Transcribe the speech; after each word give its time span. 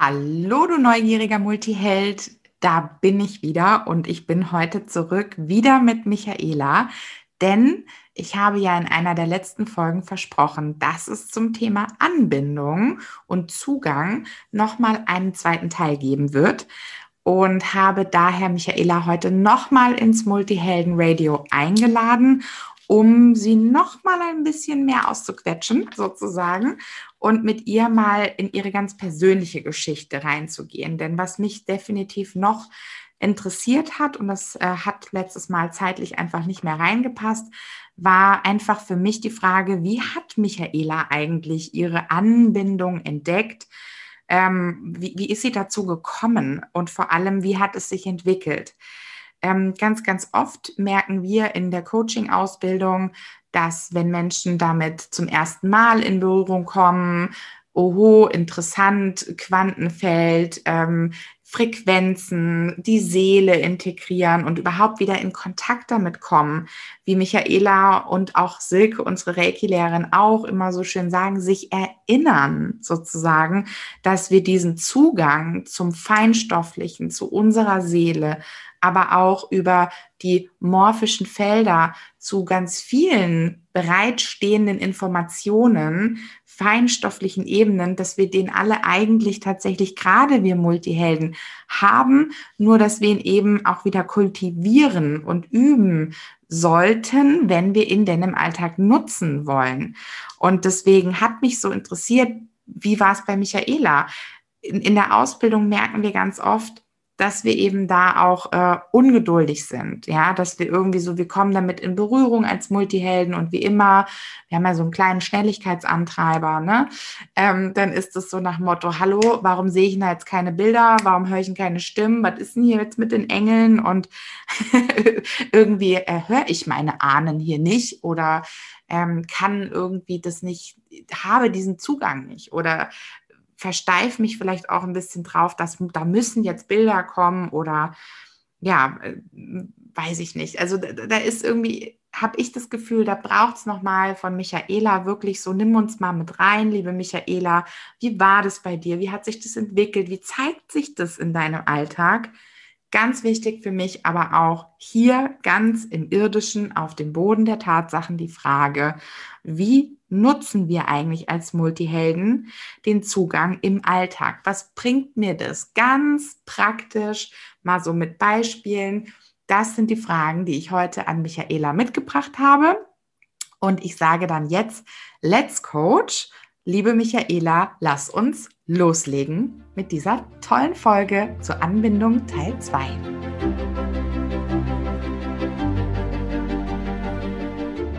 Hallo, 0.00 0.68
du 0.68 0.78
neugieriger 0.78 1.40
Multiheld. 1.40 2.30
Da 2.60 2.98
bin 3.00 3.18
ich 3.18 3.42
wieder 3.42 3.88
und 3.88 4.06
ich 4.06 4.28
bin 4.28 4.52
heute 4.52 4.86
zurück 4.86 5.34
wieder 5.36 5.80
mit 5.80 6.06
Michaela, 6.06 6.88
denn 7.40 7.84
ich 8.14 8.36
habe 8.36 8.60
ja 8.60 8.78
in 8.78 8.86
einer 8.86 9.16
der 9.16 9.26
letzten 9.26 9.66
Folgen 9.66 10.04
versprochen, 10.04 10.78
dass 10.78 11.08
es 11.08 11.26
zum 11.26 11.52
Thema 11.52 11.88
Anbindung 11.98 13.00
und 13.26 13.50
Zugang 13.50 14.28
nochmal 14.52 15.02
einen 15.06 15.34
zweiten 15.34 15.68
Teil 15.68 15.96
geben 15.96 16.32
wird. 16.32 16.68
Und 17.24 17.74
habe 17.74 18.04
daher 18.04 18.50
Michaela 18.50 19.04
heute 19.04 19.32
nochmal 19.32 19.94
ins 19.94 20.24
Multihelden 20.24 20.94
Radio 20.96 21.44
eingeladen, 21.50 22.44
um 22.86 23.34
sie 23.34 23.54
nochmal 23.54 24.20
ein 24.22 24.44
bisschen 24.44 24.86
mehr 24.86 25.10
auszuquetschen, 25.10 25.90
sozusagen, 25.94 26.78
und 27.18 27.44
mit 27.44 27.66
ihr 27.66 27.88
mal 27.88 28.32
in 28.36 28.52
ihre 28.52 28.70
ganz 28.70 28.96
persönliche 28.96 29.62
Geschichte 29.62 30.22
reinzugehen. 30.24 30.98
Denn 30.98 31.18
was 31.18 31.38
mich 31.38 31.64
definitiv 31.64 32.34
noch 32.34 32.68
interessiert 33.18 33.98
hat, 33.98 34.16
und 34.16 34.28
das 34.28 34.56
äh, 34.56 34.64
hat 34.64 35.08
letztes 35.12 35.48
Mal 35.48 35.72
zeitlich 35.72 36.18
einfach 36.18 36.46
nicht 36.46 36.62
mehr 36.62 36.78
reingepasst, 36.78 37.52
war 37.96 38.46
einfach 38.46 38.80
für 38.80 38.96
mich 38.96 39.20
die 39.20 39.30
Frage, 39.30 39.82
wie 39.82 40.00
hat 40.00 40.38
Michaela 40.38 41.06
eigentlich 41.10 41.74
ihre 41.74 42.10
Anbindung 42.10 43.00
entdeckt? 43.04 43.66
Ähm, 44.28 44.94
wie, 44.96 45.14
wie 45.16 45.30
ist 45.30 45.42
sie 45.42 45.50
dazu 45.50 45.84
gekommen? 45.86 46.64
Und 46.72 46.90
vor 46.90 47.10
allem, 47.10 47.42
wie 47.42 47.58
hat 47.58 47.74
es 47.74 47.88
sich 47.88 48.06
entwickelt? 48.06 48.76
Ähm, 49.40 49.74
ganz, 49.74 50.02
ganz 50.02 50.28
oft 50.32 50.72
merken 50.78 51.22
wir 51.22 51.54
in 51.54 51.70
der 51.70 51.82
Coaching-Ausbildung, 51.82 53.12
dass 53.52 53.94
wenn 53.94 54.10
Menschen 54.10 54.58
damit 54.58 55.00
zum 55.00 55.28
ersten 55.28 55.68
Mal 55.68 56.02
in 56.02 56.20
Berührung 56.20 56.64
kommen, 56.64 57.34
oho, 57.72 58.26
interessant, 58.26 59.34
Quantenfeld, 59.38 60.62
ähm, 60.64 61.12
Frequenzen, 61.50 62.74
die 62.76 62.98
Seele 62.98 63.58
integrieren 63.58 64.44
und 64.44 64.58
überhaupt 64.58 65.00
wieder 65.00 65.18
in 65.18 65.32
Kontakt 65.32 65.90
damit 65.90 66.20
kommen, 66.20 66.68
wie 67.06 67.16
Michaela 67.16 67.96
und 67.96 68.36
auch 68.36 68.60
Silke, 68.60 69.02
unsere 69.02 69.38
Reiki-Lehrerin, 69.38 70.08
auch 70.12 70.44
immer 70.44 70.74
so 70.74 70.84
schön 70.84 71.10
sagen, 71.10 71.40
sich 71.40 71.72
erinnern 71.72 72.74
sozusagen, 72.82 73.66
dass 74.02 74.30
wir 74.30 74.42
diesen 74.42 74.76
Zugang 74.76 75.64
zum 75.64 75.92
Feinstofflichen, 75.92 77.10
zu 77.10 77.30
unserer 77.30 77.80
Seele, 77.80 78.40
aber 78.82 79.16
auch 79.16 79.50
über 79.50 79.88
die 80.20 80.50
morphischen 80.60 81.24
Felder 81.24 81.94
zu 82.18 82.44
ganz 82.44 82.82
vielen 82.82 83.66
bereitstehenden 83.72 84.78
Informationen, 84.78 86.18
feinstofflichen 86.58 87.46
Ebenen, 87.46 87.94
dass 87.94 88.16
wir 88.16 88.28
den 88.28 88.50
alle 88.50 88.82
eigentlich 88.82 89.38
tatsächlich 89.38 89.94
gerade 89.94 90.42
wir 90.42 90.56
Multihelden 90.56 91.36
haben, 91.68 92.32
nur 92.58 92.78
dass 92.78 93.00
wir 93.00 93.10
ihn 93.10 93.20
eben 93.20 93.64
auch 93.64 93.84
wieder 93.84 94.02
kultivieren 94.02 95.22
und 95.22 95.46
üben 95.52 96.14
sollten, 96.48 97.48
wenn 97.48 97.76
wir 97.76 97.88
ihn 97.88 98.04
denn 98.04 98.24
im 98.24 98.34
Alltag 98.34 98.76
nutzen 98.76 99.46
wollen. 99.46 99.94
Und 100.40 100.64
deswegen 100.64 101.20
hat 101.20 101.42
mich 101.42 101.60
so 101.60 101.70
interessiert, 101.70 102.32
wie 102.66 102.98
war 102.98 103.12
es 103.12 103.24
bei 103.24 103.36
Michaela? 103.36 104.08
In, 104.60 104.80
in 104.80 104.96
der 104.96 105.16
Ausbildung 105.16 105.68
merken 105.68 106.02
wir 106.02 106.10
ganz 106.10 106.40
oft, 106.40 106.82
dass 107.18 107.42
wir 107.42 107.56
eben 107.56 107.88
da 107.88 108.22
auch 108.22 108.52
äh, 108.52 108.78
ungeduldig 108.92 109.66
sind, 109.66 110.06
ja, 110.06 110.32
dass 110.32 110.58
wir 110.60 110.66
irgendwie 110.66 111.00
so, 111.00 111.18
wir 111.18 111.28
kommen 111.28 111.52
damit 111.52 111.80
in 111.80 111.96
Berührung 111.96 112.44
als 112.44 112.70
Multihelden 112.70 113.34
und 113.34 113.50
wie 113.50 113.60
immer, 113.60 114.06
wir 114.48 114.56
haben 114.56 114.64
ja 114.64 114.74
so 114.74 114.82
einen 114.82 114.92
kleinen 114.92 115.20
Schnelligkeitsantreiber, 115.20 116.60
ne, 116.60 116.88
ähm, 117.34 117.74
dann 117.74 117.92
ist 117.92 118.14
es 118.16 118.30
so 118.30 118.38
nach 118.38 118.60
Motto, 118.60 119.00
hallo, 119.00 119.40
warum 119.42 119.68
sehe 119.68 119.88
ich 119.88 119.98
denn 119.98 120.08
jetzt 120.08 120.26
keine 120.26 120.52
Bilder, 120.52 120.96
warum 121.02 121.28
höre 121.28 121.38
ich 121.38 121.46
denn 121.46 121.56
keine 121.56 121.80
Stimmen, 121.80 122.22
was 122.22 122.38
ist 122.38 122.54
denn 122.54 122.62
hier 122.62 122.76
jetzt 122.76 122.98
mit 122.98 123.10
den 123.10 123.28
Engeln? 123.28 123.80
Und 123.80 124.08
irgendwie 125.52 125.94
äh, 125.94 126.22
höre 126.28 126.44
ich 126.46 126.68
meine 126.68 127.00
Ahnen 127.00 127.40
hier 127.40 127.58
nicht 127.58 128.04
oder 128.04 128.42
ähm, 128.88 129.26
kann 129.26 129.62
irgendwie 129.62 130.20
das 130.20 130.42
nicht, 130.42 130.76
habe 131.12 131.50
diesen 131.50 131.80
Zugang 131.80 132.26
nicht 132.26 132.52
oder 132.52 132.90
versteif 133.58 134.20
mich 134.20 134.38
vielleicht 134.38 134.70
auch 134.70 134.84
ein 134.84 134.92
bisschen 134.92 135.24
drauf, 135.24 135.56
dass 135.56 135.78
da 135.92 136.04
müssen 136.04 136.44
jetzt 136.44 136.68
Bilder 136.68 137.02
kommen 137.02 137.48
oder 137.48 137.96
ja, 138.60 138.98
äh, 139.02 139.16
weiß 139.94 140.20
ich 140.20 140.36
nicht. 140.36 140.60
Also 140.60 140.76
da, 140.76 140.92
da 140.92 141.16
ist 141.16 141.44
irgendwie, 141.44 141.98
habe 142.12 142.38
ich 142.38 142.52
das 142.52 142.70
Gefühl, 142.70 143.04
da 143.04 143.16
braucht 143.16 143.56
es 143.56 143.66
nochmal 143.66 144.14
von 144.14 144.36
Michaela 144.36 145.06
wirklich 145.06 145.42
so, 145.42 145.52
nimm 145.52 145.74
uns 145.74 145.98
mal 145.98 146.12
mit 146.12 146.38
rein, 146.38 146.70
liebe 146.70 146.92
Michaela. 146.92 147.64
Wie 148.00 148.18
war 148.20 148.42
das 148.42 148.60
bei 148.62 148.76
dir? 148.76 149.00
Wie 149.00 149.10
hat 149.10 149.24
sich 149.24 149.40
das 149.40 149.56
entwickelt? 149.56 150.08
Wie 150.08 150.20
zeigt 150.20 150.70
sich 150.70 150.94
das 150.94 151.18
in 151.18 151.32
deinem 151.32 151.62
Alltag? 151.66 152.30
Ganz 152.92 153.24
wichtig 153.24 153.64
für 153.64 153.72
mich 153.72 154.06
aber 154.06 154.40
auch 154.40 154.66
hier 154.78 155.36
ganz 155.42 155.84
im 155.84 156.10
irdischen, 156.10 156.76
auf 156.76 156.94
dem 156.94 157.12
Boden 157.12 157.44
der 157.44 157.58
Tatsachen 157.58 158.16
die 158.18 158.28
Frage, 158.28 158.94
wie 159.42 159.97
nutzen 160.08 160.68
wir 160.68 160.88
eigentlich 160.88 161.28
als 161.28 161.52
Multihelden 161.52 162.50
den 162.86 163.02
Zugang 163.02 163.58
im 163.62 163.84
Alltag? 163.84 164.40
Was 164.44 164.72
bringt 164.74 165.16
mir 165.16 165.34
das 165.34 165.74
ganz 165.74 166.40
praktisch, 166.46 167.32
mal 167.62 167.82
so 167.82 167.92
mit 167.92 168.18
Beispielen? 168.18 169.12
Das 169.46 169.76
sind 169.76 169.90
die 169.90 169.96
Fragen, 169.96 170.44
die 170.44 170.58
ich 170.58 170.70
heute 170.70 171.08
an 171.08 171.22
Michaela 171.22 171.72
mitgebracht 171.72 172.38
habe. 172.38 172.86
Und 173.60 173.84
ich 173.84 173.96
sage 173.96 174.26
dann 174.26 174.48
jetzt, 174.48 174.86
let's 175.20 175.62
coach. 175.62 176.30
Liebe 176.64 176.94
Michaela, 176.94 177.76
lass 177.80 178.10
uns 178.10 178.50
loslegen 178.66 179.64
mit 179.74 179.90
dieser 179.90 180.26
tollen 180.42 180.74
Folge 180.74 181.34
zur 181.40 181.62
Anbindung 181.62 182.26
Teil 182.26 182.60
2. 182.60 183.37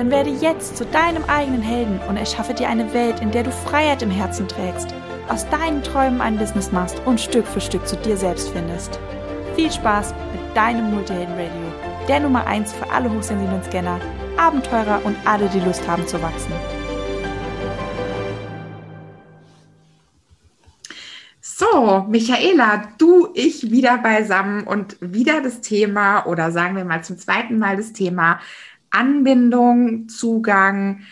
Dann 0.00 0.10
werde 0.10 0.30
jetzt 0.30 0.78
zu 0.78 0.86
deinem 0.86 1.24
eigenen 1.24 1.60
Helden 1.60 2.00
und 2.08 2.16
erschaffe 2.16 2.54
dir 2.54 2.70
eine 2.70 2.94
Welt, 2.94 3.20
in 3.20 3.32
der 3.32 3.42
du 3.42 3.52
Freiheit 3.52 4.00
im 4.00 4.10
Herzen 4.10 4.48
trägst, 4.48 4.94
aus 5.28 5.46
deinen 5.50 5.82
Träumen 5.82 6.22
ein 6.22 6.38
Business 6.38 6.72
machst 6.72 7.02
und 7.04 7.20
Stück 7.20 7.46
für 7.46 7.60
Stück 7.60 7.86
zu 7.86 7.96
dir 7.96 8.16
selbst 8.16 8.48
findest. 8.48 8.98
Viel 9.56 9.70
Spaß 9.70 10.14
mit 10.32 10.56
deinem 10.56 10.94
Multihelden 10.94 11.34
Radio, 11.34 12.06
der 12.08 12.20
Nummer 12.20 12.46
1 12.46 12.72
für 12.72 12.90
alle 12.90 13.12
hochsensiblen 13.12 13.62
Scanner, 13.62 14.00
Abenteurer 14.38 15.02
und 15.04 15.16
alle, 15.26 15.50
die 15.50 15.60
Lust 15.60 15.86
haben 15.86 16.06
zu 16.06 16.22
wachsen. 16.22 16.52
So, 21.42 22.06
Michaela, 22.08 22.84
du, 22.96 23.28
ich 23.34 23.70
wieder 23.70 23.98
beisammen 23.98 24.64
und 24.64 24.96
wieder 25.02 25.42
das 25.42 25.60
Thema 25.60 26.24
oder 26.24 26.52
sagen 26.52 26.74
wir 26.76 26.86
mal 26.86 27.04
zum 27.04 27.18
zweiten 27.18 27.58
Mal 27.58 27.76
das 27.76 27.92
Thema 27.92 28.40
Anbindung, 28.90 30.08
Zugang. 30.08 31.02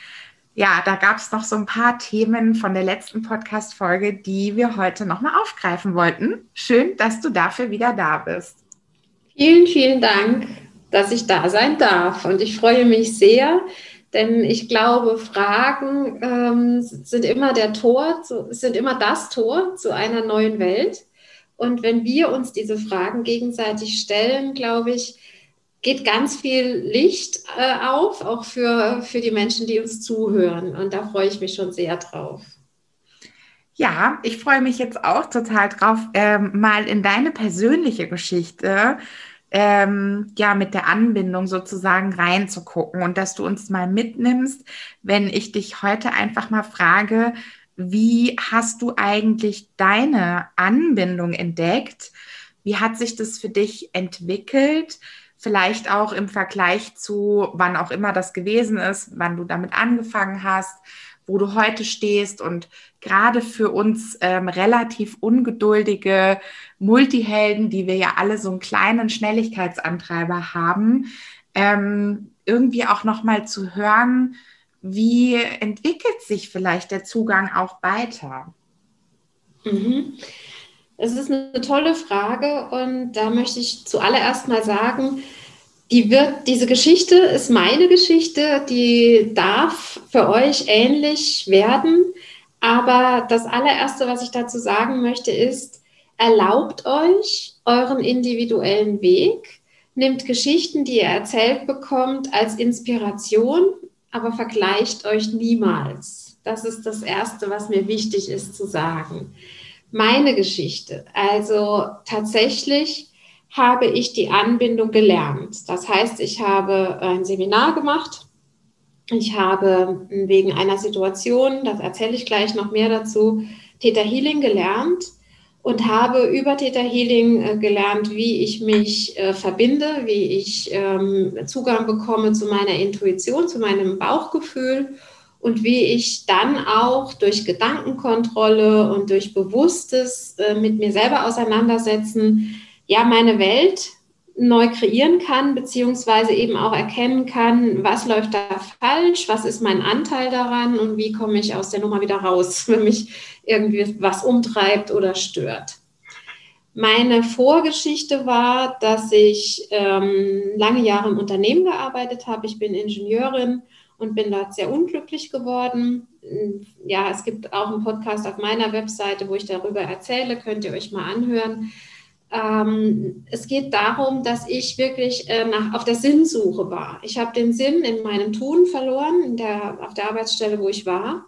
Ja, 0.54 0.82
da 0.84 0.96
gab 0.96 1.18
es 1.18 1.30
noch 1.30 1.44
so 1.44 1.54
ein 1.56 1.66
paar 1.66 1.98
Themen 1.98 2.54
von 2.54 2.74
der 2.74 2.82
letzten 2.82 3.22
Podcast-Folge, 3.22 4.14
die 4.14 4.56
wir 4.56 4.76
heute 4.76 5.06
nochmal 5.06 5.32
aufgreifen 5.40 5.94
wollten. 5.94 6.48
Schön, 6.52 6.96
dass 6.96 7.20
du 7.20 7.30
dafür 7.30 7.70
wieder 7.70 7.92
da 7.92 8.18
bist. 8.18 8.56
Vielen, 9.36 9.68
vielen 9.68 10.00
Dank, 10.00 10.48
dass 10.90 11.12
ich 11.12 11.28
da 11.28 11.48
sein 11.48 11.78
darf. 11.78 12.24
Und 12.24 12.40
ich 12.40 12.56
freue 12.56 12.84
mich 12.84 13.16
sehr, 13.16 13.60
denn 14.12 14.42
ich 14.42 14.68
glaube, 14.68 15.18
Fragen 15.18 16.18
ähm, 16.22 16.82
sind 16.82 17.24
immer 17.24 17.52
der 17.52 17.72
Tor, 17.72 18.22
zu, 18.22 18.48
sind 18.50 18.74
immer 18.74 18.98
das 18.98 19.30
Tor 19.30 19.76
zu 19.76 19.94
einer 19.94 20.24
neuen 20.24 20.58
Welt. 20.58 21.04
Und 21.56 21.82
wenn 21.82 22.04
wir 22.04 22.32
uns 22.32 22.52
diese 22.52 22.78
Fragen 22.78 23.22
gegenseitig 23.22 24.00
stellen, 24.00 24.54
glaube 24.54 24.90
ich, 24.90 25.18
geht 25.82 26.04
ganz 26.04 26.36
viel 26.36 26.76
Licht 26.92 27.40
äh, 27.56 27.86
auf, 27.86 28.22
auch 28.24 28.44
für, 28.44 29.02
für 29.02 29.20
die 29.20 29.30
Menschen, 29.30 29.66
die 29.66 29.80
uns 29.80 30.02
zuhören. 30.02 30.74
Und 30.74 30.92
da 30.92 31.06
freue 31.06 31.28
ich 31.28 31.40
mich 31.40 31.54
schon 31.54 31.72
sehr 31.72 31.96
drauf. 31.96 32.42
Ja, 33.74 34.18
ich 34.24 34.38
freue 34.38 34.60
mich 34.60 34.78
jetzt 34.78 35.04
auch 35.04 35.26
total 35.26 35.68
drauf, 35.68 36.00
ähm, 36.12 36.60
mal 36.60 36.88
in 36.88 37.02
deine 37.02 37.30
persönliche 37.30 38.08
Geschichte 38.08 38.98
ähm, 39.50 40.32
ja 40.36 40.54
mit 40.54 40.74
der 40.74 40.88
Anbindung 40.88 41.46
sozusagen 41.46 42.12
reinzugucken 42.12 43.02
und 43.02 43.16
dass 43.16 43.34
du 43.34 43.46
uns 43.46 43.70
mal 43.70 43.86
mitnimmst, 43.86 44.64
wenn 45.02 45.28
ich 45.28 45.52
dich 45.52 45.82
heute 45.82 46.12
einfach 46.12 46.50
mal 46.50 46.64
frage, 46.64 47.34
wie 47.76 48.36
hast 48.50 48.82
du 48.82 48.94
eigentlich 48.96 49.70
deine 49.76 50.48
Anbindung 50.56 51.32
entdeckt? 51.32 52.10
Wie 52.64 52.76
hat 52.76 52.98
sich 52.98 53.14
das 53.14 53.38
für 53.38 53.48
dich 53.48 53.90
entwickelt? 53.94 54.98
Vielleicht 55.38 55.90
auch 55.90 56.12
im 56.12 56.28
Vergleich 56.28 56.96
zu 56.96 57.48
wann 57.54 57.76
auch 57.76 57.90
immer 57.90 58.12
das 58.12 58.32
gewesen 58.32 58.76
ist, 58.76 59.12
wann 59.14 59.36
du 59.36 59.44
damit 59.44 59.72
angefangen 59.72 60.42
hast, 60.42 60.76
wo 61.26 61.38
du 61.38 61.54
heute 61.54 61.84
stehst 61.84 62.40
und 62.40 62.68
gerade 63.00 63.40
für 63.40 63.70
uns 63.70 64.18
ähm, 64.20 64.48
relativ 64.48 65.16
ungeduldige 65.20 66.40
Multihelden, 66.78 67.70
die 67.70 67.86
wir 67.86 67.96
ja 67.96 68.14
alle 68.16 68.38
so 68.38 68.50
einen 68.50 68.60
kleinen 68.60 69.10
Schnelligkeitsantreiber 69.10 70.54
haben, 70.54 71.06
ähm, 71.54 72.32
irgendwie 72.44 72.86
auch 72.86 73.04
noch 73.04 73.22
mal 73.22 73.46
zu 73.46 73.76
hören, 73.76 74.34
wie 74.80 75.34
entwickelt 75.34 76.20
sich 76.26 76.48
vielleicht 76.50 76.90
der 76.90 77.04
Zugang 77.04 77.50
auch 77.54 77.82
weiter? 77.82 78.54
Mhm. 79.64 80.14
Es 81.00 81.12
ist 81.12 81.30
eine 81.30 81.60
tolle 81.60 81.94
Frage 81.94 82.68
und 82.74 83.12
da 83.12 83.30
möchte 83.30 83.60
ich 83.60 83.86
zuallererst 83.86 84.48
mal 84.48 84.64
sagen, 84.64 85.22
die 85.92 86.10
wird, 86.10 86.48
diese 86.48 86.66
Geschichte 86.66 87.14
ist 87.14 87.50
meine 87.50 87.86
Geschichte, 87.86 88.66
die 88.68 89.30
darf 89.32 90.00
für 90.10 90.28
euch 90.28 90.64
ähnlich 90.66 91.46
werden. 91.46 92.04
Aber 92.58 93.26
das 93.28 93.46
allererste, 93.46 94.08
was 94.08 94.24
ich 94.24 94.32
dazu 94.32 94.58
sagen 94.58 95.00
möchte, 95.00 95.30
ist, 95.30 95.82
erlaubt 96.16 96.84
euch 96.84 97.54
euren 97.64 98.00
individuellen 98.00 99.00
Weg, 99.00 99.60
nehmt 99.94 100.26
Geschichten, 100.26 100.84
die 100.84 100.96
ihr 100.96 101.04
erzählt 101.04 101.68
bekommt, 101.68 102.34
als 102.34 102.56
Inspiration, 102.56 103.74
aber 104.10 104.32
vergleicht 104.32 105.06
euch 105.06 105.32
niemals. 105.32 106.38
Das 106.42 106.64
ist 106.64 106.82
das 106.82 107.02
Erste, 107.02 107.48
was 107.50 107.68
mir 107.68 107.86
wichtig 107.86 108.28
ist 108.28 108.56
zu 108.56 108.66
sagen. 108.66 109.32
Meine 109.90 110.34
Geschichte, 110.34 111.06
also 111.14 111.86
tatsächlich 112.04 113.08
habe 113.50 113.86
ich 113.86 114.12
die 114.12 114.28
Anbindung 114.28 114.90
gelernt. 114.90 115.68
Das 115.68 115.88
heißt, 115.88 116.20
ich 116.20 116.40
habe 116.40 117.00
ein 117.00 117.24
Seminar 117.24 117.74
gemacht. 117.74 118.26
Ich 119.10 119.34
habe 119.38 120.06
wegen 120.10 120.52
einer 120.52 120.76
Situation, 120.76 121.64
das 121.64 121.80
erzähle 121.80 122.14
ich 122.14 122.26
gleich 122.26 122.54
noch 122.54 122.70
mehr 122.70 122.90
dazu, 122.90 123.42
Theta 123.80 124.02
Healing 124.02 124.42
gelernt 124.42 125.04
und 125.62 125.86
habe 125.86 126.26
über 126.26 126.56
Theta 126.56 126.80
Healing 126.80 127.42
äh, 127.42 127.56
gelernt, 127.56 128.10
wie 128.10 128.42
ich 128.42 128.60
mich 128.60 129.18
äh, 129.18 129.32
verbinde, 129.32 130.02
wie 130.04 130.36
ich 130.36 130.68
ähm, 130.72 131.38
Zugang 131.46 131.86
bekomme 131.86 132.32
zu 132.32 132.46
meiner 132.46 132.74
Intuition, 132.74 133.48
zu 133.48 133.58
meinem 133.58 133.98
Bauchgefühl 133.98 134.96
und 135.40 135.62
wie 135.62 135.84
ich 135.84 136.26
dann 136.26 136.58
auch 136.66 137.14
durch 137.14 137.44
Gedankenkontrolle 137.44 138.92
und 138.92 139.10
durch 139.10 139.34
bewusstes 139.34 140.36
äh, 140.38 140.54
mit 140.54 140.78
mir 140.78 140.92
selber 140.92 141.26
auseinandersetzen 141.26 142.60
ja 142.86 143.04
meine 143.04 143.38
Welt 143.38 143.90
neu 144.38 144.68
kreieren 144.68 145.18
kann, 145.18 145.54
beziehungsweise 145.54 146.32
eben 146.32 146.56
auch 146.56 146.72
erkennen 146.72 147.26
kann, 147.26 147.82
was 147.82 148.06
läuft 148.06 148.34
da 148.34 148.60
falsch, 148.80 149.28
was 149.28 149.44
ist 149.44 149.60
mein 149.60 149.82
Anteil 149.82 150.30
daran 150.30 150.78
und 150.78 150.96
wie 150.96 151.12
komme 151.12 151.38
ich 151.40 151.54
aus 151.54 151.70
der 151.70 151.80
Nummer 151.80 152.00
wieder 152.00 152.16
raus, 152.16 152.64
wenn 152.68 152.84
mich 152.84 153.40
irgendwie 153.44 153.96
was 154.00 154.24
umtreibt 154.24 154.90
oder 154.90 155.14
stört. 155.14 155.74
Meine 156.74 157.24
Vorgeschichte 157.24 158.26
war, 158.26 158.78
dass 158.80 159.10
ich 159.10 159.66
ähm, 159.70 160.42
lange 160.56 160.82
Jahre 160.82 161.08
im 161.08 161.18
Unternehmen 161.18 161.64
gearbeitet 161.64 162.28
habe. 162.28 162.46
Ich 162.46 162.60
bin 162.60 162.74
Ingenieurin 162.74 163.62
und 163.98 164.14
bin 164.14 164.30
dort 164.30 164.54
sehr 164.54 164.72
unglücklich 164.72 165.30
geworden. 165.30 166.06
Ja, 166.84 167.10
es 167.10 167.24
gibt 167.24 167.52
auch 167.52 167.68
einen 167.68 167.84
Podcast 167.84 168.26
auf 168.26 168.38
meiner 168.38 168.72
Webseite, 168.72 169.28
wo 169.28 169.34
ich 169.34 169.46
darüber 169.46 169.80
erzähle, 169.80 170.38
könnt 170.38 170.64
ihr 170.64 170.72
euch 170.72 170.92
mal 170.92 171.12
anhören. 171.12 171.72
Ähm, 172.30 173.24
es 173.30 173.46
geht 173.46 173.72
darum, 173.72 174.22
dass 174.22 174.48
ich 174.48 174.76
wirklich 174.78 175.28
äh, 175.28 175.46
nach, 175.46 175.74
auf 175.74 175.84
der 175.84 175.94
Sinnsuche 175.94 176.70
war. 176.70 177.00
Ich 177.02 177.18
habe 177.18 177.32
den 177.32 177.52
Sinn 177.52 177.82
in 177.82 178.02
meinem 178.02 178.32
Tun 178.32 178.66
verloren, 178.66 179.36
der, 179.36 179.78
auf 179.82 179.94
der 179.94 180.10
Arbeitsstelle, 180.10 180.58
wo 180.60 180.68
ich 180.68 180.84
war. 180.86 181.24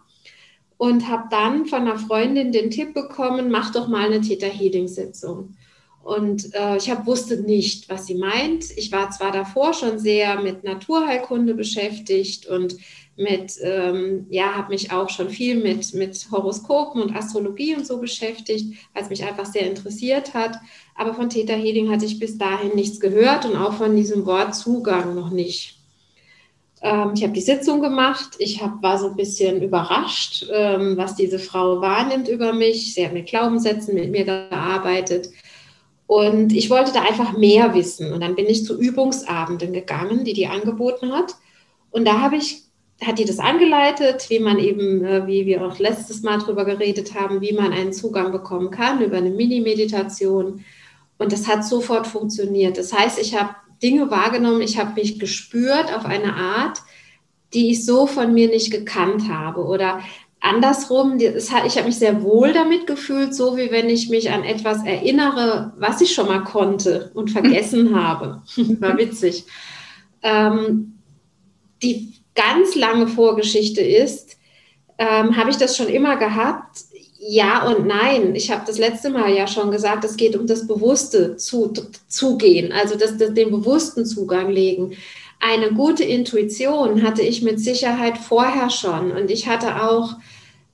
Und 0.77 1.09
habe 1.09 1.25
dann 1.31 1.67
von 1.67 1.83
einer 1.83 1.99
Freundin 1.99 2.53
den 2.53 2.71
Tipp 2.71 2.95
bekommen, 2.95 3.51
mach 3.51 3.73
doch 3.73 3.89
mal 3.89 4.07
eine 4.07 4.21
Theta 4.21 4.47
Healing 4.47 4.89
Sitzung. 4.89 5.55
Und 6.02 6.55
äh, 6.55 6.76
ich 6.76 6.91
hab, 6.91 7.06
wusste 7.06 7.37
nicht, 7.43 7.88
was 7.88 8.06
sie 8.06 8.14
meint. 8.14 8.70
Ich 8.76 8.91
war 8.91 9.11
zwar 9.11 9.32
davor 9.32 9.75
schon 9.75 9.99
sehr 9.99 10.41
mit 10.41 10.64
Naturheilkunde 10.64 11.55
beschäftigt 11.55 12.47
und 12.47 12.76
mit, 13.17 13.58
ähm, 13.62 14.26
ja, 14.31 14.55
habe 14.55 14.70
mich 14.70 14.93
auch 14.93 15.11
schon 15.11 15.29
viel 15.29 15.62
mit, 15.62 15.93
mit 15.93 16.26
Horoskopen 16.32 17.02
und 17.02 17.14
Astrologie 17.14 17.76
und 17.76 17.87
so 17.87 17.99
beschäftigt, 17.99 18.75
weil 18.94 19.02
es 19.02 19.11
mich 19.11 19.25
einfach 19.25 19.44
sehr 19.44 19.69
interessiert 19.69 20.32
hat. 20.32 20.56
Aber 20.97 21.12
von 21.12 21.29
Theta 21.29 21.52
Healing 21.52 21.91
hatte 21.91 22.06
ich 22.06 22.19
bis 22.19 22.38
dahin 22.38 22.75
nichts 22.75 22.99
gehört 22.99 23.44
und 23.44 23.56
auch 23.56 23.75
von 23.75 23.94
diesem 23.94 24.25
Wort 24.25 24.55
Zugang 24.55 25.14
noch 25.14 25.31
nicht. 25.31 25.76
Ähm, 26.82 27.12
ich 27.14 27.23
habe 27.23 27.35
die 27.35 27.43
Sitzung 27.43 27.82
gemacht. 27.82 28.37
Ich 28.38 28.62
hab, 28.62 28.82
war 28.82 28.99
so 28.99 29.08
ein 29.08 29.17
bisschen 29.17 29.62
überrascht, 29.62 30.47
ähm, 30.50 30.97
was 30.97 31.14
diese 31.14 31.38
Frau 31.38 31.81
wahrnimmt 31.81 32.29
über 32.29 32.55
mich. 32.55 32.94
Sie 32.94 33.05
hat 33.05 33.12
mit 33.12 33.26
Glaubenssätzen 33.26 33.94
mit 33.94 34.11
mir 34.11 34.25
gearbeitet. 34.25 35.29
Und 36.11 36.53
ich 36.53 36.71
wollte 36.71 36.93
da 36.93 37.03
einfach 37.03 37.39
mehr 37.39 37.73
wissen. 37.73 38.12
Und 38.12 38.21
dann 38.21 38.35
bin 38.35 38.47
ich 38.47 38.65
zu 38.65 38.77
Übungsabenden 38.77 39.73
gegangen, 39.73 40.25
die 40.25 40.33
die 40.33 40.49
angeboten 40.49 41.12
hat. 41.12 41.37
Und 41.93 42.05
da 42.05 42.21
habe 42.21 42.35
ich 42.35 42.65
hat 43.01 43.21
die 43.21 43.25
das 43.25 43.39
angeleitet, 43.39 44.29
wie 44.29 44.41
man 44.41 44.59
eben, 44.59 45.05
äh, 45.05 45.29
wie 45.29 45.47
wir 45.47 45.65
auch 45.65 45.79
letztes 45.79 46.23
Mal 46.23 46.39
drüber 46.39 46.65
geredet 46.65 47.15
haben, 47.15 47.41
wie 47.41 47.53
man 47.53 47.73
einen 47.73 47.93
Zugang 47.93 48.33
bekommen 48.33 48.73
kann 48.73 49.01
über 49.01 49.19
eine 49.19 49.31
Mini-Meditation. 49.31 50.65
Und 51.17 51.33
das 51.33 51.47
hat 51.47 51.65
sofort 51.65 52.09
funktioniert. 52.09 52.77
Das 52.77 52.93
heißt, 52.93 53.21
ich 53.21 53.39
habe 53.39 53.55
Dinge 53.81 54.11
wahrgenommen, 54.11 54.62
ich 54.62 54.81
habe 54.81 55.01
mich 55.01 55.21
gespürt 55.21 55.95
auf 55.95 56.07
eine 56.07 56.35
Art, 56.35 56.81
die 57.55 57.71
ich 57.71 57.87
so 57.87 58.09
von 58.09 58.35
mir 58.35 58.49
nicht 58.49 58.73
gekannt 58.73 59.29
habe. 59.29 59.65
Oder 59.65 60.01
andersrum, 60.41 61.19
ich 61.19 61.51
habe 61.51 61.87
mich 61.87 61.97
sehr 61.97 62.23
wohl 62.23 62.53
damit 62.53 62.87
gefühlt, 62.87 63.35
so 63.35 63.57
wie 63.57 63.71
wenn 63.71 63.89
ich 63.89 64.09
mich 64.09 64.31
an 64.31 64.45
etwas 64.45 64.85
erinnere, 64.85 65.73
was 65.79 66.01
ich 66.01 66.15
schon 66.15 66.29
mal 66.29 66.45
konnte 66.45 67.11
und 67.15 67.31
vergessen 67.31 67.95
habe. 67.95 68.43
War 68.81 68.97
witzig. 68.97 69.45
Ähm, 70.23 70.99
die 71.83 72.15
ganz 72.35 72.75
lange 72.75 73.07
Vorgeschichte 73.07 73.81
ist, 73.81 74.37
ähm, 74.99 75.37
habe 75.37 75.51
ich 75.51 75.57
das 75.57 75.77
schon 75.77 75.89
immer 75.89 76.17
gehabt? 76.17 76.85
Ja 77.19 77.67
und 77.67 77.87
nein. 77.87 78.35
Ich 78.35 78.51
habe 78.51 78.63
das 78.67 78.79
letzte 78.79 79.11
Mal 79.11 79.35
ja 79.35 79.47
schon 79.47 79.71
gesagt, 79.71 80.05
es 80.05 80.17
geht 80.17 80.37
um 80.37 80.47
das 80.47 80.67
bewusste 80.67 81.37
zu, 81.37 81.73
Zugehen, 82.09 82.73
also 82.73 82.97
das, 82.97 83.17
das, 83.19 83.35
den 83.35 83.51
bewussten 83.51 84.07
Zugang 84.07 84.51
legen. 84.51 84.97
Eine 85.39 85.73
gute 85.73 86.05
Intuition 86.05 87.03
hatte 87.03 87.23
ich 87.23 87.41
mit 87.43 87.61
Sicherheit 87.61 88.19
vorher 88.19 88.69
schon 88.69 89.12
und 89.12 89.31
ich 89.31 89.49
hatte 89.49 89.83
auch 89.83 90.17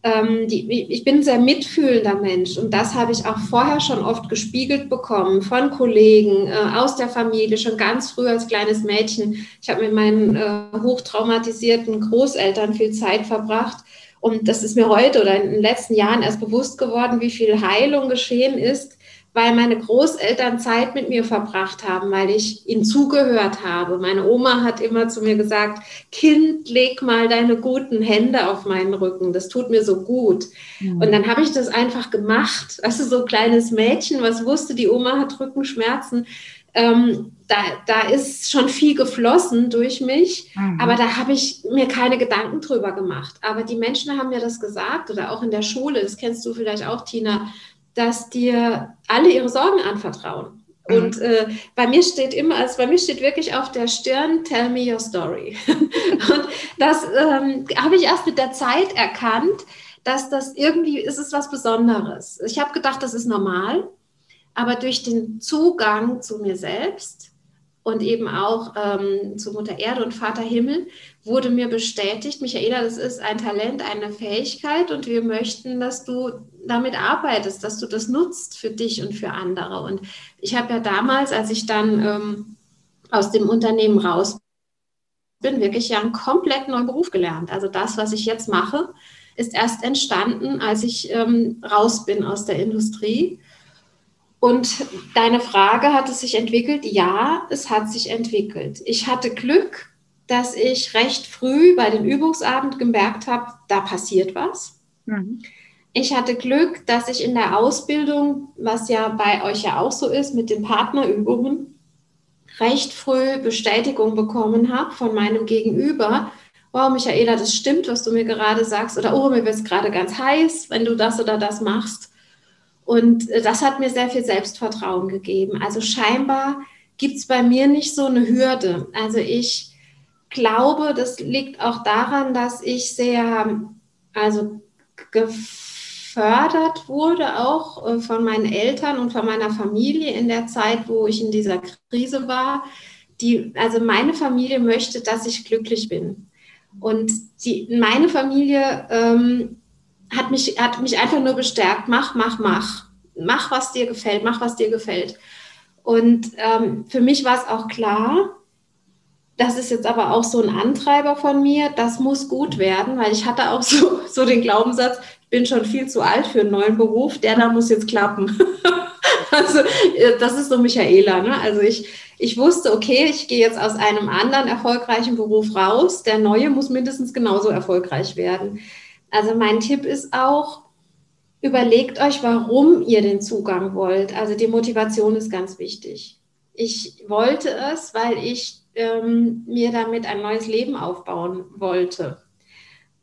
ähm, 0.06 0.46
die, 0.46 0.86
ich 0.92 1.04
bin 1.04 1.16
ein 1.16 1.22
sehr 1.22 1.38
mitfühlender 1.38 2.14
Mensch 2.14 2.56
und 2.56 2.72
das 2.72 2.94
habe 2.94 3.12
ich 3.12 3.26
auch 3.26 3.38
vorher 3.38 3.80
schon 3.80 4.04
oft 4.04 4.28
gespiegelt 4.28 4.88
bekommen 4.88 5.42
von 5.42 5.70
Kollegen, 5.70 6.46
äh, 6.46 6.76
aus 6.76 6.96
der 6.96 7.08
Familie, 7.08 7.58
schon 7.58 7.76
ganz 7.76 8.12
früh 8.12 8.28
als 8.28 8.46
kleines 8.46 8.84
Mädchen. 8.84 9.46
Ich 9.60 9.68
habe 9.68 9.82
mit 9.82 9.92
meinen 9.92 10.36
äh, 10.36 10.78
hochtraumatisierten 10.80 12.00
Großeltern 12.00 12.74
viel 12.74 12.92
Zeit 12.92 13.26
verbracht. 13.26 13.84
Und 14.20 14.48
das 14.48 14.62
ist 14.62 14.76
mir 14.76 14.88
heute 14.88 15.20
oder 15.20 15.42
in 15.42 15.50
den 15.50 15.62
letzten 15.62 15.94
Jahren 15.94 16.22
erst 16.22 16.40
bewusst 16.40 16.78
geworden, 16.78 17.20
wie 17.20 17.30
viel 17.30 17.60
Heilung 17.60 18.08
geschehen 18.08 18.58
ist, 18.58 18.95
weil 19.36 19.54
meine 19.54 19.78
Großeltern 19.78 20.58
Zeit 20.58 20.94
mit 20.94 21.10
mir 21.10 21.22
verbracht 21.22 21.86
haben, 21.86 22.10
weil 22.10 22.30
ich 22.30 22.66
ihnen 22.66 22.86
zugehört 22.86 23.62
habe. 23.62 23.98
Meine 23.98 24.26
Oma 24.26 24.62
hat 24.62 24.80
immer 24.80 25.08
zu 25.08 25.20
mir 25.20 25.36
gesagt, 25.36 25.82
Kind, 26.10 26.70
leg 26.70 27.02
mal 27.02 27.28
deine 27.28 27.58
guten 27.58 28.00
Hände 28.00 28.48
auf 28.48 28.64
meinen 28.64 28.94
Rücken, 28.94 29.34
das 29.34 29.48
tut 29.48 29.68
mir 29.68 29.84
so 29.84 30.04
gut. 30.04 30.46
Mhm. 30.80 31.02
Und 31.02 31.12
dann 31.12 31.26
habe 31.26 31.42
ich 31.42 31.52
das 31.52 31.68
einfach 31.68 32.10
gemacht. 32.10 32.78
Also 32.82 33.04
so 33.04 33.20
ein 33.20 33.26
kleines 33.26 33.72
Mädchen, 33.72 34.22
was 34.22 34.46
wusste, 34.46 34.74
die 34.74 34.88
Oma 34.88 35.18
hat 35.18 35.38
Rückenschmerzen. 35.38 36.26
Ähm, 36.72 37.32
da, 37.46 37.56
da 37.86 38.08
ist 38.08 38.50
schon 38.50 38.70
viel 38.70 38.94
geflossen 38.94 39.68
durch 39.68 40.00
mich, 40.00 40.50
mhm. 40.54 40.80
aber 40.80 40.94
da 40.94 41.18
habe 41.18 41.32
ich 41.32 41.62
mir 41.70 41.88
keine 41.88 42.16
Gedanken 42.16 42.62
drüber 42.62 42.92
gemacht. 42.92 43.34
Aber 43.42 43.64
die 43.64 43.76
Menschen 43.76 44.18
haben 44.18 44.30
mir 44.30 44.40
das 44.40 44.60
gesagt 44.60 45.10
oder 45.10 45.30
auch 45.30 45.42
in 45.42 45.50
der 45.50 45.62
Schule, 45.62 46.00
das 46.00 46.16
kennst 46.16 46.44
du 46.46 46.54
vielleicht 46.54 46.86
auch, 46.86 47.04
Tina, 47.04 47.52
dass 47.96 48.30
dir 48.30 48.94
alle 49.08 49.30
ihre 49.30 49.48
Sorgen 49.48 49.80
anvertrauen. 49.80 50.62
Mhm. 50.88 50.96
Und 50.96 51.18
äh, 51.20 51.48
bei 51.74 51.86
mir 51.86 52.02
steht 52.02 52.32
immer, 52.34 52.56
also 52.56 52.76
bei 52.76 52.86
mir 52.86 52.98
steht 52.98 53.20
wirklich 53.20 53.54
auf 53.54 53.72
der 53.72 53.88
Stirn, 53.88 54.44
tell 54.44 54.68
me 54.68 54.92
your 54.92 55.00
story. 55.00 55.56
und 55.66 56.48
das 56.78 57.04
ähm, 57.04 57.64
habe 57.76 57.96
ich 57.96 58.04
erst 58.04 58.26
mit 58.26 58.38
der 58.38 58.52
Zeit 58.52 58.94
erkannt, 58.94 59.64
dass 60.04 60.30
das 60.30 60.54
irgendwie 60.54 61.00
ist 61.00 61.18
es 61.18 61.32
was 61.32 61.50
Besonderes. 61.50 62.40
Ich 62.46 62.60
habe 62.60 62.72
gedacht, 62.72 63.02
das 63.02 63.14
ist 63.14 63.26
normal, 63.26 63.88
aber 64.54 64.76
durch 64.76 65.02
den 65.02 65.40
Zugang 65.40 66.22
zu 66.22 66.38
mir 66.38 66.56
selbst 66.56 67.32
und 67.86 68.02
eben 68.02 68.26
auch 68.26 68.74
ähm, 68.74 69.38
zu 69.38 69.52
Mutter 69.52 69.78
Erde 69.78 70.04
und 70.04 70.12
Vater 70.12 70.42
Himmel 70.42 70.88
wurde 71.22 71.50
mir 71.50 71.68
bestätigt, 71.68 72.42
Michaela, 72.42 72.82
das 72.82 72.96
ist 72.96 73.20
ein 73.20 73.38
Talent, 73.38 73.80
eine 73.80 74.10
Fähigkeit 74.10 74.90
und 74.90 75.06
wir 75.06 75.22
möchten, 75.22 75.78
dass 75.78 76.04
du 76.04 76.32
damit 76.66 77.00
arbeitest, 77.00 77.62
dass 77.62 77.78
du 77.78 77.86
das 77.86 78.08
nutzt 78.08 78.58
für 78.58 78.70
dich 78.70 79.04
und 79.04 79.14
für 79.14 79.30
andere. 79.30 79.82
Und 79.82 80.00
ich 80.40 80.56
habe 80.56 80.72
ja 80.72 80.80
damals, 80.80 81.30
als 81.30 81.50
ich 81.50 81.66
dann 81.66 82.04
ähm, 82.04 82.56
aus 83.12 83.30
dem 83.30 83.48
Unternehmen 83.48 84.00
raus 84.00 84.40
bin, 85.40 85.60
wirklich 85.60 85.88
ja 85.88 86.00
einen 86.00 86.10
komplett 86.10 86.66
neuen 86.66 86.88
Beruf 86.88 87.12
gelernt. 87.12 87.52
Also 87.52 87.68
das, 87.68 87.96
was 87.96 88.12
ich 88.12 88.24
jetzt 88.24 88.48
mache, 88.48 88.92
ist 89.36 89.54
erst 89.54 89.84
entstanden, 89.84 90.60
als 90.60 90.82
ich 90.82 91.12
ähm, 91.12 91.62
raus 91.62 92.04
bin 92.04 92.24
aus 92.24 92.46
der 92.46 92.58
Industrie. 92.58 93.38
Und 94.46 94.86
deine 95.16 95.40
Frage, 95.40 95.92
hat 95.92 96.08
es 96.08 96.20
sich 96.20 96.36
entwickelt? 96.36 96.84
Ja, 96.84 97.48
es 97.50 97.68
hat 97.68 97.90
sich 97.90 98.10
entwickelt. 98.10 98.80
Ich 98.84 99.08
hatte 99.08 99.30
Glück, 99.30 99.88
dass 100.28 100.54
ich 100.54 100.94
recht 100.94 101.26
früh 101.26 101.74
bei 101.74 101.90
den 101.90 102.04
Übungsabend 102.04 102.78
gemerkt 102.78 103.26
habe, 103.26 103.54
da 103.66 103.80
passiert 103.80 104.36
was. 104.36 104.78
Mhm. 105.06 105.40
Ich 105.92 106.14
hatte 106.14 106.36
Glück, 106.36 106.86
dass 106.86 107.08
ich 107.08 107.24
in 107.24 107.34
der 107.34 107.58
Ausbildung, 107.58 108.52
was 108.56 108.88
ja 108.88 109.08
bei 109.08 109.42
euch 109.42 109.64
ja 109.64 109.80
auch 109.80 109.90
so 109.90 110.06
ist, 110.06 110.32
mit 110.36 110.48
den 110.48 110.62
Partnerübungen, 110.62 111.80
recht 112.60 112.92
früh 112.92 113.38
Bestätigung 113.38 114.14
bekommen 114.14 114.72
habe 114.72 114.92
von 114.92 115.12
meinem 115.12 115.46
Gegenüber. 115.46 116.30
Wow, 116.70 116.92
Michaela, 116.92 117.34
das 117.34 117.52
stimmt, 117.52 117.88
was 117.88 118.04
du 118.04 118.12
mir 118.12 118.24
gerade 118.24 118.64
sagst. 118.64 118.96
Oder 118.96 119.12
oh, 119.16 119.28
mir 119.28 119.44
wird 119.44 119.56
es 119.56 119.64
gerade 119.64 119.90
ganz 119.90 120.16
heiß, 120.16 120.70
wenn 120.70 120.84
du 120.84 120.94
das 120.94 121.18
oder 121.18 121.36
das 121.36 121.60
machst. 121.60 122.12
Und 122.86 123.28
äh, 123.30 123.42
das 123.42 123.60
hat 123.60 123.78
mir 123.78 123.90
sehr 123.90 124.08
viel 124.08 124.24
Selbstvertrauen 124.24 125.08
gegeben. 125.08 125.60
Also 125.62 125.82
scheinbar 125.82 126.62
gibt 126.96 127.16
es 127.16 127.26
bei 127.26 127.42
mir 127.42 127.66
nicht 127.66 127.94
so 127.94 128.06
eine 128.06 128.26
Hürde. 128.26 128.88
Also 128.94 129.18
ich 129.18 129.74
glaube, 130.30 130.94
das 130.96 131.20
liegt 131.20 131.60
auch 131.60 131.82
daran, 131.82 132.32
dass 132.32 132.62
ich 132.62 132.94
sehr, 132.94 133.60
also 134.14 134.62
gefördert 135.10 136.88
wurde, 136.88 137.40
auch 137.40 137.86
äh, 137.86 137.98
von 137.98 138.24
meinen 138.24 138.46
Eltern 138.46 138.98
und 138.98 139.12
von 139.12 139.26
meiner 139.26 139.50
Familie 139.50 140.12
in 140.12 140.28
der 140.28 140.46
Zeit, 140.46 140.88
wo 140.88 141.06
ich 141.06 141.20
in 141.20 141.30
dieser 141.30 141.60
Krise 141.90 142.28
war. 142.28 142.64
Die, 143.20 143.52
also 143.56 143.80
meine 143.80 144.14
Familie 144.14 144.60
möchte, 144.60 145.00
dass 145.00 145.26
ich 145.26 145.44
glücklich 145.44 145.88
bin. 145.88 146.28
Und 146.78 147.10
die, 147.44 147.68
meine 147.80 148.08
Familie 148.08 148.86
ähm, 148.90 149.56
hat, 150.14 150.30
mich, 150.30 150.58
hat 150.58 150.80
mich 150.80 150.98
einfach 150.98 151.20
nur 151.20 151.34
bestärkt, 151.34 151.88
mach, 151.88 152.14
mach, 152.14 152.38
mach. 152.38 152.86
Mach, 153.18 153.50
was 153.50 153.72
dir 153.72 153.86
gefällt, 153.86 154.24
mach, 154.24 154.40
was 154.40 154.56
dir 154.56 154.70
gefällt. 154.70 155.18
Und 155.82 156.32
ähm, 156.36 156.84
für 156.88 157.00
mich 157.00 157.24
war 157.24 157.36
es 157.36 157.48
auch 157.48 157.68
klar, 157.68 158.36
das 159.36 159.58
ist 159.58 159.70
jetzt 159.70 159.86
aber 159.86 160.12
auch 160.12 160.24
so 160.24 160.42
ein 160.42 160.48
Antreiber 160.48 161.16
von 161.16 161.42
mir, 161.42 161.70
das 161.74 162.00
muss 162.00 162.28
gut 162.28 162.58
werden, 162.58 162.98
weil 162.98 163.12
ich 163.12 163.26
hatte 163.26 163.50
auch 163.50 163.62
so, 163.62 164.00
so 164.08 164.24
den 164.24 164.42
Glaubenssatz, 164.42 164.98
ich 165.22 165.28
bin 165.28 165.46
schon 165.46 165.64
viel 165.64 165.88
zu 165.88 166.02
alt 166.02 166.26
für 166.26 166.40
einen 166.40 166.50
neuen 166.50 166.76
Beruf, 166.76 167.18
der 167.18 167.36
da 167.36 167.48
muss 167.48 167.68
jetzt 167.68 167.88
klappen. 167.88 168.38
also 169.30 169.58
äh, 169.58 170.18
das 170.18 170.38
ist 170.38 170.48
so 170.48 170.58
Michaela. 170.58 171.20
Ne? 171.20 171.38
Also 171.40 171.60
ich, 171.60 171.88
ich 172.18 172.38
wusste, 172.38 172.72
okay, 172.72 173.06
ich 173.10 173.28
gehe 173.28 173.40
jetzt 173.40 173.58
aus 173.58 173.74
einem 173.74 174.08
anderen 174.08 174.48
erfolgreichen 174.48 175.16
Beruf 175.16 175.54
raus, 175.54 176.02
der 176.02 176.18
neue 176.18 176.48
muss 176.48 176.70
mindestens 176.70 177.12
genauso 177.12 177.48
erfolgreich 177.48 178.16
werden. 178.16 178.60
Also 179.16 179.34
mein 179.34 179.60
Tipp 179.60 179.86
ist 179.86 180.12
auch, 180.12 180.64
überlegt 181.40 181.98
euch, 181.98 182.22
warum 182.22 182.82
ihr 182.82 183.00
den 183.00 183.22
Zugang 183.22 183.74
wollt. 183.74 184.14
Also 184.14 184.36
die 184.36 184.46
Motivation 184.46 185.16
ist 185.16 185.30
ganz 185.30 185.58
wichtig. 185.58 186.20
Ich 186.52 187.02
wollte 187.08 187.48
es, 187.48 187.94
weil 187.94 188.18
ich 188.18 188.60
ähm, 188.74 189.44
mir 189.46 189.72
damit 189.72 190.04
ein 190.04 190.20
neues 190.20 190.46
Leben 190.46 190.76
aufbauen 190.76 191.46
wollte. 191.56 192.22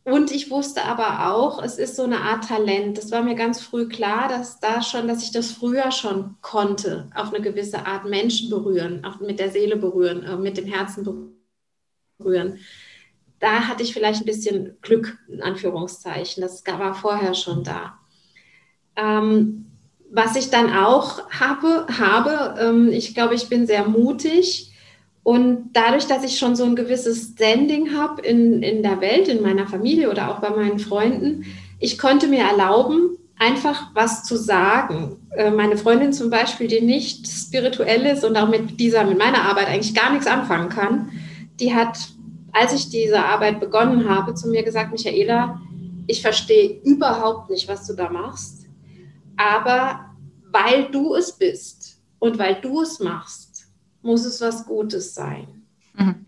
Und 0.03 0.32
ich 0.32 0.51
wusste 0.51 0.84
aber 0.84 1.34
auch, 1.34 1.63
es 1.63 1.79
ist 1.79 1.96
so 1.96 2.03
eine 2.03 2.20
Art 2.20 2.48
Talent. 2.48 3.00
Das 3.00 3.10
war 3.10 3.24
mir 3.24 3.36
ganz 3.36 3.60
früh 3.60 3.88
klar, 3.88 4.27
dass 4.27 4.60
da 4.60 4.84
schon, 4.84 5.08
dass 5.08 5.24
ich 5.24 5.32
das 5.32 5.51
früher 5.51 5.91
schon 5.91 6.36
konnte, 6.41 7.10
auf 7.15 7.34
eine 7.34 7.41
gewisse 7.41 7.88
Art 7.88 8.05
Menschen 8.05 8.51
berühren, 8.51 9.03
auch 9.03 9.20
mit 9.20 9.39
der 9.39 9.50
Seele 9.50 9.77
berühren, 9.77 10.22
äh, 10.22 10.38
mit 10.38 10.58
dem 10.58 10.65
Herzen 10.65 11.34
berühren. 12.20 12.60
Da 13.44 13.68
hatte 13.68 13.84
ich 13.84 13.92
vielleicht 13.92 14.22
ein 14.22 14.26
bisschen 14.26 14.78
Glück, 14.82 15.18
in 15.28 15.42
Anführungszeichen. 15.42 16.40
Das 16.40 16.64
war 16.66 16.96
vorher 16.96 17.34
schon 17.34 17.66
da. 17.66 18.00
Ähm, 18.96 19.66
was 20.10 20.38
ich 20.38 20.50
dann 20.50 20.74
auch 20.74 21.30
habe, 21.30 21.88
habe 22.00 22.56
ähm, 22.58 22.88
ich 22.90 23.14
glaube, 23.14 23.36
ich 23.36 23.50
bin 23.50 23.68
sehr 23.68 23.86
mutig 23.86 24.72
und 25.24 25.72
dadurch, 25.74 26.08
dass 26.08 26.24
ich 26.24 26.40
schon 26.40 26.56
so 26.56 26.64
ein 26.64 26.78
gewisses 26.78 27.34
Standing 27.34 27.94
habe 27.94 28.22
in, 28.22 28.64
in 28.64 28.82
der 28.82 29.02
Welt, 29.02 29.28
in 29.28 29.42
meiner 29.42 29.68
Familie 29.68 30.10
oder 30.10 30.32
auch 30.32 30.40
bei 30.40 30.52
meinen 30.52 30.80
Freunden, 30.80 31.44
ich 31.80 31.98
konnte 31.98 32.28
mir 32.28 32.46
erlauben, 32.46 33.18
einfach 33.38 33.90
was 33.94 34.24
zu 34.24 34.38
sagen. 34.38 35.18
Äh, 35.36 35.52
meine 35.52 35.76
Freundin 35.76 36.14
zum 36.14 36.30
Beispiel, 36.30 36.70
die 36.70 36.80
nicht 36.80 37.28
spirituell 37.28 38.06
ist 38.06 38.24
und 38.24 38.38
auch 38.38 38.48
mit 38.48 38.80
dieser, 38.80 39.04
mit 39.04 39.18
meiner 39.18 39.42
Arbeit 39.42 39.68
eigentlich 39.68 39.94
gar 39.94 40.14
nichts 40.14 40.28
anfangen 40.28 40.70
kann, 40.70 41.12
die 41.60 41.76
hat, 41.76 41.98
als 42.54 42.74
ich 42.74 42.90
diese 42.90 43.24
Arbeit 43.24 43.60
begonnen 43.60 44.08
habe, 44.08 44.36
zu 44.36 44.48
mir 44.48 44.64
gesagt, 44.64 44.92
Michaela, 44.92 45.60
ich 46.08 46.22
verstehe 46.22 46.82
überhaupt 46.84 47.50
nicht, 47.50 47.68
was 47.68 47.88
du 47.88 47.94
da 47.94 48.10
machst, 48.10 48.68
aber 49.36 50.16
weil 50.52 50.92
du 50.92 51.16
es 51.16 51.32
bist 51.32 52.02
und 52.20 52.38
weil 52.38 52.56
du 52.62 52.82
es 52.82 53.00
machst, 53.00 53.68
muss 54.02 54.24
es 54.26 54.40
was 54.40 54.66
Gutes 54.66 55.16
sein. 55.16 55.64
Mhm. 55.96 56.26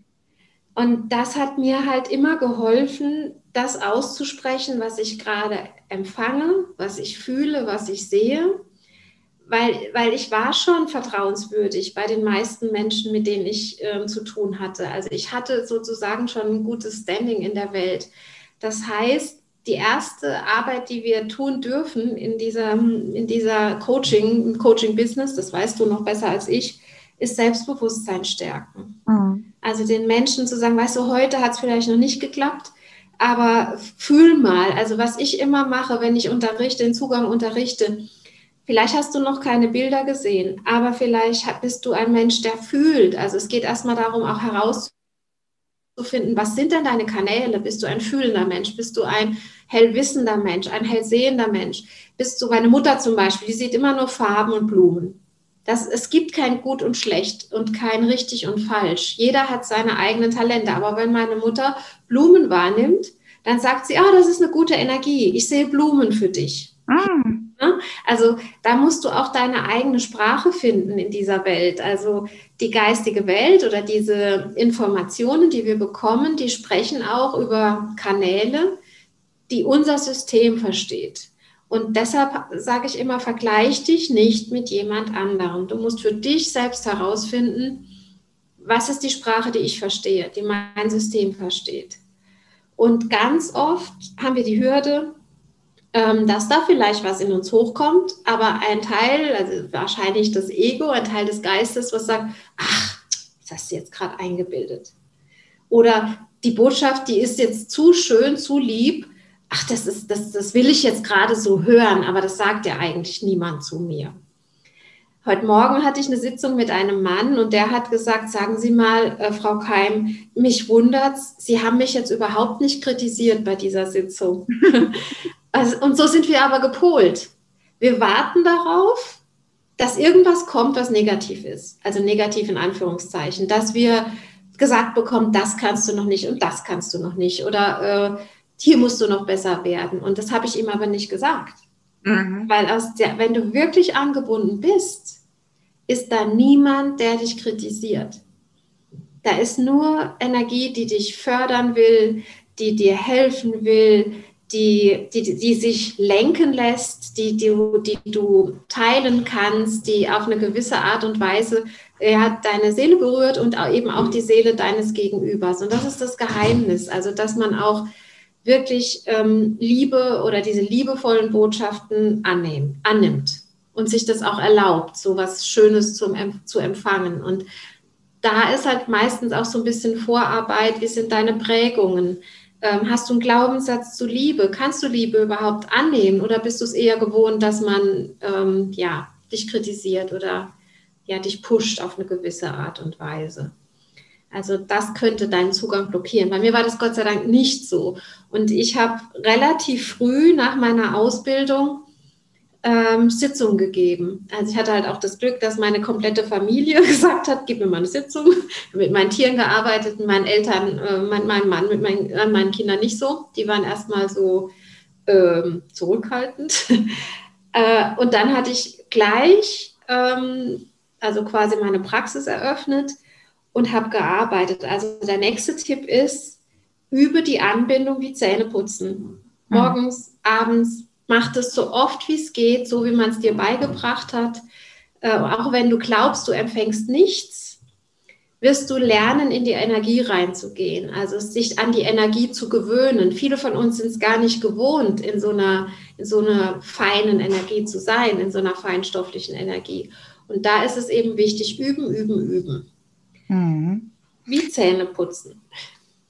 Und 0.74 1.08
das 1.10 1.36
hat 1.36 1.56
mir 1.56 1.86
halt 1.86 2.08
immer 2.08 2.36
geholfen, 2.36 3.32
das 3.52 3.80
auszusprechen, 3.80 4.80
was 4.80 4.98
ich 4.98 5.18
gerade 5.18 5.58
empfange, 5.88 6.66
was 6.76 6.98
ich 6.98 7.18
fühle, 7.18 7.66
was 7.66 7.88
ich 7.88 8.10
sehe, 8.10 8.60
weil, 9.48 9.90
weil 9.92 10.12
ich 10.12 10.30
war 10.30 10.52
schon 10.52 10.88
vertrauenswürdig 10.88 11.94
bei 11.94 12.06
den 12.06 12.24
meisten 12.24 12.72
Menschen, 12.72 13.12
mit 13.12 13.26
denen 13.26 13.46
ich 13.46 13.82
äh, 13.82 14.06
zu 14.06 14.24
tun 14.24 14.58
hatte. 14.58 14.88
Also 14.88 15.08
ich 15.12 15.32
hatte 15.32 15.66
sozusagen 15.66 16.28
schon 16.28 16.46
ein 16.46 16.64
gutes 16.64 17.02
Standing 17.02 17.42
in 17.42 17.54
der 17.54 17.72
Welt. 17.72 18.08
Das 18.58 18.86
heißt, 18.88 19.40
die 19.66 19.72
erste 19.72 20.42
Arbeit, 20.44 20.90
die 20.90 21.02
wir 21.02 21.28
tun 21.28 21.60
dürfen 21.60 22.16
in 22.16 22.38
dieser, 22.38 22.72
in 22.72 23.26
dieser 23.26 23.76
Coaching, 23.76 24.58
Coaching-Business, 24.58 25.34
das 25.34 25.52
weißt 25.52 25.78
du 25.80 25.86
noch 25.86 26.04
besser 26.04 26.28
als 26.28 26.48
ich, 26.48 26.80
ist 27.18 27.36
Selbstbewusstsein 27.36 28.24
stärken. 28.24 29.00
Mhm. 29.06 29.52
Also 29.60 29.86
den 29.86 30.06
Menschen 30.06 30.46
zu 30.46 30.56
sagen, 30.56 30.76
weißt 30.76 30.96
du, 30.96 31.06
heute 31.08 31.40
hat 31.40 31.52
es 31.52 31.60
vielleicht 31.60 31.88
noch 31.88 31.96
nicht 31.96 32.20
geklappt, 32.20 32.72
aber 33.18 33.78
fühl 33.96 34.36
mal. 34.36 34.72
Also 34.72 34.98
was 34.98 35.18
ich 35.18 35.40
immer 35.40 35.66
mache, 35.66 36.00
wenn 36.00 36.16
ich 36.16 36.28
unterrichte, 36.28 36.84
den 36.84 36.94
Zugang 36.94 37.26
unterrichte, 37.26 38.06
vielleicht 38.66 38.94
hast 38.94 39.14
du 39.14 39.20
noch 39.20 39.40
keine 39.40 39.68
Bilder 39.68 40.04
gesehen, 40.04 40.60
aber 40.64 40.92
vielleicht 40.92 41.60
bist 41.62 41.86
du 41.86 41.92
ein 41.92 42.12
Mensch, 42.12 42.42
der 42.42 42.58
fühlt. 42.58 43.16
Also 43.16 43.36
es 43.36 43.48
geht 43.48 43.62
erstmal 43.62 43.96
darum, 43.96 44.22
auch 44.22 44.42
herauszufinden, 44.42 46.36
was 46.36 46.54
sind 46.54 46.72
denn 46.72 46.84
deine 46.84 47.06
Kanäle? 47.06 47.58
Bist 47.60 47.82
du 47.82 47.86
ein 47.86 48.00
fühlender 48.00 48.46
Mensch? 48.46 48.76
Bist 48.76 48.96
du 48.96 49.02
ein 49.02 49.38
hellwissender 49.68 50.36
Mensch, 50.36 50.66
ein 50.68 50.84
hellsehender 50.84 51.48
Mensch? 51.48 51.84
Bist 52.18 52.42
du 52.42 52.48
meine 52.48 52.68
Mutter 52.68 52.98
zum 52.98 53.16
Beispiel, 53.16 53.48
die 53.48 53.54
sieht 53.54 53.74
immer 53.74 53.94
nur 53.94 54.08
Farben 54.08 54.52
und 54.52 54.66
Blumen. 54.66 55.22
Das, 55.66 55.86
es 55.88 56.10
gibt 56.10 56.32
kein 56.32 56.62
Gut 56.62 56.82
und 56.82 56.96
Schlecht 56.96 57.52
und 57.52 57.74
kein 57.74 58.04
Richtig 58.04 58.46
und 58.46 58.60
Falsch. 58.60 59.16
Jeder 59.16 59.50
hat 59.50 59.66
seine 59.66 59.98
eigenen 59.98 60.30
Talente. 60.30 60.72
Aber 60.72 60.96
wenn 60.96 61.12
meine 61.12 61.36
Mutter 61.36 61.76
Blumen 62.06 62.48
wahrnimmt, 62.50 63.06
dann 63.42 63.58
sagt 63.58 63.86
sie, 63.86 63.98
ah, 63.98 64.12
das 64.12 64.28
ist 64.28 64.40
eine 64.40 64.52
gute 64.52 64.74
Energie. 64.74 65.36
Ich 65.36 65.48
sehe 65.48 65.66
Blumen 65.66 66.12
für 66.12 66.28
dich. 66.28 66.74
Mm. 66.86 67.45
Also 68.06 68.36
da 68.62 68.76
musst 68.76 69.04
du 69.04 69.08
auch 69.08 69.32
deine 69.32 69.68
eigene 69.68 69.98
Sprache 69.98 70.52
finden 70.52 70.98
in 70.98 71.10
dieser 71.10 71.44
Welt. 71.44 71.80
Also 71.80 72.26
die 72.60 72.70
geistige 72.70 73.26
Welt 73.26 73.64
oder 73.64 73.82
diese 73.82 74.52
Informationen, 74.56 75.50
die 75.50 75.64
wir 75.64 75.78
bekommen, 75.78 76.36
die 76.36 76.50
sprechen 76.50 77.02
auch 77.02 77.38
über 77.38 77.94
Kanäle, 77.96 78.78
die 79.50 79.64
unser 79.64 79.98
System 79.98 80.58
versteht. 80.58 81.28
Und 81.68 81.96
deshalb 81.96 82.46
sage 82.54 82.86
ich 82.86 82.98
immer, 82.98 83.18
vergleich 83.18 83.84
dich 83.84 84.10
nicht 84.10 84.52
mit 84.52 84.70
jemand 84.70 85.14
anderem. 85.16 85.66
Du 85.66 85.76
musst 85.76 86.00
für 86.00 86.12
dich 86.12 86.52
selbst 86.52 86.86
herausfinden, 86.86 87.88
was 88.58 88.88
ist 88.88 89.00
die 89.00 89.10
Sprache, 89.10 89.50
die 89.50 89.60
ich 89.60 89.78
verstehe, 89.78 90.30
die 90.34 90.42
mein 90.42 90.90
System 90.90 91.34
versteht. 91.34 91.96
Und 92.76 93.10
ganz 93.10 93.54
oft 93.54 93.92
haben 94.20 94.36
wir 94.36 94.44
die 94.44 94.62
Hürde, 94.62 95.14
ähm, 95.96 96.26
dass 96.26 96.46
da 96.46 96.60
vielleicht 96.66 97.04
was 97.04 97.22
in 97.22 97.32
uns 97.32 97.50
hochkommt, 97.52 98.12
aber 98.24 98.60
ein 98.68 98.82
Teil, 98.82 99.34
also 99.34 99.72
wahrscheinlich 99.72 100.30
das 100.30 100.50
Ego, 100.50 100.90
ein 100.90 101.04
Teil 101.04 101.24
des 101.24 101.40
Geistes, 101.40 101.90
was 101.90 102.04
sagt, 102.04 102.34
ach, 102.58 102.98
das 103.40 103.50
hast 103.50 103.70
du 103.70 103.76
jetzt 103.76 103.92
gerade 103.92 104.20
eingebildet. 104.20 104.92
Oder 105.70 106.18
die 106.44 106.50
Botschaft, 106.50 107.08
die 107.08 107.18
ist 107.18 107.38
jetzt 107.38 107.70
zu 107.70 107.94
schön, 107.94 108.36
zu 108.36 108.58
lieb, 108.58 109.06
ach, 109.48 109.66
das, 109.68 109.86
ist, 109.86 110.10
das, 110.10 110.32
das 110.32 110.52
will 110.52 110.66
ich 110.66 110.82
jetzt 110.82 111.02
gerade 111.02 111.34
so 111.34 111.62
hören, 111.62 112.04
aber 112.04 112.20
das 112.20 112.36
sagt 112.36 112.66
ja 112.66 112.76
eigentlich 112.76 113.22
niemand 113.22 113.64
zu 113.64 113.80
mir. 113.80 114.12
Heute 115.24 115.46
Morgen 115.46 115.82
hatte 115.82 115.98
ich 115.98 116.08
eine 116.08 116.18
Sitzung 116.18 116.56
mit 116.56 116.70
einem 116.70 117.02
Mann 117.02 117.38
und 117.38 117.54
der 117.54 117.70
hat 117.70 117.90
gesagt, 117.90 118.28
sagen 118.28 118.58
Sie 118.58 118.70
mal, 118.70 119.16
äh, 119.18 119.32
Frau 119.32 119.60
Keim, 119.60 120.14
mich 120.34 120.68
wundert's, 120.68 121.36
Sie 121.38 121.62
haben 121.62 121.78
mich 121.78 121.94
jetzt 121.94 122.10
überhaupt 122.10 122.60
nicht 122.60 122.84
kritisiert 122.84 123.44
bei 123.44 123.54
dieser 123.54 123.86
Sitzung. 123.86 124.46
also, 125.56 125.78
und 125.78 125.96
so 125.96 126.06
sind 126.06 126.28
wir 126.28 126.42
aber 126.42 126.60
gepolt. 126.60 127.30
Wir 127.78 127.98
warten 127.98 128.44
darauf, 128.44 129.20
dass 129.78 129.96
irgendwas 129.96 130.46
kommt, 130.46 130.76
was 130.76 130.90
negativ 130.90 131.44
ist. 131.44 131.78
Also 131.82 132.02
negativ 132.02 132.48
in 132.48 132.58
Anführungszeichen. 132.58 133.48
Dass 133.48 133.72
wir 133.72 134.06
gesagt 134.58 134.94
bekommen, 134.94 135.32
das 135.32 135.56
kannst 135.56 135.88
du 135.88 135.96
noch 135.96 136.04
nicht 136.04 136.28
und 136.28 136.42
das 136.42 136.64
kannst 136.64 136.92
du 136.92 136.98
noch 136.98 137.14
nicht. 137.14 137.44
Oder 137.44 138.18
äh, 138.18 138.24
hier 138.58 138.76
musst 138.76 139.00
du 139.00 139.08
noch 139.08 139.26
besser 139.26 139.64
werden. 139.64 140.00
Und 140.00 140.18
das 140.18 140.30
habe 140.30 140.46
ich 140.46 140.58
ihm 140.58 140.68
aber 140.68 140.86
nicht 140.86 141.08
gesagt. 141.08 141.54
Mhm. 142.02 142.48
Weil 142.48 142.70
aus 142.70 142.94
der, 142.94 143.16
wenn 143.18 143.32
du 143.32 143.54
wirklich 143.54 143.96
angebunden 143.96 144.60
bist, 144.60 145.22
ist 145.86 146.12
da 146.12 146.26
niemand, 146.26 147.00
der 147.00 147.16
dich 147.16 147.38
kritisiert. 147.38 148.20
Da 149.22 149.38
ist 149.38 149.58
nur 149.58 150.16
Energie, 150.20 150.72
die 150.72 150.86
dich 150.86 151.16
fördern 151.16 151.74
will, 151.74 152.22
die 152.58 152.76
dir 152.76 152.96
helfen 152.96 153.64
will, 153.64 154.24
die, 154.52 155.08
die, 155.12 155.22
die 155.22 155.54
sich 155.54 155.98
lenken 155.98 156.52
lässt, 156.52 157.18
die, 157.18 157.36
die, 157.36 157.52
die 157.84 158.10
du 158.10 158.58
teilen 158.68 159.24
kannst, 159.24 159.86
die 159.86 160.08
auf 160.08 160.26
eine 160.26 160.38
gewisse 160.38 160.78
Art 160.78 161.04
und 161.04 161.18
Weise 161.18 161.64
er 161.98 162.20
hat 162.20 162.44
deine 162.44 162.72
Seele 162.72 162.96
berührt 162.96 163.38
und 163.38 163.56
eben 163.72 163.90
auch 163.90 164.08
die 164.08 164.20
Seele 164.20 164.54
deines 164.54 164.92
Gegenübers. 164.92 165.62
Und 165.62 165.72
das 165.72 165.86
ist 165.86 166.00
das 166.00 166.16
Geheimnis, 166.16 166.88
also 166.88 167.10
dass 167.10 167.36
man 167.36 167.58
auch 167.58 167.86
wirklich 168.44 169.02
ähm, 169.06 169.56
Liebe 169.58 170.22
oder 170.24 170.40
diese 170.40 170.60
liebevollen 170.60 171.32
Botschaften 171.32 172.24
annehmen, 172.24 172.80
annimmt 172.82 173.40
und 173.72 173.88
sich 173.88 174.04
das 174.04 174.22
auch 174.22 174.38
erlaubt, 174.38 174.96
so 174.96 175.16
was 175.16 175.46
Schönes 175.46 175.94
zum, 175.94 176.14
zu 176.44 176.58
empfangen. 176.60 177.22
Und 177.22 177.44
da 178.20 178.52
ist 178.54 178.66
halt 178.66 178.88
meistens 178.88 179.32
auch 179.32 179.44
so 179.44 179.58
ein 179.58 179.64
bisschen 179.64 179.96
Vorarbeit, 179.98 180.80
wie 180.80 180.86
sind 180.86 181.12
deine 181.12 181.34
Prägungen? 181.34 182.18
Ähm, 182.66 182.90
hast 182.90 183.08
du 183.08 183.14
einen 183.14 183.20
Glaubenssatz 183.20 183.96
zu 183.96 184.06
Liebe? 184.06 184.50
Kannst 184.50 184.82
du 184.82 184.88
Liebe 184.88 185.18
überhaupt 185.18 185.72
annehmen 185.72 186.20
oder 186.20 186.40
bist 186.40 186.60
du 186.60 186.64
es 186.64 186.72
eher 186.72 186.98
gewohnt, 186.98 187.42
dass 187.42 187.60
man 187.60 188.10
ähm, 188.20 188.72
ja, 188.72 189.08
dich 189.30 189.48
kritisiert 189.48 190.12
oder 190.12 190.52
ja, 191.04 191.20
dich 191.20 191.42
pusht 191.42 191.80
auf 191.80 191.96
eine 191.96 192.08
gewisse 192.08 192.50
Art 192.50 192.82
und 192.82 192.98
Weise? 192.98 193.52
Also 194.32 194.56
das 194.56 194.94
könnte 194.94 195.28
deinen 195.28 195.52
Zugang 195.52 195.90
blockieren. 195.90 196.28
Bei 196.28 196.40
mir 196.40 196.52
war 196.52 196.64
das 196.64 196.78
Gott 196.78 196.96
sei 196.96 197.04
Dank 197.04 197.28
nicht 197.28 197.68
so. 197.68 197.98
Und 198.30 198.50
ich 198.50 198.76
habe 198.76 199.00
relativ 199.14 199.94
früh 199.94 200.34
nach 200.34 200.56
meiner 200.56 200.96
Ausbildung 200.96 201.84
ähm, 202.66 203.10
Sitzungen 203.10 203.56
gegeben. 203.56 204.26
Also 204.36 204.50
ich 204.50 204.58
hatte 204.58 204.72
halt 204.72 204.88
auch 204.88 204.96
das 204.96 205.18
Glück, 205.18 205.38
dass 205.38 205.56
meine 205.56 205.80
komplette 205.80 206.24
Familie 206.24 206.80
gesagt 206.86 207.28
hat, 207.28 207.46
gib 207.46 207.60
mir 207.60 207.66
mal 207.66 207.76
eine 207.76 207.86
Sitzung. 207.86 208.26
mit 208.72 208.90
meinen 208.90 209.10
Tieren 209.10 209.36
gearbeitet, 209.36 209.98
mit 209.98 210.08
meinen 210.08 210.26
Eltern, 210.26 210.78
äh, 210.78 210.98
mein, 210.98 211.28
meinem 211.28 211.48
Mann, 211.48 211.68
mit 211.68 211.80
meinen, 211.80 212.10
äh, 212.10 212.26
meinen 212.26 212.50
Kindern 212.50 212.80
nicht 212.80 212.98
so. 212.98 213.26
Die 213.36 213.46
waren 213.46 213.62
erstmal 213.62 214.08
so 214.08 214.50
ähm, 215.06 215.62
zurückhaltend. 215.72 216.66
äh, 217.52 217.90
und 217.98 218.12
dann 218.12 218.36
hatte 218.36 218.50
ich 218.50 218.84
gleich, 218.90 219.76
ähm, 219.86 220.66
also 220.98 221.24
quasi 221.24 221.56
meine 221.60 221.78
Praxis 221.78 222.26
eröffnet 222.26 222.90
und 223.52 223.72
habe 223.72 223.90
gearbeitet. 223.90 224.64
Also 224.64 224.98
der 225.06 225.18
nächste 225.18 225.54
Tipp 225.54 225.86
ist, 225.86 226.40
übe 226.90 227.22
die 227.22 227.40
Anbindung 227.40 228.00
wie 228.00 228.12
Zähne 228.12 228.46
putzen. 228.46 229.22
Mhm. 229.48 229.56
Morgens, 229.56 230.08
mhm. 230.08 230.14
abends, 230.24 230.85
Mach 231.08 231.32
das 231.32 231.54
so 231.54 231.72
oft 231.72 232.08
wie 232.08 232.16
es 232.16 232.32
geht, 232.32 232.68
so 232.68 232.84
wie 232.84 232.90
man 232.90 233.10
es 233.10 233.20
dir 233.20 233.34
beigebracht 233.34 234.12
hat. 234.12 234.40
Äh, 235.00 235.18
auch 235.18 235.52
wenn 235.52 235.70
du 235.70 235.78
glaubst, 235.78 236.26
du 236.26 236.32
empfängst 236.32 236.88
nichts, 236.88 237.60
wirst 238.40 238.68
du 238.70 238.76
lernen, 238.76 239.30
in 239.30 239.44
die 239.44 239.52
Energie 239.52 240.00
reinzugehen, 240.00 240.90
also 240.90 241.18
sich 241.18 241.58
an 241.58 241.72
die 241.72 241.82
Energie 241.82 242.30
zu 242.30 242.48
gewöhnen. 242.48 243.12
Viele 243.12 243.38
von 243.38 243.52
uns 243.52 243.78
sind 243.78 243.88
es 243.88 243.98
gar 243.98 244.18
nicht 244.18 244.42
gewohnt, 244.42 245.00
in 245.00 245.20
so, 245.20 245.30
einer, 245.30 245.68
in 245.96 246.04
so 246.04 246.20
einer 246.20 246.60
feinen 246.60 247.20
Energie 247.20 247.64
zu 247.64 247.78
sein, 247.78 248.18
in 248.18 248.30
so 248.30 248.38
einer 248.38 248.54
feinstofflichen 248.54 249.34
Energie. 249.34 249.90
Und 250.28 250.44
da 250.44 250.64
ist 250.64 250.76
es 250.76 250.88
eben 250.88 251.16
wichtig, 251.16 251.58
üben, 251.58 251.94
üben, 251.94 252.20
üben. 252.20 252.70
Mhm. 253.28 253.90
Wie 254.24 254.48
Zähne 254.48 254.86
putzen. 254.86 255.40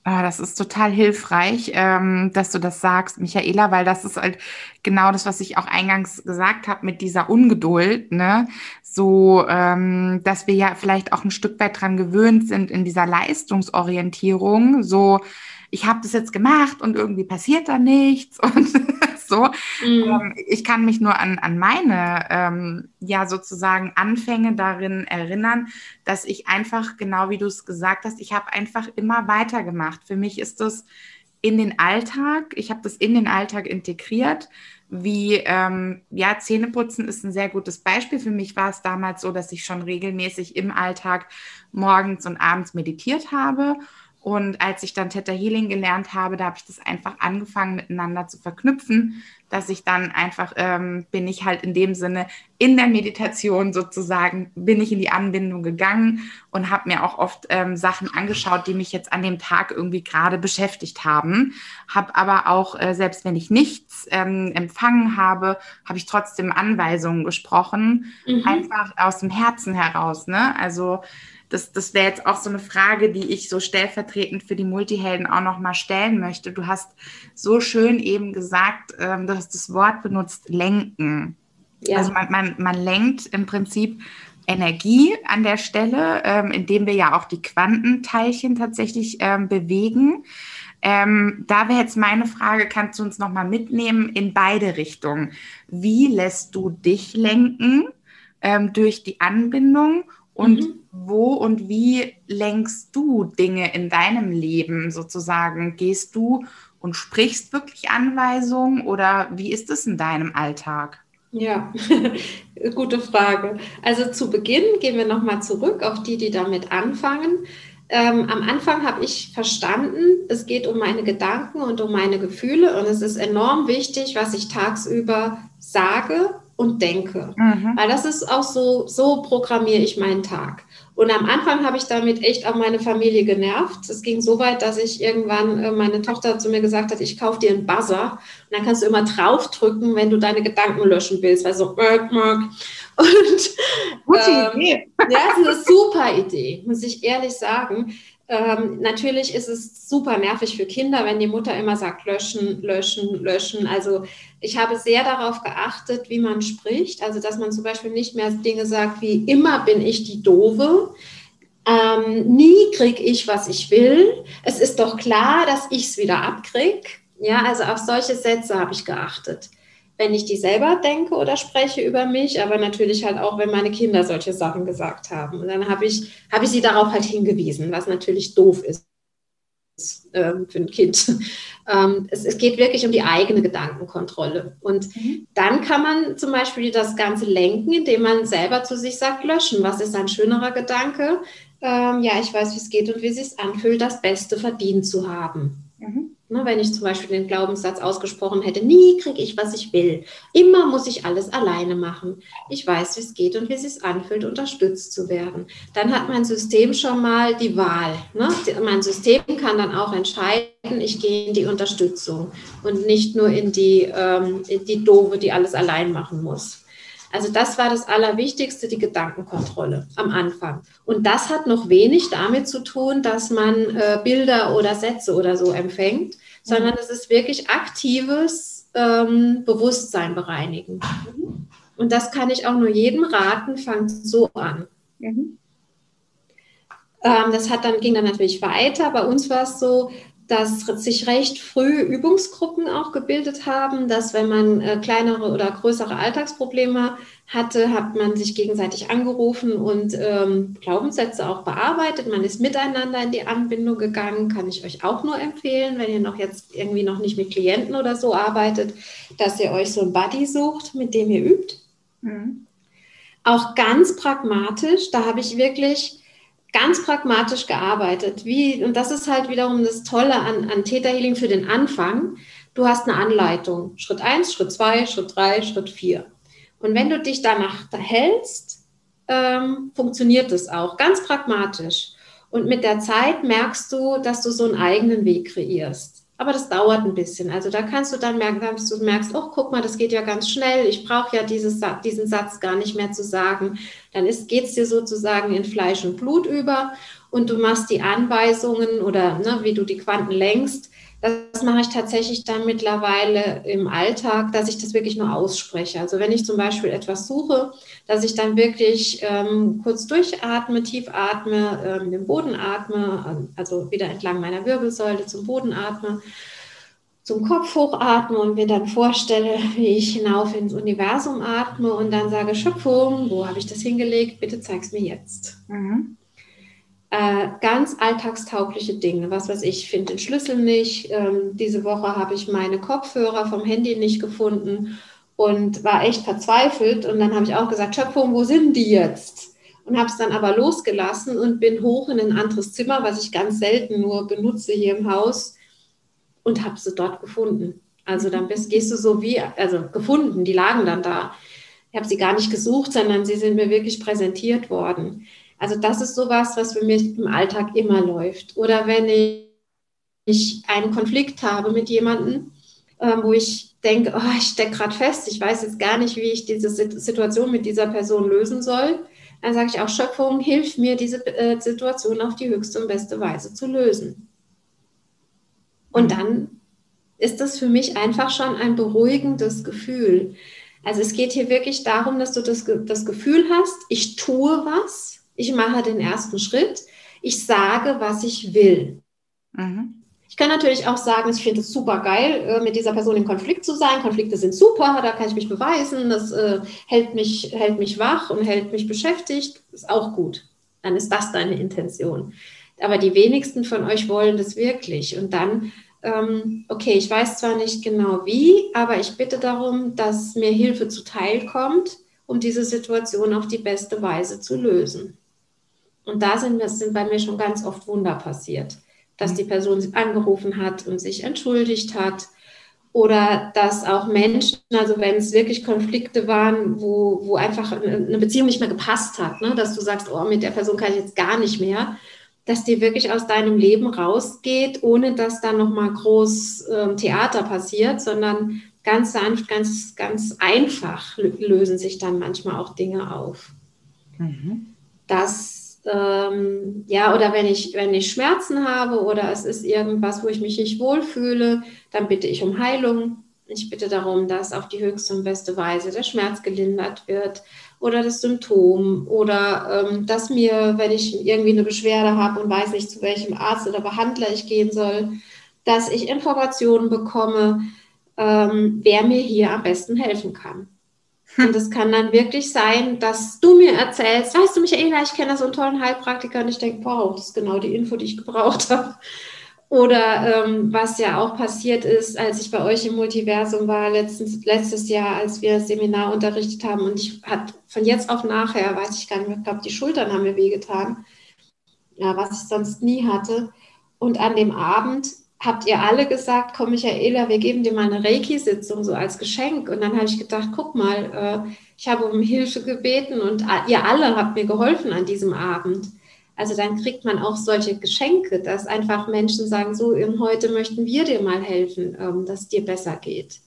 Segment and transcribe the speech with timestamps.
[0.08, 4.38] Ah, das ist total hilfreich, ähm, dass du das sagst, Michaela, weil das ist halt
[4.84, 8.46] genau das, was ich auch eingangs gesagt habe mit dieser Ungeduld, ne?
[8.84, 13.04] So, ähm, dass wir ja vielleicht auch ein Stück weit dran gewöhnt sind in dieser
[13.04, 15.18] Leistungsorientierung, so
[15.70, 18.68] ich habe das jetzt gemacht und irgendwie passiert da nichts und
[19.26, 19.48] so.
[19.84, 20.04] Mhm.
[20.04, 25.68] Ähm, ich kann mich nur an, an meine, ähm, ja, sozusagen Anfänge darin erinnern,
[26.04, 30.06] dass ich einfach, genau wie du es gesagt hast, ich habe einfach immer weitergemacht.
[30.06, 30.84] Für mich ist das
[31.40, 34.48] in den Alltag, ich habe das in den Alltag integriert
[34.88, 38.20] wie ähm, ja, Zähneputzen ist ein sehr gutes Beispiel.
[38.20, 41.28] Für mich war es damals so, dass ich schon regelmäßig im Alltag
[41.72, 43.76] morgens und abends meditiert habe
[44.26, 48.26] und als ich dann Theta Healing gelernt habe, da habe ich das einfach angefangen miteinander
[48.26, 52.26] zu verknüpfen, dass ich dann einfach, ähm, bin ich halt in dem Sinne
[52.58, 57.46] in der Meditation sozusagen, bin ich in die Anbindung gegangen und habe mir auch oft
[57.50, 61.54] ähm, Sachen angeschaut, die mich jetzt an dem Tag irgendwie gerade beschäftigt haben.
[61.86, 67.22] Habe aber auch, äh, selbst wenn ich nichts ähm, empfangen habe, habe ich trotzdem Anweisungen
[67.22, 68.42] gesprochen, mhm.
[68.44, 70.26] einfach aus dem Herzen heraus.
[70.26, 70.58] Ne?
[70.58, 71.02] Also
[71.48, 75.26] das, das wäre jetzt auch so eine Frage, die ich so stellvertretend für die Multihelden
[75.26, 76.52] auch nochmal stellen möchte.
[76.52, 76.90] Du hast
[77.34, 81.36] so schön eben gesagt, ähm, du hast das Wort benutzt, lenken.
[81.86, 81.98] Ja.
[81.98, 84.00] Also man, man, man lenkt im Prinzip
[84.48, 90.24] Energie an der Stelle, ähm, indem wir ja auch die Quantenteilchen tatsächlich ähm, bewegen.
[90.82, 95.32] Ähm, da wäre jetzt meine Frage, kannst du uns nochmal mitnehmen in beide Richtungen?
[95.68, 97.88] Wie lässt du dich lenken
[98.40, 100.04] ähm, durch die Anbindung
[100.36, 100.74] und mhm.
[100.92, 105.76] wo und wie lenkst du Dinge in deinem Leben sozusagen?
[105.76, 106.44] Gehst du
[106.78, 110.98] und sprichst wirklich Anweisungen oder wie ist es in deinem Alltag?
[111.32, 111.72] Ja,
[112.74, 113.58] gute Frage.
[113.82, 117.46] Also zu Beginn gehen wir nochmal zurück auf die, die damit anfangen.
[117.88, 122.78] Ähm, am Anfang habe ich verstanden, es geht um meine Gedanken und um meine Gefühle
[122.78, 127.34] und es ist enorm wichtig, was ich tagsüber sage und denke.
[127.36, 127.72] Mhm.
[127.76, 130.64] Weil das ist auch so, so programmiere ich meinen Tag.
[130.94, 133.90] Und am Anfang habe ich damit echt auch meine Familie genervt.
[133.90, 137.18] Es ging so weit, dass ich irgendwann äh, meine Tochter zu mir gesagt hat, ich
[137.18, 141.20] kaufe dir einen Buzzer und dann kannst du immer draufdrücken, wenn du deine Gedanken löschen
[141.20, 142.40] willst, weil so Merk, Merk.
[142.98, 143.50] Und
[144.06, 144.88] Gute ähm, Idee.
[145.10, 147.92] ja, das ist eine super Idee, muss ich ehrlich sagen.
[148.28, 153.22] Ähm, natürlich ist es super nervig für Kinder, wenn die Mutter immer sagt, löschen, löschen,
[153.22, 153.66] löschen.
[153.68, 154.04] Also
[154.40, 157.02] ich habe sehr darauf geachtet, wie man spricht.
[157.02, 160.94] Also dass man zum Beispiel nicht mehr Dinge sagt wie immer bin ich die Dove.
[161.68, 164.24] Ähm, nie kriege ich, was ich will.
[164.42, 166.88] Es ist doch klar, dass ich es wieder abkriege.
[167.20, 169.50] Ja, also auf solche Sätze habe ich geachtet.
[169.98, 173.70] Wenn ich die selber denke oder spreche über mich, aber natürlich halt auch, wenn meine
[173.70, 175.40] Kinder solche Sachen gesagt haben.
[175.40, 178.86] Und dann habe ich, habe ich sie darauf halt hingewiesen, was natürlich doof ist
[180.12, 181.16] ähm, für ein Kind.
[181.68, 184.56] Ähm, es, es, geht wirklich um die eigene Gedankenkontrolle.
[184.60, 185.26] Und mhm.
[185.34, 189.64] dann kann man zum Beispiel das Ganze lenken, indem man selber zu sich sagt, löschen.
[189.64, 191.22] Was ist ein schönerer Gedanke?
[191.60, 194.86] Ähm, ja, ich weiß, wie es geht und wie es sich anfühlt, das Beste verdient
[194.86, 195.64] zu haben.
[195.78, 196.15] Mhm.
[196.28, 200.02] Ne, wenn ich zum Beispiel den Glaubenssatz ausgesprochen hätte, nie kriege ich, was ich will.
[200.32, 202.20] Immer muss ich alles alleine machen.
[202.50, 205.46] Ich weiß, wie es geht und wie es sich anfühlt, unterstützt zu werden.
[205.72, 207.94] Dann hat mein System schon mal die Wahl.
[208.12, 208.28] Ne?
[208.60, 212.32] Mein System kann dann auch entscheiden, ich gehe in die Unterstützung
[212.64, 216.65] und nicht nur in die, ähm, in die Dove, die alles allein machen muss.
[217.16, 220.60] Also das war das Allerwichtigste, die Gedankenkontrolle am Anfang.
[220.84, 225.38] Und das hat noch wenig damit zu tun, dass man äh, Bilder oder Sätze oder
[225.38, 230.80] so empfängt, sondern es ist wirklich aktives ähm, Bewusstsein bereinigen.
[231.78, 234.66] Und das kann ich auch nur jedem raten, fangt so an.
[234.98, 235.38] Mhm.
[237.02, 238.90] Ähm, das hat dann, ging dann natürlich weiter.
[238.90, 239.90] Bei uns war es so,
[240.28, 245.94] dass sich recht früh Übungsgruppen auch gebildet haben, dass wenn man äh, kleinere oder größere
[245.94, 246.96] Alltagsprobleme
[247.28, 252.08] hatte, hat man sich gegenseitig angerufen und ähm, Glaubenssätze auch bearbeitet.
[252.08, 256.00] Man ist miteinander in die Anbindung gegangen, kann ich euch auch nur empfehlen, wenn ihr
[256.00, 258.74] noch jetzt irgendwie noch nicht mit Klienten oder so arbeitet,
[259.18, 261.56] dass ihr euch so ein Buddy sucht, mit dem ihr übt.
[262.02, 262.46] Mhm.
[263.24, 266.00] Auch ganz pragmatisch, da habe ich wirklich
[266.58, 268.24] ganz pragmatisch gearbeitet.
[268.24, 272.16] Wie, und das ist halt wiederum das Tolle an, an Theta Healing für den Anfang.
[272.54, 273.76] Du hast eine Anleitung.
[273.76, 276.06] Schritt 1, Schritt 2, Schritt 3, Schritt 4.
[276.58, 278.66] Und wenn du dich danach hältst,
[279.08, 281.92] ähm, funktioniert es auch ganz pragmatisch.
[282.30, 285.95] Und mit der Zeit merkst du, dass du so einen eigenen Weg kreierst.
[286.18, 287.30] Aber das dauert ein bisschen.
[287.30, 290.00] Also da kannst du dann merken, dass du merkst, oh, guck mal, das geht ja
[290.00, 290.66] ganz schnell.
[290.66, 293.58] Ich brauche ja dieses, diesen Satz gar nicht mehr zu sagen.
[293.92, 296.72] Dann geht es dir sozusagen in Fleisch und Blut über
[297.10, 300.70] und du machst die Anweisungen oder ne, wie du die Quanten lenkst,
[301.32, 305.80] das mache ich tatsächlich dann mittlerweile im Alltag, dass ich das wirklich nur ausspreche.
[305.80, 307.52] Also wenn ich zum Beispiel etwas suche,
[307.86, 313.86] dass ich dann wirklich ähm, kurz durchatme, tief atme, ähm, den Boden atme, also wieder
[313.86, 316.00] entlang meiner Wirbelsäule zum Boden atme,
[317.02, 322.10] zum Kopf hochatme und mir dann vorstelle, wie ich hinauf ins Universum atme und dann
[322.10, 324.20] sage, Schöpfung, wo habe ich das hingelegt?
[324.20, 325.36] Bitte zeig es mir jetzt.
[325.48, 325.96] Mhm
[326.90, 329.10] äh, ganz alltagstaugliche Dinge.
[329.10, 330.90] Was weiß ich, finde den Schlüssel nicht.
[330.90, 334.78] Ähm, diese Woche habe ich meine Kopfhörer vom Handy nicht gefunden
[335.16, 336.86] und war echt verzweifelt.
[336.86, 339.36] Und dann habe ich auch gesagt, Schöpfung, wo sind die jetzt?
[339.64, 343.10] Und habe es dann aber losgelassen und bin hoch in ein anderes Zimmer, was ich
[343.10, 345.34] ganz selten nur benutze hier im Haus
[346.22, 347.60] und habe sie dort gefunden.
[347.84, 351.14] Also dann bist, gehst du so wie, also gefunden, die lagen dann da.
[351.72, 355.06] Ich habe sie gar nicht gesucht, sondern sie sind mir wirklich präsentiert worden.
[355.38, 358.36] Also das ist sowas, was für mich im Alltag immer läuft.
[358.36, 358.88] Oder wenn
[360.06, 362.32] ich einen Konflikt habe mit jemandem,
[362.80, 366.12] ähm, wo ich denke, oh, ich stecke gerade fest, ich weiß jetzt gar nicht, wie
[366.12, 368.80] ich diese Situation mit dieser Person lösen soll,
[369.22, 373.00] dann sage ich auch, Schöpfung, hilf mir, diese äh, Situation auf die höchste und beste
[373.00, 374.08] Weise zu lösen.
[375.72, 375.88] Und mhm.
[375.88, 376.30] dann
[376.98, 380.14] ist das für mich einfach schon ein beruhigendes Gefühl.
[380.64, 384.95] Also es geht hier wirklich darum, dass du das, das Gefühl hast, ich tue was,
[385.16, 386.62] ich mache den ersten Schritt.
[387.02, 388.82] Ich sage, was ich will.
[389.32, 389.82] Mhm.
[390.08, 393.04] Ich kann natürlich auch sagen, ich finde es super geil, äh, mit dieser Person in
[393.04, 393.82] Konflikt zu sein.
[393.82, 395.90] Konflikte sind super, da kann ich mich beweisen.
[395.90, 399.42] Das äh, hält, mich, hält mich wach und hält mich beschäftigt.
[399.52, 400.24] Ist auch gut.
[400.62, 402.14] Dann ist das deine Intention.
[402.60, 404.96] Aber die wenigsten von euch wollen das wirklich.
[404.96, 405.52] Und dann,
[405.82, 410.68] ähm, okay, ich weiß zwar nicht genau wie, aber ich bitte darum, dass mir Hilfe
[410.68, 411.76] zuteil kommt,
[412.06, 414.96] um diese Situation auf die beste Weise zu lösen.
[415.86, 418.58] Und da sind, das sind bei mir schon ganz oft Wunder passiert,
[418.98, 422.08] dass die Person angerufen hat und sich entschuldigt hat.
[422.72, 428.26] Oder dass auch Menschen, also wenn es wirklich Konflikte waren, wo, wo einfach eine Beziehung
[428.26, 429.34] nicht mehr gepasst hat, ne?
[429.34, 431.78] dass du sagst, oh, mit der Person kann ich jetzt gar nicht mehr,
[432.26, 437.80] dass die wirklich aus deinem Leben rausgeht, ohne dass da nochmal groß ähm, Theater passiert,
[437.80, 443.30] sondern ganz sanft, ganz, ganz einfach lösen sich dann manchmal auch Dinge auf.
[443.96, 444.54] Mhm.
[444.88, 445.35] Das
[445.66, 450.20] ähm, ja, oder wenn ich, wenn ich Schmerzen habe oder es ist irgendwas, wo ich
[450.20, 453.02] mich nicht wohlfühle, dann bitte ich um Heilung.
[453.26, 457.24] Ich bitte darum, dass auf die höchste und beste Weise der Schmerz gelindert wird
[457.58, 462.52] oder das Symptom oder ähm, dass mir, wenn ich irgendwie eine Beschwerde habe und weiß
[462.52, 464.90] nicht, zu welchem Arzt oder Behandler ich gehen soll,
[465.44, 467.40] dass ich Informationen bekomme,
[467.96, 470.55] ähm, wer mir hier am besten helfen kann.
[471.18, 475.16] Und es kann dann wirklich sein, dass du mir erzählst, weißt du, Michaela, ich kenne
[475.16, 477.96] so einen tollen Heilpraktiker und ich denke, wow, das ist genau die Info, die ich
[477.96, 478.76] gebraucht habe.
[479.48, 484.24] Oder ähm, was ja auch passiert ist, als ich bei euch im Multiversum war, letztens,
[484.24, 488.56] letztes Jahr, als wir das Seminar unterrichtet haben und ich hat von jetzt auf nachher,
[488.56, 490.84] weiß ich gar nicht mehr, ich glaube, die Schultern haben mir wehgetan,
[491.76, 493.32] ja, was ich sonst nie hatte.
[493.78, 497.84] Und an dem Abend habt ihr alle gesagt, komm Michaela, wir geben dir mal eine
[497.84, 499.48] Reiki-Sitzung so als Geschenk.
[499.48, 503.64] Und dann habe ich gedacht, guck mal, äh, ich habe um Hilfe gebeten und ihr
[503.64, 505.68] alle habt mir geholfen an diesem Abend.
[506.16, 510.84] Also dann kriegt man auch solche Geschenke, dass einfach Menschen sagen, so, heute möchten wir
[510.84, 513.20] dir mal helfen, ähm, dass es dir besser geht.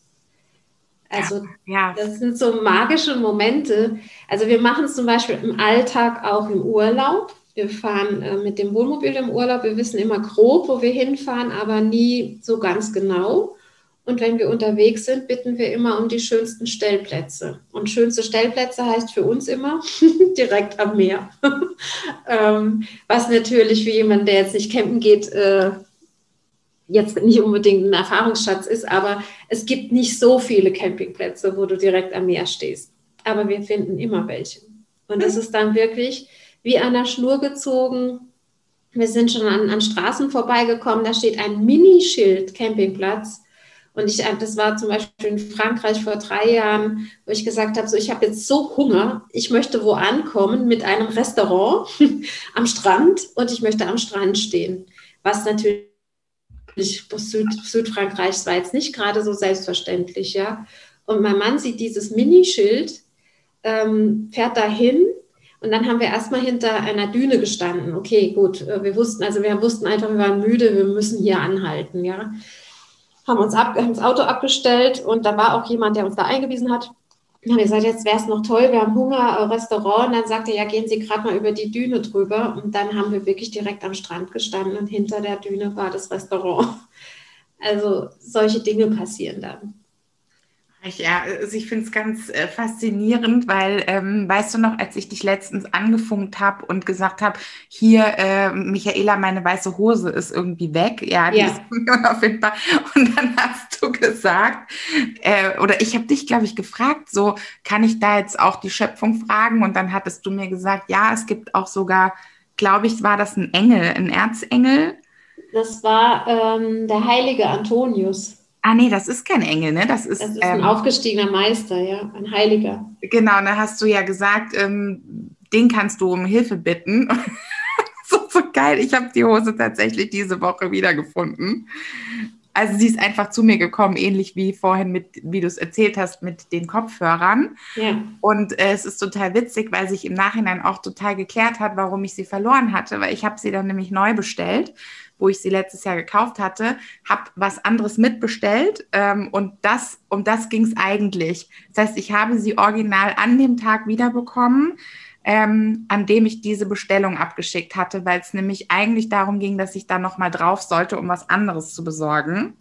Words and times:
Also 1.10 1.44
ja, 1.66 1.90
ja. 1.90 1.96
das 1.98 2.20
sind 2.20 2.38
so 2.38 2.62
magische 2.62 3.16
Momente. 3.16 4.00
Also 4.28 4.48
wir 4.48 4.62
machen 4.62 4.86
es 4.86 4.96
zum 4.96 5.06
Beispiel 5.06 5.40
im 5.42 5.60
Alltag 5.60 6.24
auch 6.24 6.50
im 6.50 6.62
Urlaub. 6.62 7.34
Wir 7.60 7.68
fahren 7.68 8.22
äh, 8.22 8.38
mit 8.38 8.58
dem 8.58 8.74
Wohnmobil 8.74 9.18
im 9.18 9.30
Urlaub. 9.30 9.64
Wir 9.64 9.76
wissen 9.76 9.98
immer 9.98 10.22
grob, 10.22 10.70
wo 10.70 10.82
wir 10.82 10.92
hinfahren, 10.92 11.52
aber 11.52 11.82
nie 11.82 12.40
so 12.42 12.58
ganz 12.58 12.94
genau. 12.94 13.58
Und 14.06 14.22
wenn 14.22 14.40
wir 14.40 14.50
unterwegs 14.50 15.04
sind, 15.04 15.28
bitten 15.28 15.58
wir 15.58 15.74
immer 15.74 16.00
um 16.00 16.08
die 16.08 16.22
schönsten 16.22 16.68
Stellplätze. 16.68 17.60
Und 17.74 17.90
schönste 17.90 18.24
Stellplätze 18.24 18.86
heißt 18.86 19.12
für 19.12 19.24
uns 19.24 19.50
immer 19.50 19.82
direkt 20.38 20.80
am 20.80 20.96
Meer. 20.96 21.32
ähm, 22.30 22.88
was 23.08 23.30
natürlich 23.30 23.84
für 23.84 23.92
jemanden, 23.92 24.26
der 24.26 24.36
jetzt 24.36 24.54
nicht 24.54 24.72
campen 24.72 25.02
geht, 25.02 25.28
äh, 25.34 25.72
jetzt 26.88 27.22
nicht 27.22 27.42
unbedingt 27.42 27.86
ein 27.86 27.94
Erfahrungsschatz 27.94 28.68
ist, 28.68 28.90
aber 28.90 29.22
es 29.50 29.66
gibt 29.66 29.92
nicht 29.92 30.18
so 30.18 30.40
viele 30.40 30.72
Campingplätze, 30.72 31.58
wo 31.58 31.66
du 31.66 31.76
direkt 31.76 32.14
am 32.14 32.28
Meer 32.28 32.46
stehst. 32.46 32.94
Aber 33.26 33.50
wir 33.50 33.62
finden 33.64 34.00
immer 34.00 34.26
welche. 34.30 34.62
Und 35.10 35.22
das 35.22 35.34
mhm. 35.34 35.40
ist 35.42 35.52
dann 35.52 35.76
wirklich 35.76 36.30
wie 36.70 36.78
an 36.78 36.94
der 36.94 37.06
Schnur 37.06 37.42
gezogen. 37.42 38.32
Wir 38.92 39.08
sind 39.08 39.32
schon 39.32 39.48
an, 39.48 39.72
an 39.72 39.82
Straßen 39.82 40.30
vorbeigekommen, 40.30 41.04
da 41.04 41.16
steht 41.16 41.40
ein 41.40 41.66
Minischild 41.66 42.54
Campingplatz 42.54 43.42
und 43.94 44.08
ich, 44.08 44.24
äh, 44.24 44.36
das 44.40 44.56
war 44.56 44.78
zum 44.78 44.90
Beispiel 44.90 45.30
in 45.30 45.40
Frankreich 45.40 46.04
vor 46.04 46.18
drei 46.18 46.52
Jahren, 46.52 47.10
wo 47.26 47.32
ich 47.32 47.44
gesagt 47.44 47.76
habe, 47.76 47.88
so 47.88 47.98
ich 47.98 48.12
habe 48.12 48.28
jetzt 48.28 48.46
so 48.46 48.78
Hunger, 48.78 49.26
ich 49.32 49.50
möchte 49.50 49.84
wo 49.84 49.94
ankommen 49.94 50.68
mit 50.68 50.84
einem 50.84 51.08
Restaurant 51.08 51.90
am 52.54 52.68
Strand 52.68 53.22
und 53.34 53.52
ich 53.52 53.64
möchte 53.64 53.88
am 53.88 53.98
Strand 53.98 54.38
stehen. 54.38 54.86
Was 55.24 55.46
natürlich 55.46 55.88
Süd, 56.78 57.52
Südfrankreichs 57.64 58.46
war 58.46 58.54
jetzt 58.54 58.76
nicht 58.76 58.94
gerade 58.94 59.24
so 59.24 59.34
selbstverständlich, 59.34 60.36
ja. 60.36 60.68
Und 61.08 61.24
mein 61.24 61.40
Mann 61.40 61.58
sieht 61.58 61.80
dieses 61.80 62.12
Minischild, 62.12 63.02
ähm, 63.64 64.30
fährt 64.32 64.56
dahin 64.56 65.08
und 65.62 65.72
dann 65.72 65.88
haben 65.88 66.00
wir 66.00 66.08
erstmal 66.08 66.42
hinter 66.42 66.74
einer 66.74 67.08
Düne 67.08 67.40
gestanden. 67.40 67.96
Okay, 67.96 68.32
gut, 68.32 68.62
äh, 68.62 68.84
wir 68.84 68.96
wussten, 68.96 69.24
also 69.24 69.42
wir 69.44 69.62
wussten 69.62 69.88
einfach, 69.88 70.10
wir 70.10 70.18
waren 70.18 70.42
müde, 70.42 70.76
wir 70.76 70.86
müssen 70.86 71.22
hier 71.22 71.40
anhalten, 71.40 72.06
ja 72.06 72.32
haben 73.30 73.40
uns 73.40 73.54
ab, 73.54 73.76
haben 73.76 73.94
das 73.94 74.04
Auto 74.04 74.24
abgestellt 74.24 75.06
und 75.06 75.26
da 75.26 75.38
war 75.38 75.54
auch 75.54 75.70
jemand, 75.70 75.96
der 75.96 76.06
uns 76.06 76.16
da 76.16 76.24
eingewiesen 76.24 76.72
hat. 76.72 76.92
Dann 77.42 77.52
haben 77.52 77.58
wir 77.58 77.64
gesagt, 77.64 77.84
jetzt 77.84 78.06
wäre 78.06 78.18
es 78.18 78.28
noch 78.28 78.42
toll, 78.42 78.70
wir 78.72 78.82
haben 78.82 78.96
Hunger, 78.96 79.18
äh, 79.18 79.44
Restaurant. 79.44 80.08
Und 80.08 80.14
dann 80.14 80.28
sagte 80.28 80.52
er, 80.52 80.64
ja, 80.64 80.70
gehen 80.70 80.90
Sie 80.90 81.00
gerade 81.00 81.24
mal 81.24 81.36
über 81.38 81.54
die 81.54 81.72
Düne 81.72 82.02
drüber. 82.02 82.60
Und 82.62 82.76
dann 82.76 82.98
haben 82.98 83.14
wir 83.14 83.26
wirklich 83.26 83.52
direkt 83.52 83.86
am 83.86 83.94
Strand 83.94 84.32
gestanden 84.32 84.76
und 84.78 84.88
hinter 84.88 85.22
der 85.22 85.38
Düne 85.38 85.74
war 85.76 85.90
das 85.90 86.12
Restaurant. 86.12 86.68
Also 87.62 88.08
solche 88.22 88.62
Dinge 88.62 88.88
passieren 88.88 89.42
dann. 89.42 89.79
Ja, 90.82 91.24
also 91.24 91.58
ich 91.58 91.68
finde 91.68 91.86
es 91.86 91.92
ganz 91.92 92.30
äh, 92.30 92.48
faszinierend, 92.48 93.50
weil, 93.50 93.84
ähm, 93.88 94.30
weißt 94.30 94.54
du 94.54 94.60
noch, 94.60 94.78
als 94.80 94.96
ich 94.96 95.10
dich 95.10 95.24
letztens 95.24 95.66
angefunkt 95.74 96.40
habe 96.40 96.66
und 96.68 96.86
gesagt 96.86 97.22
habe, 97.22 97.38
hier, 97.68 98.06
äh, 98.18 98.54
Michaela, 98.54 99.18
meine 99.18 99.44
weiße 99.44 99.78
Hose 99.78 100.10
ist 100.10 100.32
irgendwie 100.32 100.74
weg, 100.74 101.02
ja, 101.06 101.32
die 101.32 101.40
ja. 101.40 101.48
ist 101.48 101.62
unauffindbar. 101.70 102.54
Und 102.96 103.18
dann 103.18 103.36
hast 103.36 103.82
du 103.82 103.92
gesagt, 103.92 104.72
äh, 105.22 105.60
oder 105.60 105.82
ich 105.82 105.96
habe 105.96 106.06
dich, 106.06 106.28
glaube 106.28 106.46
ich, 106.46 106.56
gefragt, 106.56 107.10
so, 107.12 107.36
kann 107.66 107.84
ich 107.84 108.00
da 108.00 108.18
jetzt 108.18 108.40
auch 108.40 108.62
die 108.62 108.70
Schöpfung 108.70 109.26
fragen? 109.26 109.64
Und 109.64 109.76
dann 109.76 109.92
hattest 109.92 110.26
du 110.26 110.32
mir 110.32 110.48
gesagt, 110.48 110.90
ja, 110.90 111.12
es 111.14 111.26
gibt 111.26 111.56
auch 111.56 111.68
sogar, 111.68 112.14
glaube 112.56 112.88
ich, 112.88 113.04
war 113.04 113.18
das 113.18 113.36
ein 113.36 113.54
Engel, 113.54 113.82
ein 113.82 114.10
Erzengel? 114.10 114.98
Das 115.52 115.84
war 115.84 116.26
ähm, 116.28 116.88
der 116.88 117.04
heilige 117.04 117.48
Antonius. 117.48 118.39
Ah, 118.62 118.74
nee, 118.74 118.90
das 118.90 119.08
ist 119.08 119.26
kein 119.26 119.42
Engel, 119.42 119.72
ne? 119.72 119.86
Das 119.88 120.06
ist, 120.06 120.22
das 120.22 120.32
ist 120.32 120.44
ein 120.44 120.60
ähm, 120.60 120.66
aufgestiegener 120.66 121.32
Meister, 121.32 121.80
ja, 121.80 122.12
ein 122.14 122.30
Heiliger. 122.30 122.86
Genau, 123.02 123.42
da 123.42 123.56
hast 123.56 123.82
du 123.82 123.86
ja 123.86 124.02
gesagt, 124.02 124.54
ähm, 124.56 125.36
den 125.54 125.70
kannst 125.70 126.02
du 126.02 126.12
um 126.12 126.26
Hilfe 126.26 126.58
bitten. 126.58 127.08
so, 128.06 128.20
so 128.30 128.42
geil. 128.52 128.80
Ich 128.80 128.94
habe 128.94 129.10
die 129.16 129.24
Hose 129.24 129.56
tatsächlich 129.56 130.10
diese 130.10 130.42
Woche 130.42 130.72
wiedergefunden. 130.72 131.70
Also 132.60 132.78
sie 132.78 132.88
ist 132.88 133.00
einfach 133.00 133.30
zu 133.30 133.42
mir 133.42 133.58
gekommen, 133.58 133.96
ähnlich 133.96 134.36
wie 134.36 134.52
vorhin 134.52 134.92
mit, 134.92 135.22
wie 135.24 135.40
du 135.40 135.48
es 135.48 135.58
erzählt 135.58 135.96
hast, 135.96 136.22
mit 136.22 136.52
den 136.52 136.68
Kopfhörern. 136.68 137.56
Ja. 137.76 138.02
Und 138.20 138.60
äh, 138.60 138.74
es 138.74 138.86
ist 138.86 138.98
total 138.98 139.34
witzig, 139.34 139.72
weil 139.72 139.88
sich 139.88 140.04
im 140.04 140.14
Nachhinein 140.14 140.62
auch 140.62 140.82
total 140.82 141.16
geklärt 141.16 141.62
hat, 141.62 141.78
warum 141.78 142.04
ich 142.04 142.16
sie 142.16 142.26
verloren 142.26 142.74
hatte, 142.74 143.00
weil 143.00 143.14
ich 143.14 143.24
habe 143.24 143.40
sie 143.40 143.52
dann 143.52 143.68
nämlich 143.68 143.92
neu 143.92 144.14
bestellt 144.14 144.74
wo 145.22 145.28
ich 145.28 145.40
sie 145.40 145.50
letztes 145.50 145.84
Jahr 145.84 145.98
gekauft 145.98 146.40
hatte, 146.40 146.78
habe 147.04 147.24
was 147.36 147.64
anderes 147.66 147.98
mitbestellt 147.98 148.88
ähm, 148.94 149.28
und 149.34 149.52
das, 149.62 150.00
um 150.08 150.24
das 150.24 150.48
ging 150.48 150.64
es 150.64 150.78
eigentlich. 150.78 151.50
Das 151.74 151.90
heißt, 151.90 151.98
ich 151.98 152.14
habe 152.14 152.40
sie 152.40 152.58
original 152.58 153.14
an 153.18 153.38
dem 153.38 153.58
Tag 153.58 153.86
wiederbekommen, 153.86 154.78
ähm, 155.24 155.86
an 155.90 156.06
dem 156.06 156.26
ich 156.26 156.42
diese 156.42 156.66
Bestellung 156.66 157.18
abgeschickt 157.18 157.76
hatte, 157.76 158.06
weil 158.06 158.20
es 158.20 158.34
nämlich 158.34 158.72
eigentlich 158.72 159.10
darum 159.10 159.40
ging, 159.40 159.58
dass 159.58 159.76
ich 159.76 159.88
da 159.88 160.00
nochmal 160.00 160.32
drauf 160.32 160.62
sollte, 160.62 160.98
um 160.98 161.08
was 161.08 161.30
anderes 161.30 161.74
zu 161.74 161.84
besorgen. 161.84 162.54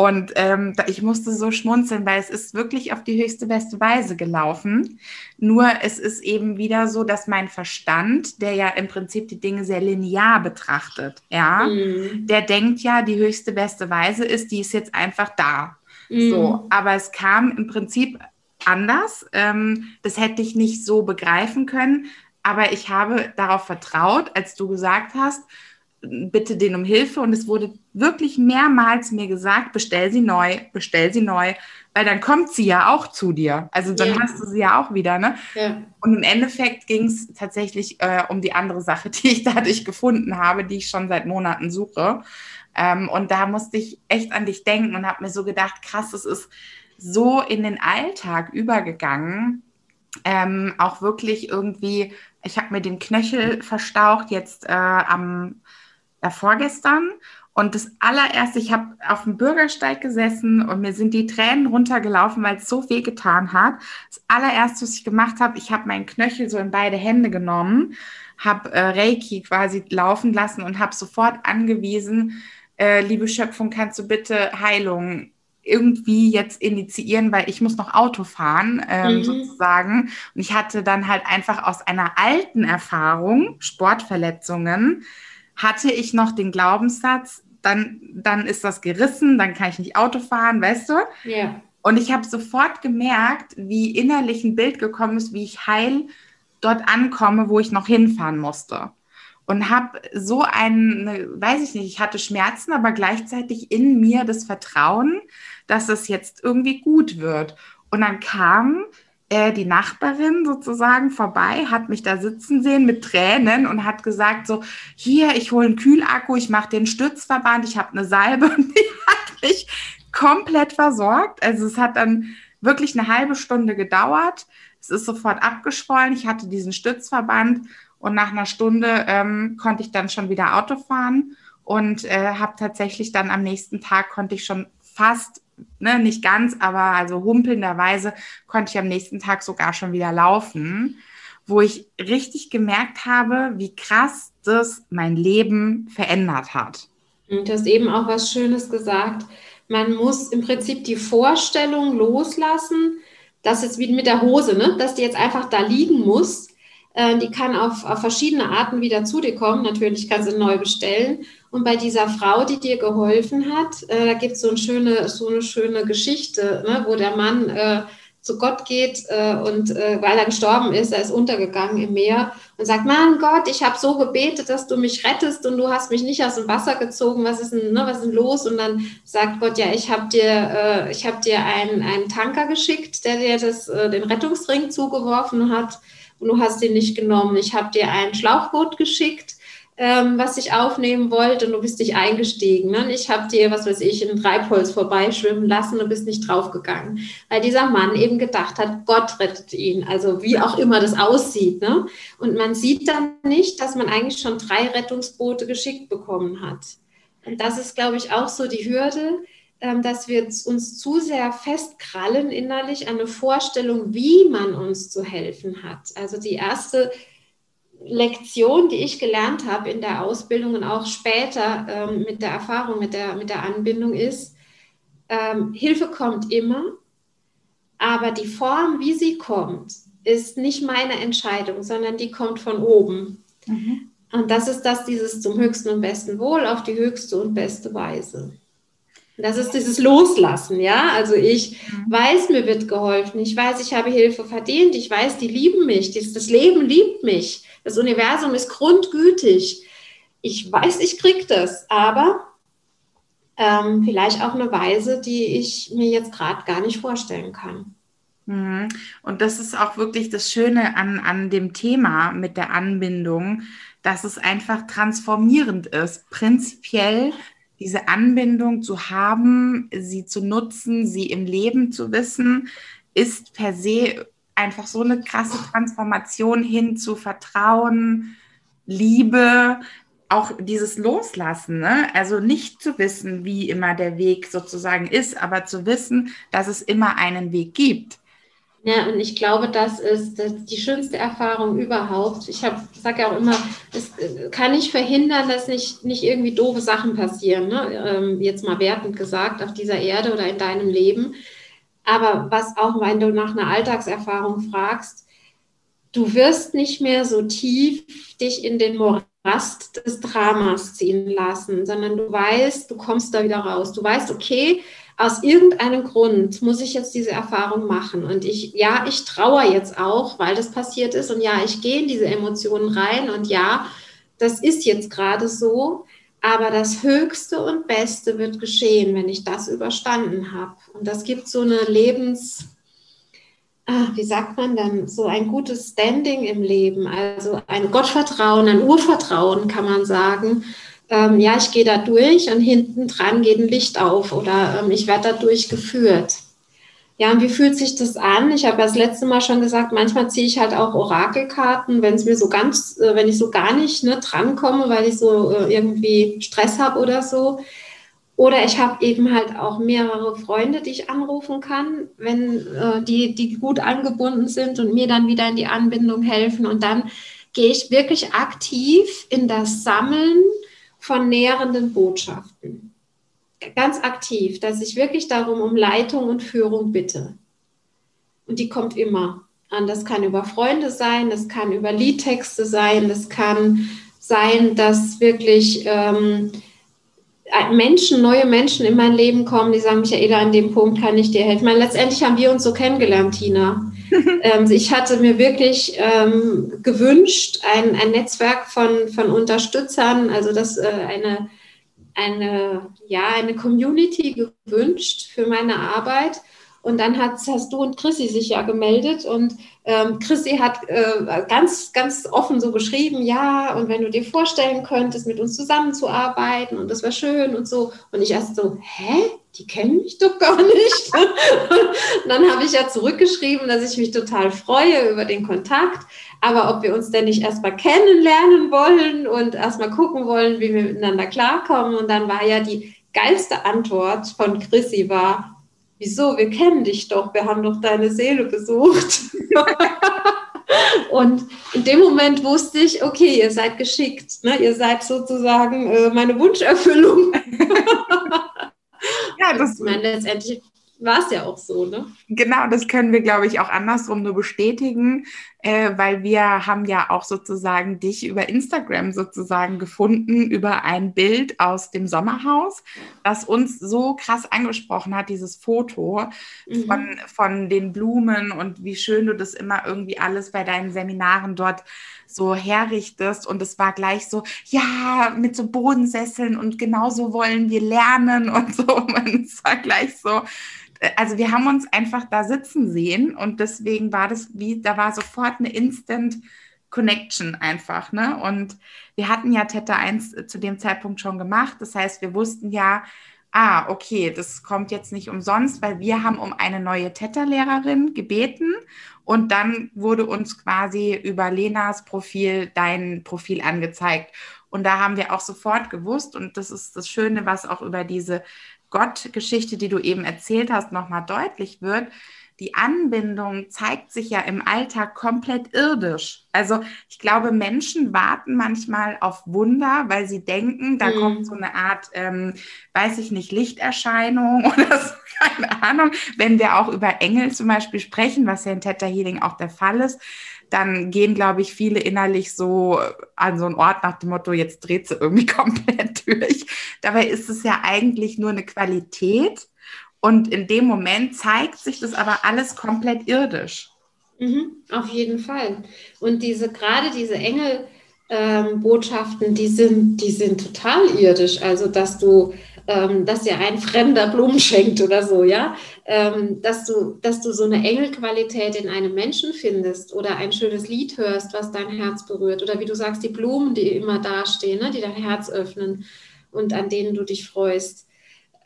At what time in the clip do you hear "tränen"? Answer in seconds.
61.26-61.66, 113.04-113.66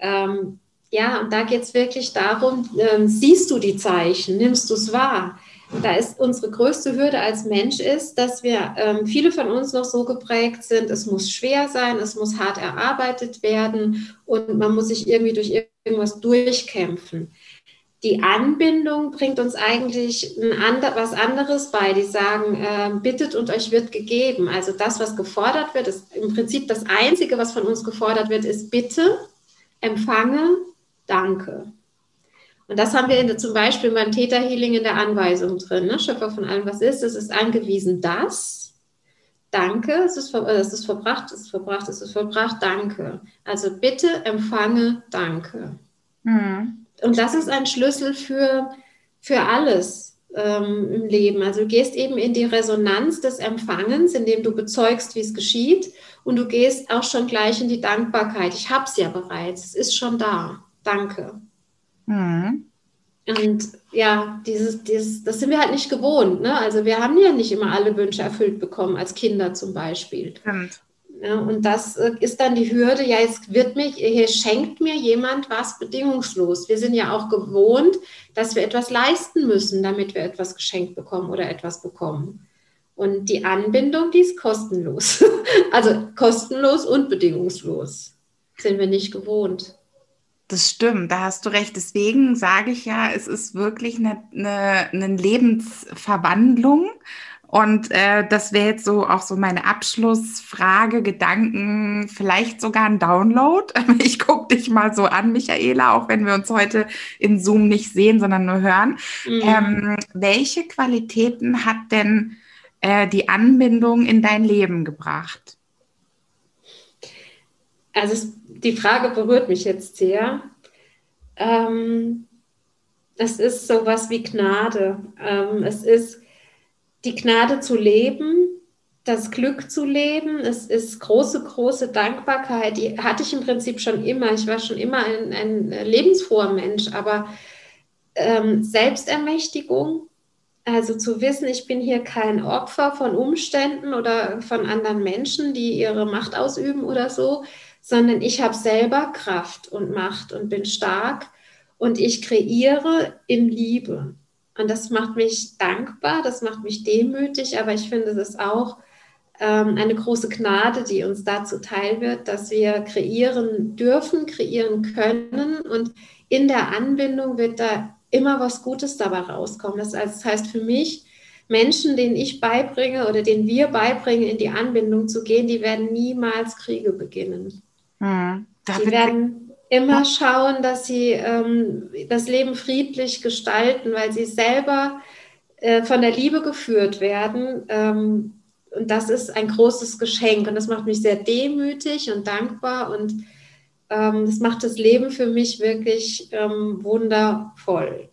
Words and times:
Ähm, 0.01 0.59
ja, 0.91 1.21
und 1.21 1.33
da 1.33 1.43
geht 1.43 1.63
es 1.63 1.75
wirklich 1.75 2.13
darum, 2.13 2.69
ähm, 2.79 3.09
siehst 3.09 3.51
du 3.51 3.59
die 3.59 3.77
Zeichen, 3.77 4.37
nimmst 4.37 4.71
du 4.71 4.75
es 4.75 4.93
wahr? 4.93 5.39
da 5.83 5.95
ist 5.95 6.21
unsere 6.21 6.51
größte 6.51 6.95
Hürde 6.95 7.19
als 7.21 7.45
Mensch 7.45 7.81
ist, 7.81 8.17
dass 8.17 8.43
wir 8.43 8.75
ähm, 8.77 9.07
viele 9.07 9.33
von 9.33 9.51
uns 9.51 9.73
noch 9.73 9.85
so 9.85 10.05
geprägt 10.05 10.63
sind, 10.63 10.91
es 10.91 11.07
muss 11.07 11.31
schwer 11.31 11.69
sein, 11.69 11.97
es 11.99 12.15
muss 12.15 12.39
hart 12.39 12.59
erarbeitet 12.59 13.43
werden 13.43 14.15
und 14.27 14.57
man 14.59 14.75
muss 14.75 14.89
sich 14.89 15.09
irgendwie 15.09 15.33
durch 15.33 15.51
irgendwas 15.85 16.21
durchkämpfen. 16.21 17.33
Die 18.03 18.23
Anbindung 18.23 19.13
bringt 19.13 19.41
uns 19.41 19.55
eigentlich 19.55 20.39
ander, 20.63 20.95
was 20.95 21.15
anderes 21.15 21.71
bei. 21.71 21.95
Die 21.95 22.03
sagen, 22.03 22.55
äh, 22.55 22.91
bittet 23.03 23.35
und 23.35 23.49
euch 23.49 23.71
wird 23.71 23.93
gegeben. 23.93 24.47
Also 24.47 24.73
das, 24.73 25.01
was 25.01 25.17
gefordert 25.17 25.75
wird, 25.75 25.89
ist 25.89 26.15
im 26.15 26.35
Prinzip 26.35 26.69
das 26.69 26.85
Einzige, 26.87 27.39
was 27.39 27.53
von 27.53 27.63
uns 27.63 27.83
gefordert 27.83 28.29
wird, 28.29 28.45
ist 28.45 28.71
bitte, 28.71 29.19
empfange, 29.81 30.51
danke. 31.07 31.73
Und 32.67 32.79
das 32.79 32.95
haben 32.95 33.09
wir 33.09 33.19
in, 33.19 33.39
zum 33.39 33.53
Beispiel 33.53 33.91
beim 33.91 34.11
Theta 34.11 34.37
Healing 34.37 34.75
in 34.75 34.85
der 34.85 34.97
Anweisung 34.97 35.59
drin. 35.59 35.87
Ne? 35.87 35.99
Schöpfer 35.99 36.31
von 36.31 36.45
allem, 36.45 36.67
was 36.67 36.81
ist, 36.81 37.03
es 37.03 37.15
ist 37.15 37.33
angewiesen, 37.33 38.01
dass. 38.01 38.75
Danke, 39.51 39.93
es 40.05 40.17
ist, 40.17 40.35
es 40.35 40.73
ist 40.73 40.85
verbracht, 40.85 41.31
es 41.31 41.43
ist 41.43 41.51
verbracht, 41.51 41.89
es 41.89 42.03
ist 42.03 42.13
verbracht, 42.13 42.57
danke. 42.61 43.21
Also 43.45 43.71
bitte 43.79 44.09
empfange, 44.25 45.05
danke. 45.11 45.79
Mhm. 46.25 46.87
Und 47.03 47.19
das 47.19 47.35
ist 47.35 47.49
ein 47.49 47.67
Schlüssel 47.67 48.15
für, 48.15 48.71
für 49.21 49.41
alles 49.41 50.19
ähm, 50.35 50.93
im 50.93 51.07
Leben. 51.07 51.43
Also 51.43 51.61
du 51.61 51.67
gehst 51.67 51.95
eben 51.95 52.19
in 52.19 52.35
die 52.35 52.47
Resonanz 52.47 53.21
des 53.21 53.39
Empfangens, 53.39 54.15
indem 54.15 54.43
du 54.43 54.53
bezeugst, 54.53 55.15
wie 55.15 55.21
es 55.21 55.35
geschieht. 55.35 55.93
Und 56.25 56.37
du 56.37 56.49
gehst 56.49 56.91
auch 56.91 57.05
schon 57.05 57.29
gleich 57.29 57.61
in 57.61 57.69
die 57.69 57.81
Dankbarkeit. 57.81 58.55
Ich 58.55 58.71
habe 58.71 58.87
es 58.87 58.97
ja 58.97 59.09
bereits, 59.09 59.67
es 59.67 59.75
ist 59.75 59.97
schon 59.97 60.19
da. 60.19 60.65
Danke. 60.85 61.41
Mhm. 62.07 62.67
Und 63.27 63.69
ja, 63.93 64.43
dieses, 64.47 64.85
dieses, 64.85 65.25
das 65.25 65.41
sind 65.41 65.51
wir 65.51 65.59
halt 65.59 65.73
nicht 65.73 65.89
gewohnt. 65.89 66.43
Ne? 66.43 66.59
Also 66.59 66.85
wir 66.85 66.99
haben 66.99 67.19
ja 67.19 67.33
nicht 67.33 67.51
immer 67.53 67.73
alle 67.73 67.97
Wünsche 67.97 68.23
erfüllt 68.23 68.61
bekommen, 68.61 68.97
als 68.97 69.15
Kinder 69.15 69.55
zum 69.55 69.73
Beispiel. 69.73 70.35
Stimmt. 70.41 70.81
Ja, 71.23 71.39
und 71.39 71.63
das 71.63 71.97
äh, 71.97 72.13
ist 72.21 72.39
dann 72.41 72.55
die 72.55 72.71
Hürde, 72.71 73.03
ja, 73.03 73.19
jetzt 73.21 73.53
wird 73.55 73.77
mir, 73.77 73.87
hier 73.87 74.29
schenkt 74.29 74.81
mir 74.81 74.95
jemand 74.95 75.49
was 75.49 75.79
bedingungslos. 75.79 76.69
Wir 76.69 76.77
sind 76.77 76.93
ja 76.93 77.17
auch 77.17 77.31
gewohnt, 77.31 77.97
dass 78.35 78.55
wir 78.55 78.63
etwas 78.63 78.91
leisten 78.91 79.47
müssen, 79.47 79.83
damit 79.83 80.15
wir 80.15 80.23
etwas 80.23 80.55
geschenkt 80.55 80.97
bekommen 80.97 81.31
oder 81.31 81.49
etwas 81.49 81.81
bekommen. 81.81 82.47
Und 82.95 83.31
die 83.31 83.45
Anbindung, 83.45 84.11
die 84.11 84.21
ist 84.21 84.39
kostenlos. 84.39 85.25
also 85.73 86.09
kostenlos 86.15 86.85
und 86.85 87.09
bedingungslos. 87.09 88.17
Sind 88.59 88.79
wir 88.79 88.87
nicht 88.87 89.11
gewohnt. 89.11 89.77
Das 90.55 90.71
stimmt, 90.71 91.11
da 91.11 91.19
hast 91.23 91.45
du 91.47 91.51
recht. 91.51 91.75
Deswegen 91.75 92.37
sage 92.37 92.71
ich 92.71 92.85
ja, 92.85 93.11
es 93.11 93.27
ist 93.27 93.57
wirklich 93.57 93.99
eine, 93.99 94.23
eine, 94.33 94.89
eine 94.93 95.17
Lebensverwandlung. 95.17 96.91
Und 97.49 97.91
äh, 97.91 98.25
das 98.29 98.53
wäre 98.53 98.69
jetzt 98.69 98.85
so 98.85 99.05
auch 99.05 99.23
so 99.23 99.35
meine 99.35 99.65
Abschlussfrage, 99.65 101.03
Gedanken, 101.03 102.07
vielleicht 102.07 102.61
sogar 102.61 102.85
ein 102.85 103.01
Download. 103.01 103.67
Ich 103.99 104.21
gucke 104.21 104.55
dich 104.55 104.71
mal 104.71 104.95
so 104.95 105.07
an, 105.07 105.33
Michaela, 105.33 105.95
auch 105.95 106.09
wenn 106.09 106.25
wir 106.25 106.35
uns 106.35 106.49
heute 106.51 106.87
in 107.19 107.41
Zoom 107.41 107.67
nicht 107.67 107.93
sehen, 107.93 108.21
sondern 108.21 108.45
nur 108.47 108.61
hören. 108.61 108.99
Mhm. 109.27 109.43
Ähm, 109.43 109.97
welche 110.13 110.69
Qualitäten 110.69 111.65
hat 111.65 111.91
denn 111.91 112.37
äh, 112.81 113.09
die 113.09 113.29
Anbindung 113.29 114.07
in 114.07 114.23
dein 114.23 114.45
Leben 114.45 114.85
gebracht? 114.85 115.59
also 117.95 118.13
es, 118.13 118.33
die 118.59 118.77
Frage 118.77 119.15
berührt 119.15 119.49
mich 119.49 119.65
jetzt 119.65 119.97
sehr. 119.97 120.43
Ähm, 121.37 122.29
es 123.17 123.39
ist 123.39 123.67
sowas 123.67 124.11
wie 124.11 124.23
Gnade. 124.23 124.99
Ähm, 125.21 125.63
es 125.63 125.85
ist 125.85 126.23
die 127.05 127.15
Gnade 127.15 127.61
zu 127.61 127.77
leben, 127.77 128.49
das 129.05 129.31
Glück 129.31 129.71
zu 129.71 129.85
leben. 129.85 130.39
Es 130.39 130.67
ist 130.67 130.99
große, 131.01 131.45
große 131.45 131.89
Dankbarkeit. 131.89 132.77
Die 132.77 132.99
hatte 132.99 133.23
ich 133.23 133.33
im 133.33 133.45
Prinzip 133.45 133.81
schon 133.81 134.05
immer. 134.05 134.33
Ich 134.33 134.47
war 134.47 134.59
schon 134.59 134.79
immer 134.79 135.05
ein, 135.05 135.33
ein 135.33 135.69
lebensfroher 135.71 136.53
Mensch, 136.53 136.93
aber 136.93 137.29
ähm, 138.15 138.63
Selbstermächtigung, 138.63 140.09
also 140.65 140.97
zu 140.97 141.21
wissen, 141.21 141.47
ich 141.47 141.67
bin 141.67 141.81
hier 141.81 142.03
kein 142.03 142.43
Opfer 142.43 142.93
von 142.93 143.15
Umständen 143.15 143.93
oder 143.93 144.41
von 144.41 144.67
anderen 144.67 145.03
Menschen, 145.03 145.53
die 145.53 145.79
ihre 145.79 146.07
Macht 146.07 146.37
ausüben 146.37 146.85
oder 146.85 147.11
so, 147.11 147.45
sondern 147.87 148.23
ich 148.23 148.41
habe 148.41 148.55
selber 148.55 149.13
Kraft 149.13 149.71
und 149.71 149.91
Macht 149.91 150.33
und 150.33 150.49
bin 150.49 150.65
stark 150.65 151.27
und 151.77 152.01
ich 152.01 152.23
kreiere 152.23 153.21
in 153.27 153.51
Liebe. 153.51 154.15
Und 154.57 154.71
das 154.71 154.89
macht 154.89 155.17
mich 155.17 155.59
dankbar, 155.59 156.23
das 156.23 156.41
macht 156.41 156.65
mich 156.65 156.83
demütig, 156.83 157.59
aber 157.59 157.75
ich 157.75 157.91
finde 157.91 158.13
es 158.13 158.39
auch 158.39 158.79
ähm, 159.39 159.77
eine 159.77 159.95
große 159.95 160.31
Gnade, 160.31 160.83
die 160.85 161.05
uns 161.05 161.25
dazu 161.25 161.59
teil 161.59 162.01
wird, 162.01 162.27
dass 162.27 162.51
wir 162.51 162.81
kreieren 162.81 163.77
dürfen, 163.77 164.25
kreieren 164.25 164.95
können 164.95 165.61
und 165.61 165.93
in 166.31 166.49
der 166.49 166.75
Anbindung 166.75 167.37
wird 167.37 167.61
da 167.61 167.99
immer 168.09 168.41
was 168.41 168.63
Gutes 168.63 168.97
dabei 168.97 169.21
rauskommen. 169.21 169.77
Das 169.77 170.25
heißt 170.25 170.47
für 170.47 170.63
mich, 170.63 171.05
Menschen, 171.49 171.99
denen 171.99 172.17
ich 172.17 172.41
beibringe 172.41 173.07
oder 173.07 173.21
denen 173.21 173.47
wir 173.47 173.67
beibringen, 173.67 174.27
in 174.27 174.39
die 174.39 174.49
Anbindung 174.49 175.07
zu 175.07 175.23
gehen, 175.23 175.47
die 175.47 175.61
werden 175.61 175.93
niemals 175.93 176.57
Kriege 176.57 176.95
beginnen. 176.95 177.63
Hm. 178.01 178.47
Die 178.67 178.91
werden 178.91 179.53
immer 179.71 180.05
schauen, 180.05 180.63
dass 180.63 180.87
sie 180.87 181.11
ähm, 181.11 181.91
das 182.09 182.29
Leben 182.29 182.55
friedlich 182.55 183.23
gestalten, 183.23 183.93
weil 183.93 184.13
sie 184.13 184.25
selber 184.25 185.01
äh, 185.57 185.83
von 185.83 186.01
der 186.01 186.13
Liebe 186.13 186.43
geführt 186.43 187.01
werden. 187.01 187.65
Ähm, 187.69 188.35
und 188.71 188.91
das 188.91 189.11
ist 189.11 189.37
ein 189.37 189.49
großes 189.49 189.99
Geschenk 189.99 190.49
und 190.49 190.55
das 190.55 190.67
macht 190.67 190.85
mich 190.85 191.01
sehr 191.01 191.17
demütig 191.17 192.13
und 192.13 192.27
dankbar 192.27 192.91
und 192.91 193.25
ähm, 193.91 194.27
das 194.27 194.41
macht 194.41 194.65
das 194.65 194.79
Leben 194.79 195.11
für 195.11 195.27
mich 195.27 195.61
wirklich 195.61 196.29
ähm, 196.33 196.83
wundervoll. 196.83 198.09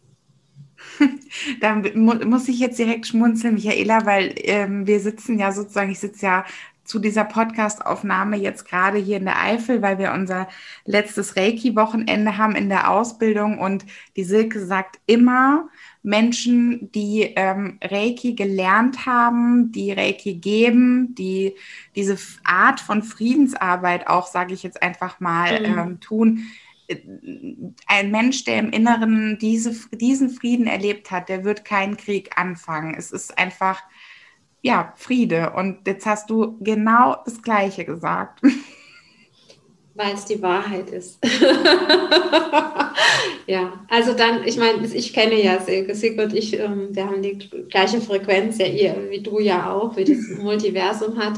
Da 1.61 1.75
muss 1.75 2.47
ich 2.49 2.59
jetzt 2.59 2.77
direkt 2.77 3.07
schmunzeln, 3.07 3.53
Michaela, 3.53 4.05
weil 4.05 4.34
ähm, 4.38 4.86
wir 4.86 4.99
sitzen 4.99 5.39
ja 5.39 5.51
sozusagen, 5.51 5.91
ich 5.91 5.99
sitze 5.99 6.25
ja 6.25 6.45
zu 6.84 6.99
dieser 6.99 7.23
Podcast-Aufnahme 7.23 8.38
jetzt 8.38 8.67
gerade 8.67 8.97
hier 8.97 9.17
in 9.17 9.25
der 9.25 9.41
Eifel, 9.41 9.82
weil 9.82 9.97
wir 9.97 10.11
unser 10.13 10.47
letztes 10.86 11.36
Reiki-Wochenende 11.38 12.38
haben 12.38 12.55
in 12.55 12.69
der 12.69 12.89
Ausbildung 12.91 13.59
und 13.59 13.86
die 14.15 14.23
Silke 14.23 14.65
sagt 14.65 14.99
immer, 15.05 15.69
Menschen, 16.03 16.91
die 16.91 17.34
ähm, 17.36 17.77
Reiki 17.82 18.34
gelernt 18.34 19.05
haben, 19.05 19.71
die 19.71 19.91
Reiki 19.91 20.36
geben, 20.36 21.13
die 21.13 21.55
diese 21.95 22.17
Art 22.43 22.79
von 22.79 23.03
Friedensarbeit 23.03 24.07
auch, 24.07 24.27
sage 24.27 24.53
ich 24.53 24.63
jetzt 24.63 24.82
einfach 24.82 25.19
mal, 25.19 25.59
mhm. 25.59 25.77
ähm, 25.77 25.99
tun. 25.99 26.45
Äh, 26.88 26.97
ein 27.86 28.09
Mensch, 28.09 28.43
der 28.45 28.59
im 28.59 28.71
Inneren 28.71 29.38
diese, 29.39 29.75
diesen 29.95 30.29
Frieden 30.29 30.65
erlebt 30.65 31.11
hat, 31.11 31.29
der 31.29 31.43
wird 31.43 31.65
keinen 31.65 31.97
Krieg 31.97 32.32
anfangen. 32.36 32.95
Es 32.95 33.11
ist 33.11 33.38
einfach, 33.38 33.84
ja, 34.62 34.93
Friede. 34.95 35.51
Und 35.55 35.88
jetzt 35.88 36.05
hast 36.05 36.30
du 36.30 36.57
genau 36.59 37.18
das 37.26 37.41
Gleiche 37.41 37.86
gesagt. 37.86 38.41
Weil 39.93 40.14
es 40.14 40.26
die 40.26 40.41
Wahrheit 40.41 40.89
ist. 40.89 41.20
ja, 43.45 43.74
also 43.89 44.14
dann, 44.14 44.45
ich 44.45 44.57
meine, 44.57 44.86
ich 44.86 45.14
kenne 45.14 45.43
ja 45.43 45.59
Silke, 45.59 46.24
und 46.24 46.34
ich, 46.34 46.57
ähm, 46.57 46.88
wir 46.91 47.05
haben 47.05 47.22
die 47.22 47.38
gleiche 47.70 47.99
Frequenz, 47.99 48.57
ja, 48.57 48.68
ihr, 48.68 49.09
wie 49.09 49.22
du 49.22 49.39
ja 49.39 49.70
auch, 49.70 49.97
wie 49.97 50.05
das 50.05 50.39
Multiversum 50.41 51.18
hat. 51.18 51.34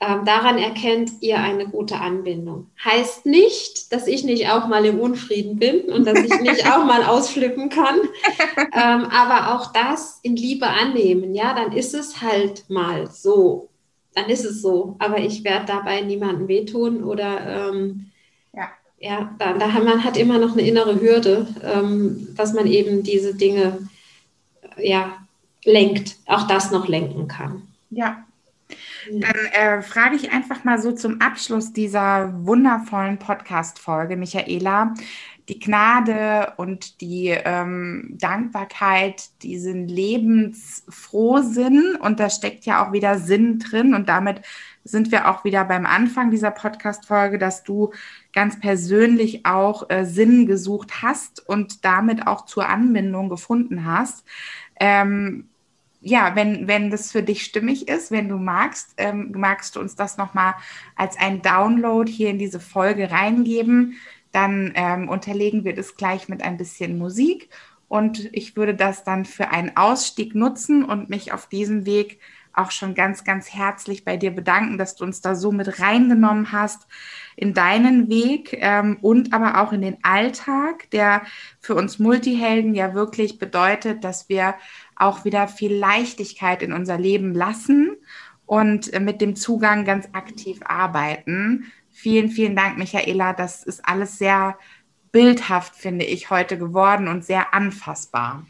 Ähm, 0.00 0.24
daran 0.24 0.58
erkennt 0.58 1.10
ihr 1.20 1.38
eine 1.38 1.66
gute 1.66 1.96
Anbindung. 1.96 2.70
Heißt 2.84 3.26
nicht, 3.26 3.92
dass 3.92 4.06
ich 4.06 4.22
nicht 4.22 4.48
auch 4.48 4.68
mal 4.68 4.84
im 4.84 5.00
Unfrieden 5.00 5.58
bin 5.58 5.86
und 5.92 6.06
dass 6.06 6.18
ich 6.18 6.40
nicht 6.40 6.66
auch 6.72 6.84
mal 6.84 7.02
ausflippen 7.04 7.68
kann, 7.68 7.98
ähm, 8.74 9.06
aber 9.10 9.54
auch 9.54 9.72
das 9.72 10.20
in 10.22 10.36
Liebe 10.36 10.68
annehmen. 10.68 11.34
Ja, 11.34 11.52
dann 11.52 11.72
ist 11.72 11.94
es 11.94 12.22
halt 12.22 12.64
mal 12.68 13.10
so 13.10 13.68
dann 14.18 14.28
ist 14.28 14.44
es 14.44 14.62
so. 14.62 14.96
Aber 14.98 15.18
ich 15.18 15.44
werde 15.44 15.66
dabei 15.66 16.00
niemandem 16.00 16.48
wehtun 16.48 17.04
oder 17.04 17.70
ähm, 17.70 18.10
ja, 18.54 18.68
ja 18.98 19.34
da, 19.38 19.52
da 19.54 19.72
hat 19.72 19.84
man 19.84 20.04
hat 20.04 20.16
immer 20.16 20.38
noch 20.38 20.52
eine 20.52 20.62
innere 20.62 21.00
Hürde, 21.00 21.46
ähm, 21.62 22.28
dass 22.36 22.52
man 22.52 22.66
eben 22.66 23.02
diese 23.02 23.34
Dinge 23.34 23.88
ja 24.76 25.16
lenkt, 25.64 26.16
auch 26.26 26.46
das 26.46 26.70
noch 26.70 26.88
lenken 26.88 27.28
kann. 27.28 27.62
Ja. 27.90 28.24
Dann 29.10 29.46
äh, 29.52 29.82
frage 29.82 30.16
ich 30.16 30.32
einfach 30.32 30.64
mal 30.64 30.80
so 30.80 30.92
zum 30.92 31.20
Abschluss 31.20 31.72
dieser 31.72 32.32
wundervollen 32.44 33.18
Podcast-Folge, 33.18 34.16
Michaela, 34.16 34.94
die 35.48 35.58
Gnade 35.58 36.52
und 36.58 37.00
die 37.00 37.28
ähm, 37.28 38.14
Dankbarkeit, 38.18 39.30
diesen 39.42 39.88
Lebensfrohsinn 39.88 41.96
und 42.00 42.20
da 42.20 42.28
steckt 42.28 42.66
ja 42.66 42.86
auch 42.86 42.92
wieder 42.92 43.18
Sinn 43.18 43.58
drin 43.58 43.94
und 43.94 44.10
damit 44.10 44.42
sind 44.84 45.10
wir 45.10 45.30
auch 45.30 45.44
wieder 45.44 45.64
beim 45.64 45.86
Anfang 45.86 46.30
dieser 46.30 46.50
Podcast-Folge, 46.50 47.38
dass 47.38 47.62
du 47.62 47.92
ganz 48.34 48.60
persönlich 48.60 49.46
auch 49.46 49.88
äh, 49.88 50.04
Sinn 50.04 50.46
gesucht 50.46 51.02
hast 51.02 51.48
und 51.48 51.82
damit 51.84 52.26
auch 52.26 52.44
zur 52.44 52.68
Anbindung 52.68 53.30
gefunden 53.30 53.86
hast. 53.86 54.24
Ähm, 54.78 55.48
ja, 56.00 56.36
wenn, 56.36 56.68
wenn 56.68 56.90
das 56.90 57.10
für 57.10 57.22
dich 57.22 57.44
stimmig 57.44 57.88
ist, 57.88 58.10
wenn 58.10 58.28
du 58.28 58.36
magst, 58.36 58.94
ähm, 58.98 59.32
magst 59.36 59.76
du 59.76 59.80
uns 59.80 59.96
das 59.96 60.16
nochmal 60.16 60.54
als 60.94 61.18
ein 61.18 61.42
Download 61.42 62.10
hier 62.10 62.30
in 62.30 62.38
diese 62.38 62.60
Folge 62.60 63.10
reingeben 63.10 63.96
dann 64.32 64.72
ähm, 64.74 65.08
unterlegen 65.08 65.64
wir 65.64 65.74
das 65.74 65.96
gleich 65.96 66.28
mit 66.28 66.42
ein 66.42 66.56
bisschen 66.56 66.98
Musik 66.98 67.48
und 67.88 68.28
ich 68.32 68.56
würde 68.56 68.74
das 68.74 69.04
dann 69.04 69.24
für 69.24 69.50
einen 69.50 69.76
Ausstieg 69.76 70.34
nutzen 70.34 70.84
und 70.84 71.08
mich 71.08 71.32
auf 71.32 71.48
diesem 71.48 71.86
Weg 71.86 72.20
auch 72.52 72.70
schon 72.72 72.94
ganz, 72.94 73.22
ganz 73.22 73.54
herzlich 73.54 74.04
bei 74.04 74.16
dir 74.16 74.32
bedanken, 74.32 74.78
dass 74.78 74.96
du 74.96 75.04
uns 75.04 75.20
da 75.20 75.36
so 75.36 75.52
mit 75.52 75.80
reingenommen 75.80 76.50
hast 76.50 76.88
in 77.36 77.54
deinen 77.54 78.08
Weg 78.08 78.56
ähm, 78.60 78.98
und 79.00 79.32
aber 79.32 79.62
auch 79.62 79.72
in 79.72 79.80
den 79.80 79.98
Alltag, 80.02 80.90
der 80.90 81.22
für 81.60 81.76
uns 81.76 82.00
Multihelden 82.00 82.74
ja 82.74 82.94
wirklich 82.94 83.38
bedeutet, 83.38 84.02
dass 84.02 84.28
wir 84.28 84.54
auch 84.98 85.24
wieder 85.24 85.48
viel 85.48 85.74
Leichtigkeit 85.74 86.62
in 86.62 86.72
unser 86.72 86.98
Leben 86.98 87.34
lassen 87.34 87.96
und 88.46 88.92
äh, 88.92 89.00
mit 89.00 89.20
dem 89.20 89.36
Zugang 89.36 89.84
ganz 89.84 90.08
aktiv 90.12 90.60
arbeiten. 90.64 91.64
Vielen, 91.90 92.30
vielen 92.30 92.56
Dank, 92.56 92.78
Michaela. 92.78 93.32
Das 93.32 93.64
ist 93.64 93.86
alles 93.86 94.18
sehr 94.18 94.56
bildhaft, 95.12 95.74
finde 95.74 96.04
ich, 96.04 96.30
heute 96.30 96.58
geworden 96.58 97.08
und 97.08 97.24
sehr 97.24 97.54
anfassbar. 97.54 98.46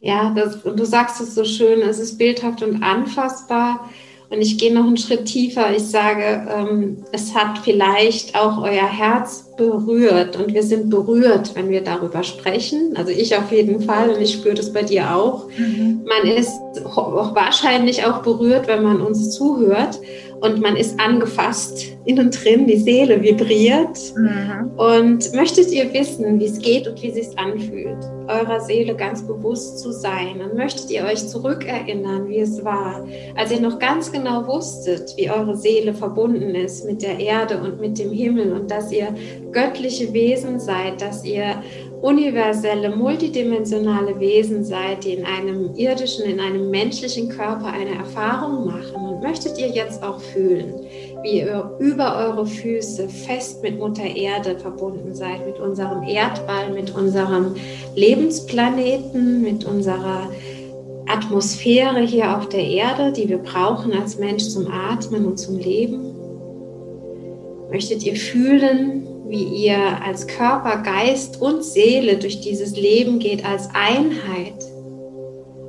Ja, 0.00 0.34
das, 0.34 0.62
du 0.62 0.84
sagst 0.84 1.20
es 1.20 1.34
so 1.34 1.44
schön, 1.44 1.80
es 1.80 1.98
ist 1.98 2.18
bildhaft 2.18 2.62
und 2.62 2.82
anfassbar. 2.82 3.88
Und 4.34 4.40
ich 4.40 4.58
gehe 4.58 4.74
noch 4.74 4.84
einen 4.84 4.96
Schritt 4.96 5.26
tiefer. 5.26 5.74
Ich 5.76 5.84
sage, 5.84 6.46
ähm, 6.52 7.04
es 7.12 7.34
hat 7.34 7.58
vielleicht 7.58 8.34
auch 8.36 8.58
euer 8.62 8.88
Herz 8.88 9.44
berührt 9.56 10.36
und 10.36 10.52
wir 10.52 10.64
sind 10.64 10.90
berührt, 10.90 11.54
wenn 11.54 11.68
wir 11.68 11.82
darüber 11.82 12.24
sprechen. 12.24 12.94
Also 12.96 13.12
ich 13.12 13.36
auf 13.36 13.52
jeden 13.52 13.80
Fall 13.80 14.10
und 14.10 14.20
ich 14.20 14.32
spüre 14.32 14.54
das 14.54 14.72
bei 14.72 14.82
dir 14.82 15.14
auch. 15.14 15.46
Mhm. 15.56 16.04
Man 16.04 16.32
ist 16.32 16.50
wahrscheinlich 16.84 18.04
auch 18.04 18.22
berührt, 18.22 18.66
wenn 18.66 18.82
man 18.82 19.00
uns 19.00 19.30
zuhört 19.30 20.00
und 20.44 20.60
man 20.60 20.76
ist 20.76 21.00
angefasst 21.00 21.96
innen 22.04 22.30
drin, 22.30 22.66
die 22.66 22.76
Seele 22.76 23.22
vibriert. 23.22 23.98
Mhm. 24.14 24.72
Und 24.76 25.32
möchtet 25.34 25.72
ihr 25.72 25.90
wissen, 25.94 26.38
wie 26.38 26.44
es 26.44 26.58
geht 26.58 26.86
und 26.86 27.02
wie 27.02 27.08
es 27.08 27.14
sich 27.14 27.38
anfühlt, 27.38 27.96
eurer 28.28 28.60
Seele 28.60 28.94
ganz 28.94 29.26
bewusst 29.26 29.78
zu 29.78 29.90
sein? 29.90 30.42
Und 30.42 30.54
möchtet 30.54 30.90
ihr 30.90 31.04
euch 31.06 31.26
zurückerinnern, 31.26 32.28
wie 32.28 32.40
es 32.40 32.62
war, 32.62 33.06
als 33.36 33.52
ihr 33.52 33.60
noch 33.60 33.78
ganz 33.78 34.12
genau 34.12 34.46
wusstet, 34.46 35.14
wie 35.16 35.30
eure 35.30 35.56
Seele 35.56 35.94
verbunden 35.94 36.54
ist 36.54 36.84
mit 36.84 37.00
der 37.00 37.18
Erde 37.18 37.62
und 37.62 37.80
mit 37.80 37.98
dem 37.98 38.12
Himmel 38.12 38.52
und 38.52 38.70
dass 38.70 38.92
ihr 38.92 39.08
göttliche 39.50 40.12
Wesen 40.12 40.60
seid, 40.60 41.00
dass 41.00 41.24
ihr 41.24 41.62
universelle, 42.04 42.94
multidimensionale 42.94 44.20
Wesen 44.20 44.62
seid, 44.62 45.04
die 45.04 45.14
in 45.14 45.24
einem 45.24 45.74
irdischen, 45.74 46.26
in 46.26 46.38
einem 46.38 46.68
menschlichen 46.68 47.30
Körper 47.30 47.64
eine 47.64 47.94
Erfahrung 47.94 48.66
machen. 48.66 48.96
Und 48.96 49.22
möchtet 49.22 49.58
ihr 49.58 49.68
jetzt 49.68 50.02
auch 50.02 50.20
fühlen, 50.20 50.84
wie 51.22 51.38
ihr 51.38 51.70
über 51.78 52.18
eure 52.18 52.44
Füße 52.44 53.08
fest 53.08 53.62
mit 53.62 53.78
Mutter 53.78 54.04
Erde 54.04 54.58
verbunden 54.58 55.14
seid, 55.14 55.46
mit 55.46 55.58
unserem 55.58 56.02
Erdball, 56.02 56.74
mit 56.74 56.94
unserem 56.94 57.54
Lebensplaneten, 57.94 59.40
mit 59.40 59.64
unserer 59.64 60.28
Atmosphäre 61.06 62.00
hier 62.00 62.36
auf 62.36 62.50
der 62.50 62.66
Erde, 62.66 63.12
die 63.12 63.30
wir 63.30 63.38
brauchen 63.38 63.94
als 63.94 64.18
Mensch 64.18 64.44
zum 64.48 64.70
Atmen 64.70 65.24
und 65.24 65.38
zum 65.38 65.58
Leben 65.58 66.14
Möchtet 67.74 68.04
ihr 68.04 68.14
fühlen, 68.14 69.03
wie 69.34 69.66
ihr 69.66 70.00
als 70.06 70.28
Körper, 70.28 70.76
Geist 70.84 71.42
und 71.42 71.64
Seele 71.64 72.18
durch 72.18 72.40
dieses 72.40 72.76
Leben 72.76 73.18
geht 73.18 73.44
als 73.44 73.68
Einheit? 73.74 74.54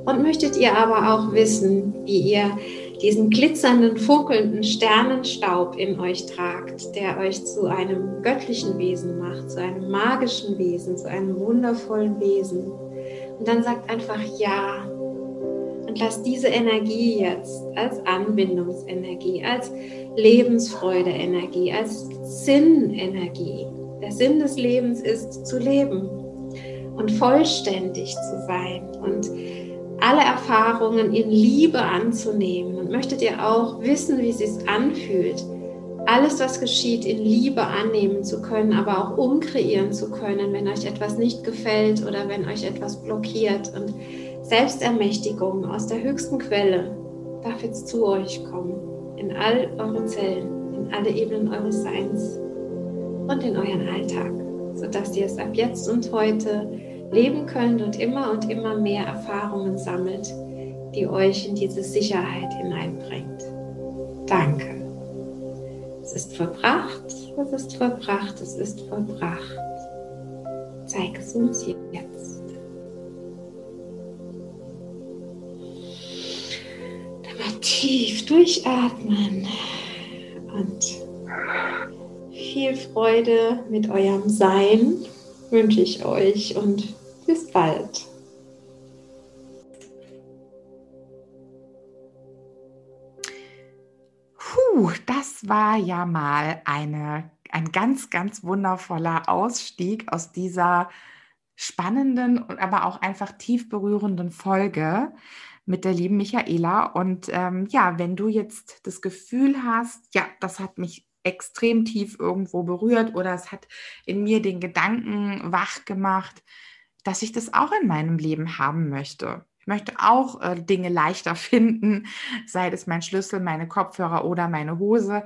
Und 0.04 0.22
möchtet 0.22 0.56
ihr 0.56 0.76
aber 0.76 1.12
auch 1.12 1.32
wissen, 1.32 1.92
wie 2.04 2.34
ihr 2.34 2.56
diesen 3.02 3.28
glitzernden, 3.28 3.96
funkelnden 3.96 4.62
Sternenstaub 4.62 5.76
in 5.76 5.98
euch 5.98 6.26
tragt, 6.26 6.94
der 6.94 7.18
euch 7.18 7.44
zu 7.44 7.66
einem 7.66 8.22
göttlichen 8.22 8.78
Wesen 8.78 9.18
macht, 9.18 9.50
zu 9.50 9.60
einem 9.60 9.90
magischen 9.90 10.56
Wesen, 10.58 10.96
zu 10.96 11.08
einem 11.08 11.36
wundervollen 11.36 12.20
Wesen. 12.20 12.70
Und 13.38 13.48
dann 13.48 13.64
sagt 13.64 13.90
einfach 13.90 14.20
Ja 14.38 14.88
und 15.88 15.98
lasst 15.98 16.24
diese 16.24 16.48
Energie 16.48 17.18
jetzt 17.18 17.64
als 17.74 17.98
Anbindungsenergie, 18.06 19.44
als 19.44 19.72
Lebensfreude-Energie, 20.16 21.72
als 21.72 22.08
Sinnenergie. 22.44 23.66
Der 24.02 24.12
Sinn 24.12 24.38
des 24.38 24.56
Lebens 24.56 25.00
ist 25.00 25.46
zu 25.46 25.58
leben 25.58 26.08
und 26.96 27.10
vollständig 27.12 28.14
zu 28.14 28.46
sein 28.46 28.82
und 29.02 29.30
alle 30.00 30.22
Erfahrungen 30.22 31.14
in 31.14 31.30
Liebe 31.30 31.80
anzunehmen 31.80 32.76
und 32.76 32.90
möchtet 32.90 33.22
ihr 33.22 33.46
auch 33.46 33.80
wissen, 33.80 34.18
wie 34.18 34.30
es 34.30 34.38
sich 34.38 34.68
anfühlt, 34.68 35.42
alles, 36.06 36.38
was 36.38 36.60
geschieht, 36.60 37.04
in 37.04 37.18
Liebe 37.18 37.62
annehmen 37.62 38.22
zu 38.22 38.40
können, 38.40 38.72
aber 38.72 38.98
auch 38.98 39.18
umkreieren 39.18 39.92
zu 39.92 40.10
können, 40.10 40.52
wenn 40.52 40.68
euch 40.68 40.84
etwas 40.84 41.18
nicht 41.18 41.42
gefällt 41.42 42.06
oder 42.06 42.28
wenn 42.28 42.46
euch 42.46 42.64
etwas 42.64 43.02
blockiert. 43.02 43.72
Und 43.74 43.92
Selbstermächtigung 44.42 45.64
aus 45.64 45.88
der 45.88 46.02
höchsten 46.02 46.38
Quelle 46.38 46.96
darf 47.42 47.62
jetzt 47.62 47.88
zu 47.88 48.06
euch 48.06 48.44
kommen, 48.44 48.95
in 49.16 49.36
all 49.36 49.68
eure 49.78 50.04
Zellen, 50.06 50.74
in 50.74 50.94
alle 50.94 51.10
Ebenen 51.10 51.52
eures 51.52 51.82
Seins 51.82 52.38
und 53.28 53.42
in 53.42 53.56
euren 53.56 53.88
Alltag, 53.88 54.32
sodass 54.74 55.16
ihr 55.16 55.26
es 55.26 55.38
ab 55.38 55.50
jetzt 55.52 55.88
und 55.88 56.10
heute 56.12 56.68
leben 57.12 57.46
könnt 57.46 57.82
und 57.82 57.98
immer 58.00 58.30
und 58.30 58.50
immer 58.50 58.76
mehr 58.76 59.06
Erfahrungen 59.06 59.78
sammelt, 59.78 60.32
die 60.94 61.06
euch 61.06 61.48
in 61.48 61.54
diese 61.54 61.82
Sicherheit 61.82 62.52
hineinbringt. 62.54 63.44
Danke. 64.26 64.76
Es 66.02 66.12
ist 66.12 66.36
verbracht, 66.36 67.04
es 67.06 67.52
ist 67.52 67.76
verbracht, 67.76 68.40
es 68.40 68.56
ist 68.56 68.80
verbracht. 68.82 69.58
Zeig 70.86 71.18
es 71.18 71.34
uns 71.34 71.66
jetzt. 71.66 72.05
Tief 77.80 78.24
durchatmen 78.24 79.46
und 80.50 80.84
viel 82.32 82.74
Freude 82.74 83.66
mit 83.68 83.90
eurem 83.90 84.30
Sein 84.30 85.04
wünsche 85.50 85.82
ich 85.82 86.02
euch 86.02 86.56
und 86.56 86.94
bis 87.26 87.50
bald. 87.50 88.06
Puh, 94.38 94.90
das 95.04 95.46
war 95.46 95.76
ja 95.76 96.06
mal 96.06 96.62
eine, 96.64 97.30
ein 97.50 97.72
ganz, 97.72 98.08
ganz 98.08 98.42
wundervoller 98.42 99.28
Ausstieg 99.28 100.10
aus 100.10 100.32
dieser 100.32 100.88
spannenden 101.56 102.42
und 102.42 102.58
aber 102.58 102.86
auch 102.86 103.02
einfach 103.02 103.32
tief 103.32 103.68
berührenden 103.68 104.30
Folge 104.30 105.12
mit 105.66 105.84
der 105.84 105.92
lieben 105.92 106.16
Michaela. 106.16 106.86
Und 106.86 107.28
ähm, 107.30 107.66
ja, 107.68 107.98
wenn 107.98 108.16
du 108.16 108.28
jetzt 108.28 108.86
das 108.86 109.02
Gefühl 109.02 109.62
hast, 109.62 110.14
ja, 110.14 110.26
das 110.40 110.58
hat 110.60 110.78
mich 110.78 111.06
extrem 111.24 111.84
tief 111.84 112.16
irgendwo 112.18 112.62
berührt 112.62 113.14
oder 113.14 113.34
es 113.34 113.50
hat 113.50 113.66
in 114.06 114.22
mir 114.22 114.40
den 114.40 114.60
Gedanken 114.60 115.52
wach 115.52 115.84
gemacht, 115.84 116.42
dass 117.02 117.22
ich 117.22 117.32
das 117.32 117.52
auch 117.52 117.72
in 117.82 117.88
meinem 117.88 118.16
Leben 118.18 118.58
haben 118.58 118.88
möchte. 118.88 119.44
Ich 119.58 119.66
möchte 119.66 119.94
auch 119.98 120.40
äh, 120.40 120.54
Dinge 120.62 120.88
leichter 120.88 121.34
finden, 121.34 122.06
sei 122.46 122.68
es 122.68 122.86
mein 122.86 123.02
Schlüssel, 123.02 123.40
meine 123.40 123.66
Kopfhörer 123.66 124.24
oder 124.24 124.48
meine 124.48 124.78
Hose. 124.78 125.24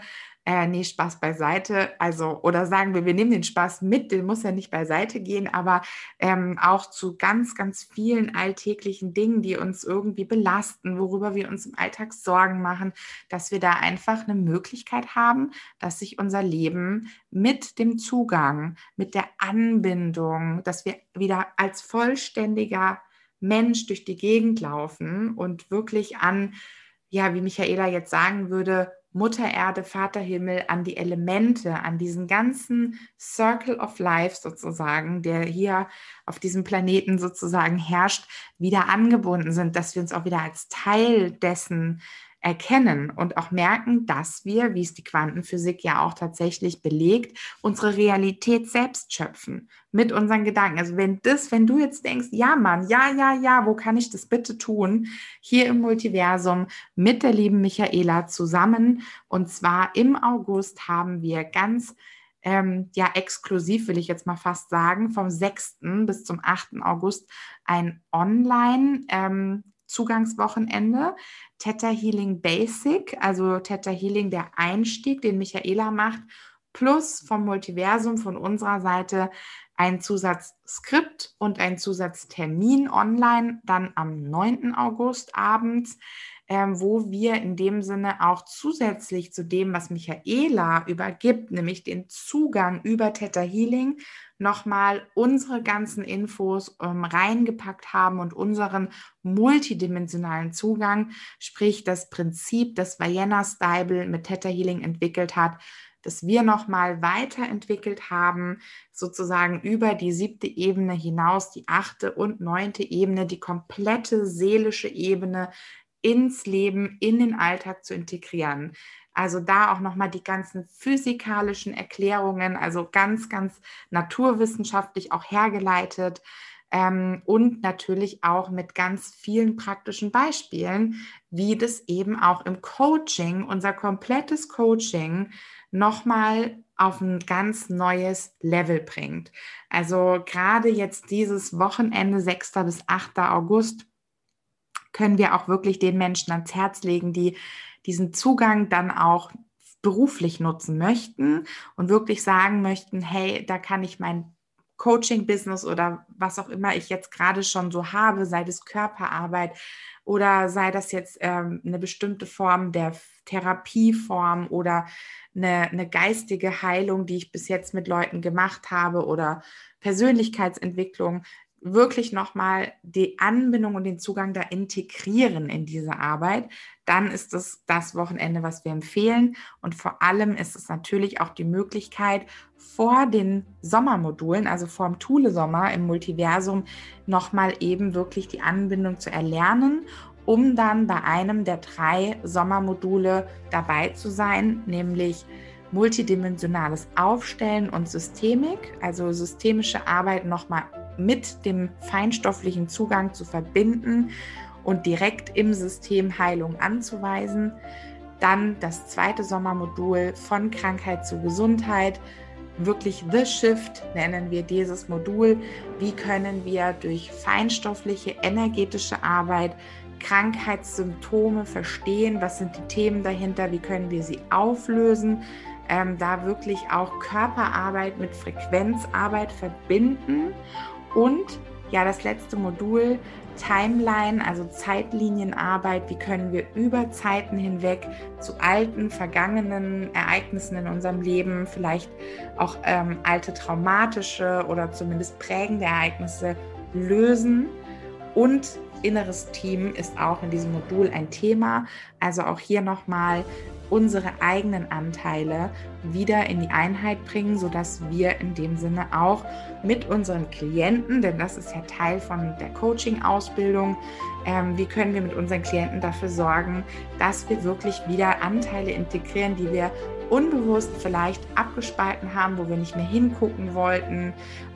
Äh, 0.50 0.66
nee, 0.66 0.82
Spaß 0.82 1.20
beiseite. 1.20 1.92
Also, 2.00 2.40
oder 2.42 2.66
sagen 2.66 2.92
wir, 2.92 3.04
wir 3.06 3.14
nehmen 3.14 3.30
den 3.30 3.44
Spaß 3.44 3.82
mit, 3.82 4.10
den 4.10 4.26
muss 4.26 4.42
ja 4.42 4.50
nicht 4.50 4.72
beiseite 4.72 5.20
gehen, 5.20 5.46
aber 5.46 5.80
ähm, 6.18 6.58
auch 6.60 6.90
zu 6.90 7.16
ganz, 7.16 7.54
ganz 7.54 7.84
vielen 7.84 8.34
alltäglichen 8.34 9.14
Dingen, 9.14 9.42
die 9.42 9.56
uns 9.56 9.84
irgendwie 9.84 10.24
belasten, 10.24 10.98
worüber 10.98 11.36
wir 11.36 11.48
uns 11.48 11.66
im 11.66 11.78
Alltag 11.78 12.12
Sorgen 12.12 12.62
machen, 12.62 12.92
dass 13.28 13.52
wir 13.52 13.60
da 13.60 13.74
einfach 13.74 14.26
eine 14.26 14.34
Möglichkeit 14.34 15.14
haben, 15.14 15.52
dass 15.78 16.00
sich 16.00 16.18
unser 16.18 16.42
Leben 16.42 17.06
mit 17.30 17.78
dem 17.78 17.96
Zugang, 17.96 18.74
mit 18.96 19.14
der 19.14 19.28
Anbindung, 19.38 20.64
dass 20.64 20.84
wir 20.84 20.96
wieder 21.14 21.46
als 21.58 21.80
vollständiger 21.80 23.00
Mensch 23.38 23.86
durch 23.86 24.04
die 24.04 24.16
Gegend 24.16 24.58
laufen 24.58 25.32
und 25.36 25.70
wirklich 25.70 26.16
an, 26.16 26.54
ja, 27.08 27.34
wie 27.34 27.40
Michaela 27.40 27.86
jetzt 27.86 28.10
sagen 28.10 28.50
würde, 28.50 28.90
Mutter 29.12 29.52
Erde, 29.52 29.82
Vater 29.82 30.20
Himmel, 30.20 30.64
an 30.68 30.84
die 30.84 30.96
Elemente, 30.96 31.74
an 31.74 31.98
diesen 31.98 32.28
ganzen 32.28 32.98
Circle 33.18 33.78
of 33.80 33.98
Life 33.98 34.36
sozusagen, 34.40 35.22
der 35.22 35.42
hier 35.42 35.88
auf 36.26 36.38
diesem 36.38 36.62
Planeten 36.62 37.18
sozusagen 37.18 37.78
herrscht, 37.78 38.28
wieder 38.58 38.88
angebunden 38.88 39.52
sind, 39.52 39.74
dass 39.74 39.94
wir 39.94 40.02
uns 40.02 40.12
auch 40.12 40.24
wieder 40.24 40.42
als 40.42 40.68
Teil 40.68 41.32
dessen 41.32 42.00
erkennen 42.40 43.10
und 43.10 43.36
auch 43.36 43.50
merken, 43.50 44.06
dass 44.06 44.44
wir, 44.44 44.74
wie 44.74 44.80
es 44.80 44.94
die 44.94 45.04
Quantenphysik 45.04 45.84
ja 45.84 46.04
auch 46.04 46.14
tatsächlich 46.14 46.80
belegt, 46.80 47.38
unsere 47.60 47.96
Realität 47.96 48.70
selbst 48.70 49.12
schöpfen 49.12 49.68
mit 49.92 50.10
unseren 50.10 50.44
Gedanken. 50.44 50.78
Also 50.78 50.96
wenn 50.96 51.20
das, 51.22 51.52
wenn 51.52 51.66
du 51.66 51.78
jetzt 51.78 52.04
denkst, 52.04 52.28
ja 52.30 52.56
Mann, 52.56 52.88
ja, 52.88 53.12
ja, 53.12 53.34
ja, 53.34 53.66
wo 53.66 53.74
kann 53.74 53.96
ich 53.98 54.10
das 54.10 54.26
bitte 54.26 54.56
tun? 54.56 55.08
Hier 55.40 55.66
im 55.66 55.80
Multiversum 55.80 56.66
mit 56.94 57.22
der 57.22 57.32
lieben 57.32 57.60
Michaela 57.60 58.26
zusammen. 58.26 59.02
Und 59.28 59.50
zwar 59.50 59.94
im 59.94 60.16
August 60.16 60.88
haben 60.88 61.22
wir 61.22 61.44
ganz 61.44 61.94
ähm, 62.42 62.88
ja, 62.94 63.10
exklusiv 63.14 63.86
will 63.86 63.98
ich 63.98 64.08
jetzt 64.08 64.26
mal 64.26 64.36
fast 64.36 64.70
sagen, 64.70 65.10
vom 65.10 65.28
6. 65.28 65.76
bis 66.06 66.24
zum 66.24 66.40
8. 66.42 66.80
August 66.80 67.30
ein 67.64 68.02
Online- 68.12 69.04
ähm, 69.10 69.64
Zugangswochenende. 69.90 71.16
Theta 71.58 71.88
Healing 71.88 72.40
Basic, 72.40 73.16
also 73.20 73.58
Theta 73.58 73.90
Healing 73.90 74.30
der 74.30 74.50
Einstieg, 74.56 75.20
den 75.22 75.38
Michaela 75.38 75.90
macht, 75.90 76.22
plus 76.72 77.20
vom 77.20 77.44
Multiversum 77.44 78.16
von 78.16 78.36
unserer 78.36 78.80
Seite 78.80 79.30
ein 79.76 80.00
Zusatzskript 80.00 81.34
und 81.38 81.58
ein 81.58 81.78
Zusatztermin 81.78 82.90
online, 82.90 83.60
dann 83.64 83.92
am 83.96 84.22
9. 84.22 84.74
August 84.74 85.34
abends, 85.34 85.98
ähm, 86.50 86.80
wo 86.80 87.08
wir 87.12 87.34
in 87.36 87.54
dem 87.54 87.80
Sinne 87.80 88.20
auch 88.20 88.44
zusätzlich 88.44 89.32
zu 89.32 89.44
dem, 89.44 89.72
was 89.72 89.88
Michaela 89.88 90.84
übergibt, 90.88 91.52
nämlich 91.52 91.84
den 91.84 92.08
Zugang 92.08 92.82
über 92.82 93.12
Theta 93.12 93.40
Healing, 93.40 94.00
nochmal 94.38 95.06
unsere 95.14 95.62
ganzen 95.62 96.02
Infos 96.02 96.76
ähm, 96.82 97.04
reingepackt 97.04 97.92
haben 97.92 98.18
und 98.18 98.34
unseren 98.34 98.88
multidimensionalen 99.22 100.52
Zugang, 100.52 101.12
sprich 101.38 101.84
das 101.84 102.10
Prinzip, 102.10 102.74
das 102.74 102.98
Vienna 102.98 103.44
Stable 103.44 104.06
mit 104.08 104.24
Theta 104.24 104.48
Healing 104.48 104.82
entwickelt 104.82 105.36
hat, 105.36 105.56
das 106.02 106.26
wir 106.26 106.42
nochmal 106.42 107.02
weiterentwickelt 107.02 108.10
haben, 108.10 108.58
sozusagen 108.92 109.60
über 109.60 109.94
die 109.94 110.12
siebte 110.12 110.46
Ebene 110.46 110.94
hinaus, 110.94 111.50
die 111.50 111.64
achte 111.66 112.12
und 112.12 112.40
neunte 112.40 112.82
Ebene, 112.82 113.26
die 113.26 113.40
komplette 113.40 114.26
seelische 114.26 114.88
Ebene 114.88 115.50
ins 116.02 116.46
Leben, 116.46 116.96
in 117.00 117.18
den 117.18 117.34
Alltag 117.34 117.84
zu 117.84 117.94
integrieren. 117.94 118.72
Also 119.12 119.40
da 119.40 119.72
auch 119.72 119.80
nochmal 119.80 120.10
die 120.10 120.24
ganzen 120.24 120.66
physikalischen 120.68 121.74
Erklärungen, 121.74 122.56
also 122.56 122.88
ganz, 122.90 123.28
ganz 123.28 123.60
naturwissenschaftlich 123.90 125.12
auch 125.12 125.30
hergeleitet 125.30 126.22
ähm, 126.70 127.22
und 127.24 127.62
natürlich 127.62 128.22
auch 128.22 128.50
mit 128.50 128.74
ganz 128.74 129.12
vielen 129.14 129.56
praktischen 129.56 130.10
Beispielen, 130.10 131.04
wie 131.30 131.56
das 131.56 131.82
eben 131.88 132.18
auch 132.18 132.46
im 132.46 132.60
Coaching, 132.60 133.44
unser 133.44 133.72
komplettes 133.72 134.48
Coaching 134.48 135.30
nochmal 135.72 136.58
auf 136.76 137.00
ein 137.00 137.18
ganz 137.18 137.68
neues 137.68 138.34
Level 138.40 138.80
bringt. 138.80 139.32
Also 139.68 140.22
gerade 140.24 140.68
jetzt 140.68 141.10
dieses 141.10 141.58
Wochenende, 141.58 142.20
6. 142.20 142.52
bis 142.64 142.82
8. 142.86 143.18
August, 143.18 143.86
können 144.92 145.18
wir 145.18 145.34
auch 145.34 145.48
wirklich 145.48 145.78
den 145.78 145.98
Menschen 145.98 146.32
ans 146.32 146.54
Herz 146.54 146.82
legen, 146.82 147.12
die 147.12 147.36
diesen 147.86 148.12
Zugang 148.12 148.68
dann 148.68 148.90
auch 148.90 149.30
beruflich 149.82 150.40
nutzen 150.40 150.78
möchten 150.78 151.46
und 151.76 151.88
wirklich 151.88 152.22
sagen 152.22 152.60
möchten, 152.62 153.00
hey, 153.00 153.44
da 153.46 153.58
kann 153.58 153.82
ich 153.82 153.98
mein 153.98 154.34
Coaching-Business 154.76 155.66
oder 155.66 156.06
was 156.08 156.38
auch 156.38 156.48
immer 156.48 156.74
ich 156.74 156.88
jetzt 156.88 157.10
gerade 157.12 157.42
schon 157.42 157.70
so 157.70 157.92
habe, 157.92 158.24
sei 158.24 158.44
das 158.44 158.64
Körperarbeit 158.64 159.52
oder 160.04 160.48
sei 160.48 160.70
das 160.70 160.90
jetzt 160.90 161.18
ähm, 161.20 161.60
eine 161.64 161.78
bestimmte 161.78 162.24
Form 162.24 162.72
der 162.72 162.96
Therapieform 163.26 164.48
oder 164.48 164.86
eine, 165.36 165.70
eine 165.70 165.88
geistige 165.88 166.62
Heilung, 166.62 167.04
die 167.04 167.18
ich 167.18 167.30
bis 167.30 167.48
jetzt 167.48 167.74
mit 167.74 167.88
Leuten 167.88 168.22
gemacht 168.22 168.70
habe 168.70 169.04
oder 169.04 169.42
Persönlichkeitsentwicklung, 169.80 171.24
wirklich 171.60 172.12
nochmal 172.12 172.72
die 172.82 173.18
Anbindung 173.18 173.74
und 173.74 173.84
den 173.84 173.98
Zugang 173.98 174.32
da 174.32 174.40
integrieren 174.40 175.50
in 175.50 175.66
diese 175.66 175.98
Arbeit, 175.98 176.48
dann 176.86 177.10
ist 177.10 177.34
es 177.34 177.64
das 177.66 177.94
Wochenende, 177.94 178.42
was 178.42 178.64
wir 178.64 178.72
empfehlen. 178.72 179.36
Und 179.60 179.74
vor 179.74 180.02
allem 180.02 180.36
ist 180.36 180.56
es 180.56 180.68
natürlich 180.68 181.20
auch 181.20 181.30
die 181.30 181.44
Möglichkeit, 181.44 182.26
vor 182.56 183.06
den 183.06 183.46
Sommermodulen, 183.60 184.46
also 184.46 184.66
vor 184.66 184.86
dem 184.88 184.98
Thule-Sommer 184.98 185.72
im 185.72 185.86
Multiversum, 185.86 186.64
nochmal 187.06 187.54
eben 187.60 187.94
wirklich 187.94 188.28
die 188.28 188.40
Anbindung 188.40 188.98
zu 188.98 189.10
erlernen 189.10 189.86
um 190.26 190.54
dann 190.54 190.86
bei 190.86 191.02
einem 191.02 191.44
der 191.44 191.56
drei 191.56 192.16
Sommermodule 192.22 193.26
dabei 193.50 193.88
zu 193.88 194.10
sein, 194.10 194.62
nämlich 194.66 195.24
multidimensionales 195.72 196.88
Aufstellen 196.96 197.68
und 197.68 197.88
Systemik, 197.88 198.58
also 198.80 199.12
systemische 199.12 199.86
Arbeit 199.88 200.26
nochmal 200.26 200.64
mit 201.04 201.44
dem 201.44 201.70
feinstofflichen 201.80 202.68
Zugang 202.68 203.12
zu 203.14 203.24
verbinden 203.24 204.10
und 204.64 204.86
direkt 204.86 205.36
im 205.36 205.54
System 205.54 206.18
Heilung 206.18 206.58
anzuweisen. 206.60 207.52
Dann 208.20 208.56
das 208.60 208.88
zweite 208.88 209.24
Sommermodul 209.24 210.12
von 210.14 210.50
Krankheit 210.50 211.06
zu 211.06 211.20
Gesundheit. 211.20 212.00
Wirklich 212.58 213.02
The 213.10 213.24
Shift 213.24 213.82
nennen 213.94 214.30
wir 214.30 214.42
dieses 214.42 214.88
Modul. 214.88 215.38
Wie 215.78 215.92
können 215.92 216.44
wir 216.44 216.74
durch 216.74 217.10
feinstoffliche 217.10 218.16
energetische 218.22 219.02
Arbeit 219.02 219.56
Krankheitssymptome 220.00 221.46
verstehen? 221.46 222.20
Was 222.20 222.38
sind 222.38 222.56
die 222.56 222.68
Themen 222.68 223.02
dahinter? 223.02 223.50
Wie 223.50 223.58
können 223.58 223.90
wir 223.90 224.02
sie 224.02 224.18
auflösen? 224.30 225.22
Ähm, 225.70 225.96
da 225.98 226.26
wirklich 226.26 226.58
auch 226.70 226.98
Körperarbeit 226.98 227.98
mit 227.98 228.14
Frequenzarbeit 228.14 229.32
verbinden 229.32 230.34
und 230.94 231.38
ja, 231.70 231.84
das 231.84 232.02
letzte 232.02 232.36
Modul, 232.36 232.98
Timeline, 233.36 234.26
also 234.26 234.44
Zeitlinienarbeit. 234.44 235.88
Wie 235.88 235.94
können 235.96 236.32
wir 236.32 236.44
über 236.54 236.90
Zeiten 236.90 237.38
hinweg 237.38 237.86
zu 238.18 238.32
alten, 238.40 238.90
vergangenen 238.90 239.94
Ereignissen 239.94 240.56
in 240.56 240.66
unserem 240.66 241.00
Leben, 241.00 241.46
vielleicht 241.46 241.90
auch 242.36 242.56
ähm, 242.64 242.98
alte 243.02 243.32
traumatische 243.32 244.44
oder 244.48 244.72
zumindest 244.72 245.18
prägende 245.18 245.64
Ereignisse 245.64 246.36
lösen 246.74 247.46
und 248.14 248.58
inneres 248.82 249.30
Team 249.32 249.74
ist 249.74 249.98
auch 249.98 250.22
in 250.22 250.30
diesem 250.30 250.52
Modul 250.52 250.90
ein 250.90 251.10
Thema. 251.10 251.66
Also 252.00 252.22
auch 252.22 252.38
hier 252.38 252.60
nochmal 252.60 253.24
unsere 253.70 254.10
eigenen 254.20 254.70
Anteile 254.70 255.50
wieder 255.84 256.28
in 256.28 256.40
die 256.40 256.50
Einheit 256.50 257.04
bringen, 257.04 257.38
sodass 257.38 257.80
wir 257.88 258.20
in 258.20 258.34
dem 258.34 258.56
Sinne 258.56 258.86
auch 258.92 259.24
mit 259.62 259.88
unseren 259.88 260.28
Klienten, 260.30 261.00
denn 261.00 261.18
das 261.18 261.36
ist 261.36 261.54
ja 261.54 261.62
Teil 261.62 262.00
von 262.00 262.34
der 262.40 262.50
Coaching-Ausbildung, 262.50 263.76
ähm, 264.26 264.58
wie 264.58 264.66
können 264.66 264.92
wir 264.92 265.00
mit 265.00 265.14
unseren 265.14 265.42
Klienten 265.42 265.80
dafür 265.80 266.08
sorgen, 266.08 266.64
dass 266.98 267.28
wir 267.30 267.42
wirklich 267.44 267.80
wieder 267.86 268.22
Anteile 268.22 268.72
integrieren, 268.72 269.36
die 269.36 269.50
wir 269.52 269.70
unbewusst 270.10 270.70
vielleicht 270.80 271.22
abgespalten 271.36 272.12
haben, 272.14 272.36
wo 272.36 272.48
wir 272.48 272.56
nicht 272.56 272.74
mehr 272.74 272.84
hingucken 272.84 273.54
wollten 273.54 274.12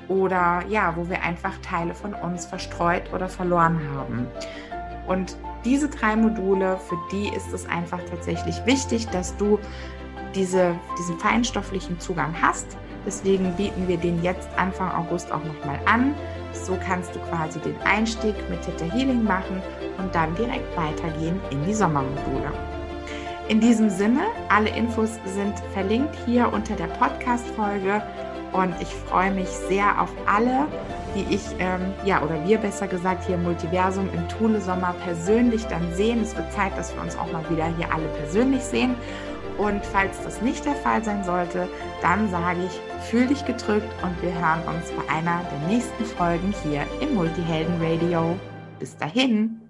oder 0.08 0.62
ja, 0.68 0.94
wo 0.96 1.08
wir 1.08 1.22
einfach 1.22 1.56
Teile 1.62 1.94
von 1.94 2.14
uns 2.14 2.46
verstreut 2.46 3.12
oder 3.12 3.28
verloren 3.28 3.80
haben. 3.94 4.26
Und 5.06 5.36
diese 5.64 5.88
drei 5.88 6.16
Module, 6.16 6.78
für 6.78 6.96
die 7.12 7.28
ist 7.34 7.52
es 7.52 7.66
einfach 7.66 8.00
tatsächlich 8.08 8.64
wichtig, 8.66 9.08
dass 9.08 9.36
du 9.36 9.58
diese, 10.34 10.74
diesen 10.98 11.18
feinstofflichen 11.18 11.98
Zugang 12.00 12.34
hast. 12.40 12.76
Deswegen 13.06 13.52
bieten 13.56 13.86
wir 13.86 13.98
den 13.98 14.22
jetzt 14.22 14.48
Anfang 14.56 14.90
August 14.92 15.30
auch 15.30 15.44
nochmal 15.44 15.78
an. 15.86 16.14
So 16.52 16.76
kannst 16.86 17.14
du 17.14 17.18
quasi 17.20 17.58
den 17.60 17.76
Einstieg 17.82 18.34
mit 18.48 18.62
Theta 18.62 18.84
Healing 18.84 19.24
machen 19.24 19.62
und 19.98 20.14
dann 20.14 20.34
direkt 20.36 20.76
weitergehen 20.76 21.38
in 21.50 21.64
die 21.64 21.74
Sommermodule. 21.74 22.52
In 23.48 23.60
diesem 23.60 23.90
Sinne, 23.90 24.22
alle 24.48 24.70
Infos 24.70 25.18
sind 25.26 25.58
verlinkt 25.74 26.16
hier 26.24 26.50
unter 26.50 26.74
der 26.76 26.86
Podcast-Folge 26.86 28.02
und 28.54 28.72
ich 28.80 28.88
freue 28.88 29.32
mich 29.32 29.48
sehr 29.48 30.00
auf 30.00 30.10
alle, 30.26 30.66
die 31.14 31.34
ich, 31.34 31.42
ähm, 31.58 31.92
ja, 32.04 32.22
oder 32.22 32.46
wir 32.46 32.58
besser 32.58 32.86
gesagt, 32.86 33.26
hier 33.26 33.34
im 33.34 33.42
Multiversum 33.42 34.08
im 34.14 34.28
Thule 34.28 34.60
Sommer 34.60 34.94
persönlich 35.04 35.66
dann 35.66 35.92
sehen. 35.94 36.22
Es 36.22 36.36
wird 36.36 36.52
Zeit, 36.52 36.76
dass 36.78 36.94
wir 36.94 37.02
uns 37.02 37.16
auch 37.16 37.30
mal 37.32 37.42
wieder 37.50 37.66
hier 37.76 37.92
alle 37.92 38.06
persönlich 38.20 38.62
sehen. 38.62 38.94
Und 39.58 39.84
falls 39.84 40.22
das 40.22 40.40
nicht 40.40 40.64
der 40.64 40.74
Fall 40.76 41.02
sein 41.02 41.24
sollte, 41.24 41.68
dann 42.00 42.30
sage 42.30 42.60
ich, 42.66 43.06
fühl 43.08 43.26
dich 43.26 43.44
gedrückt 43.44 43.90
und 44.02 44.22
wir 44.22 44.32
hören 44.32 44.62
uns 44.66 44.90
bei 44.92 45.12
einer 45.12 45.40
der 45.50 45.68
nächsten 45.68 46.04
Folgen 46.04 46.54
hier 46.62 46.82
im 47.00 47.14
Multihelden 47.14 47.74
Radio. 47.80 48.36
Bis 48.78 48.96
dahin. 48.96 49.63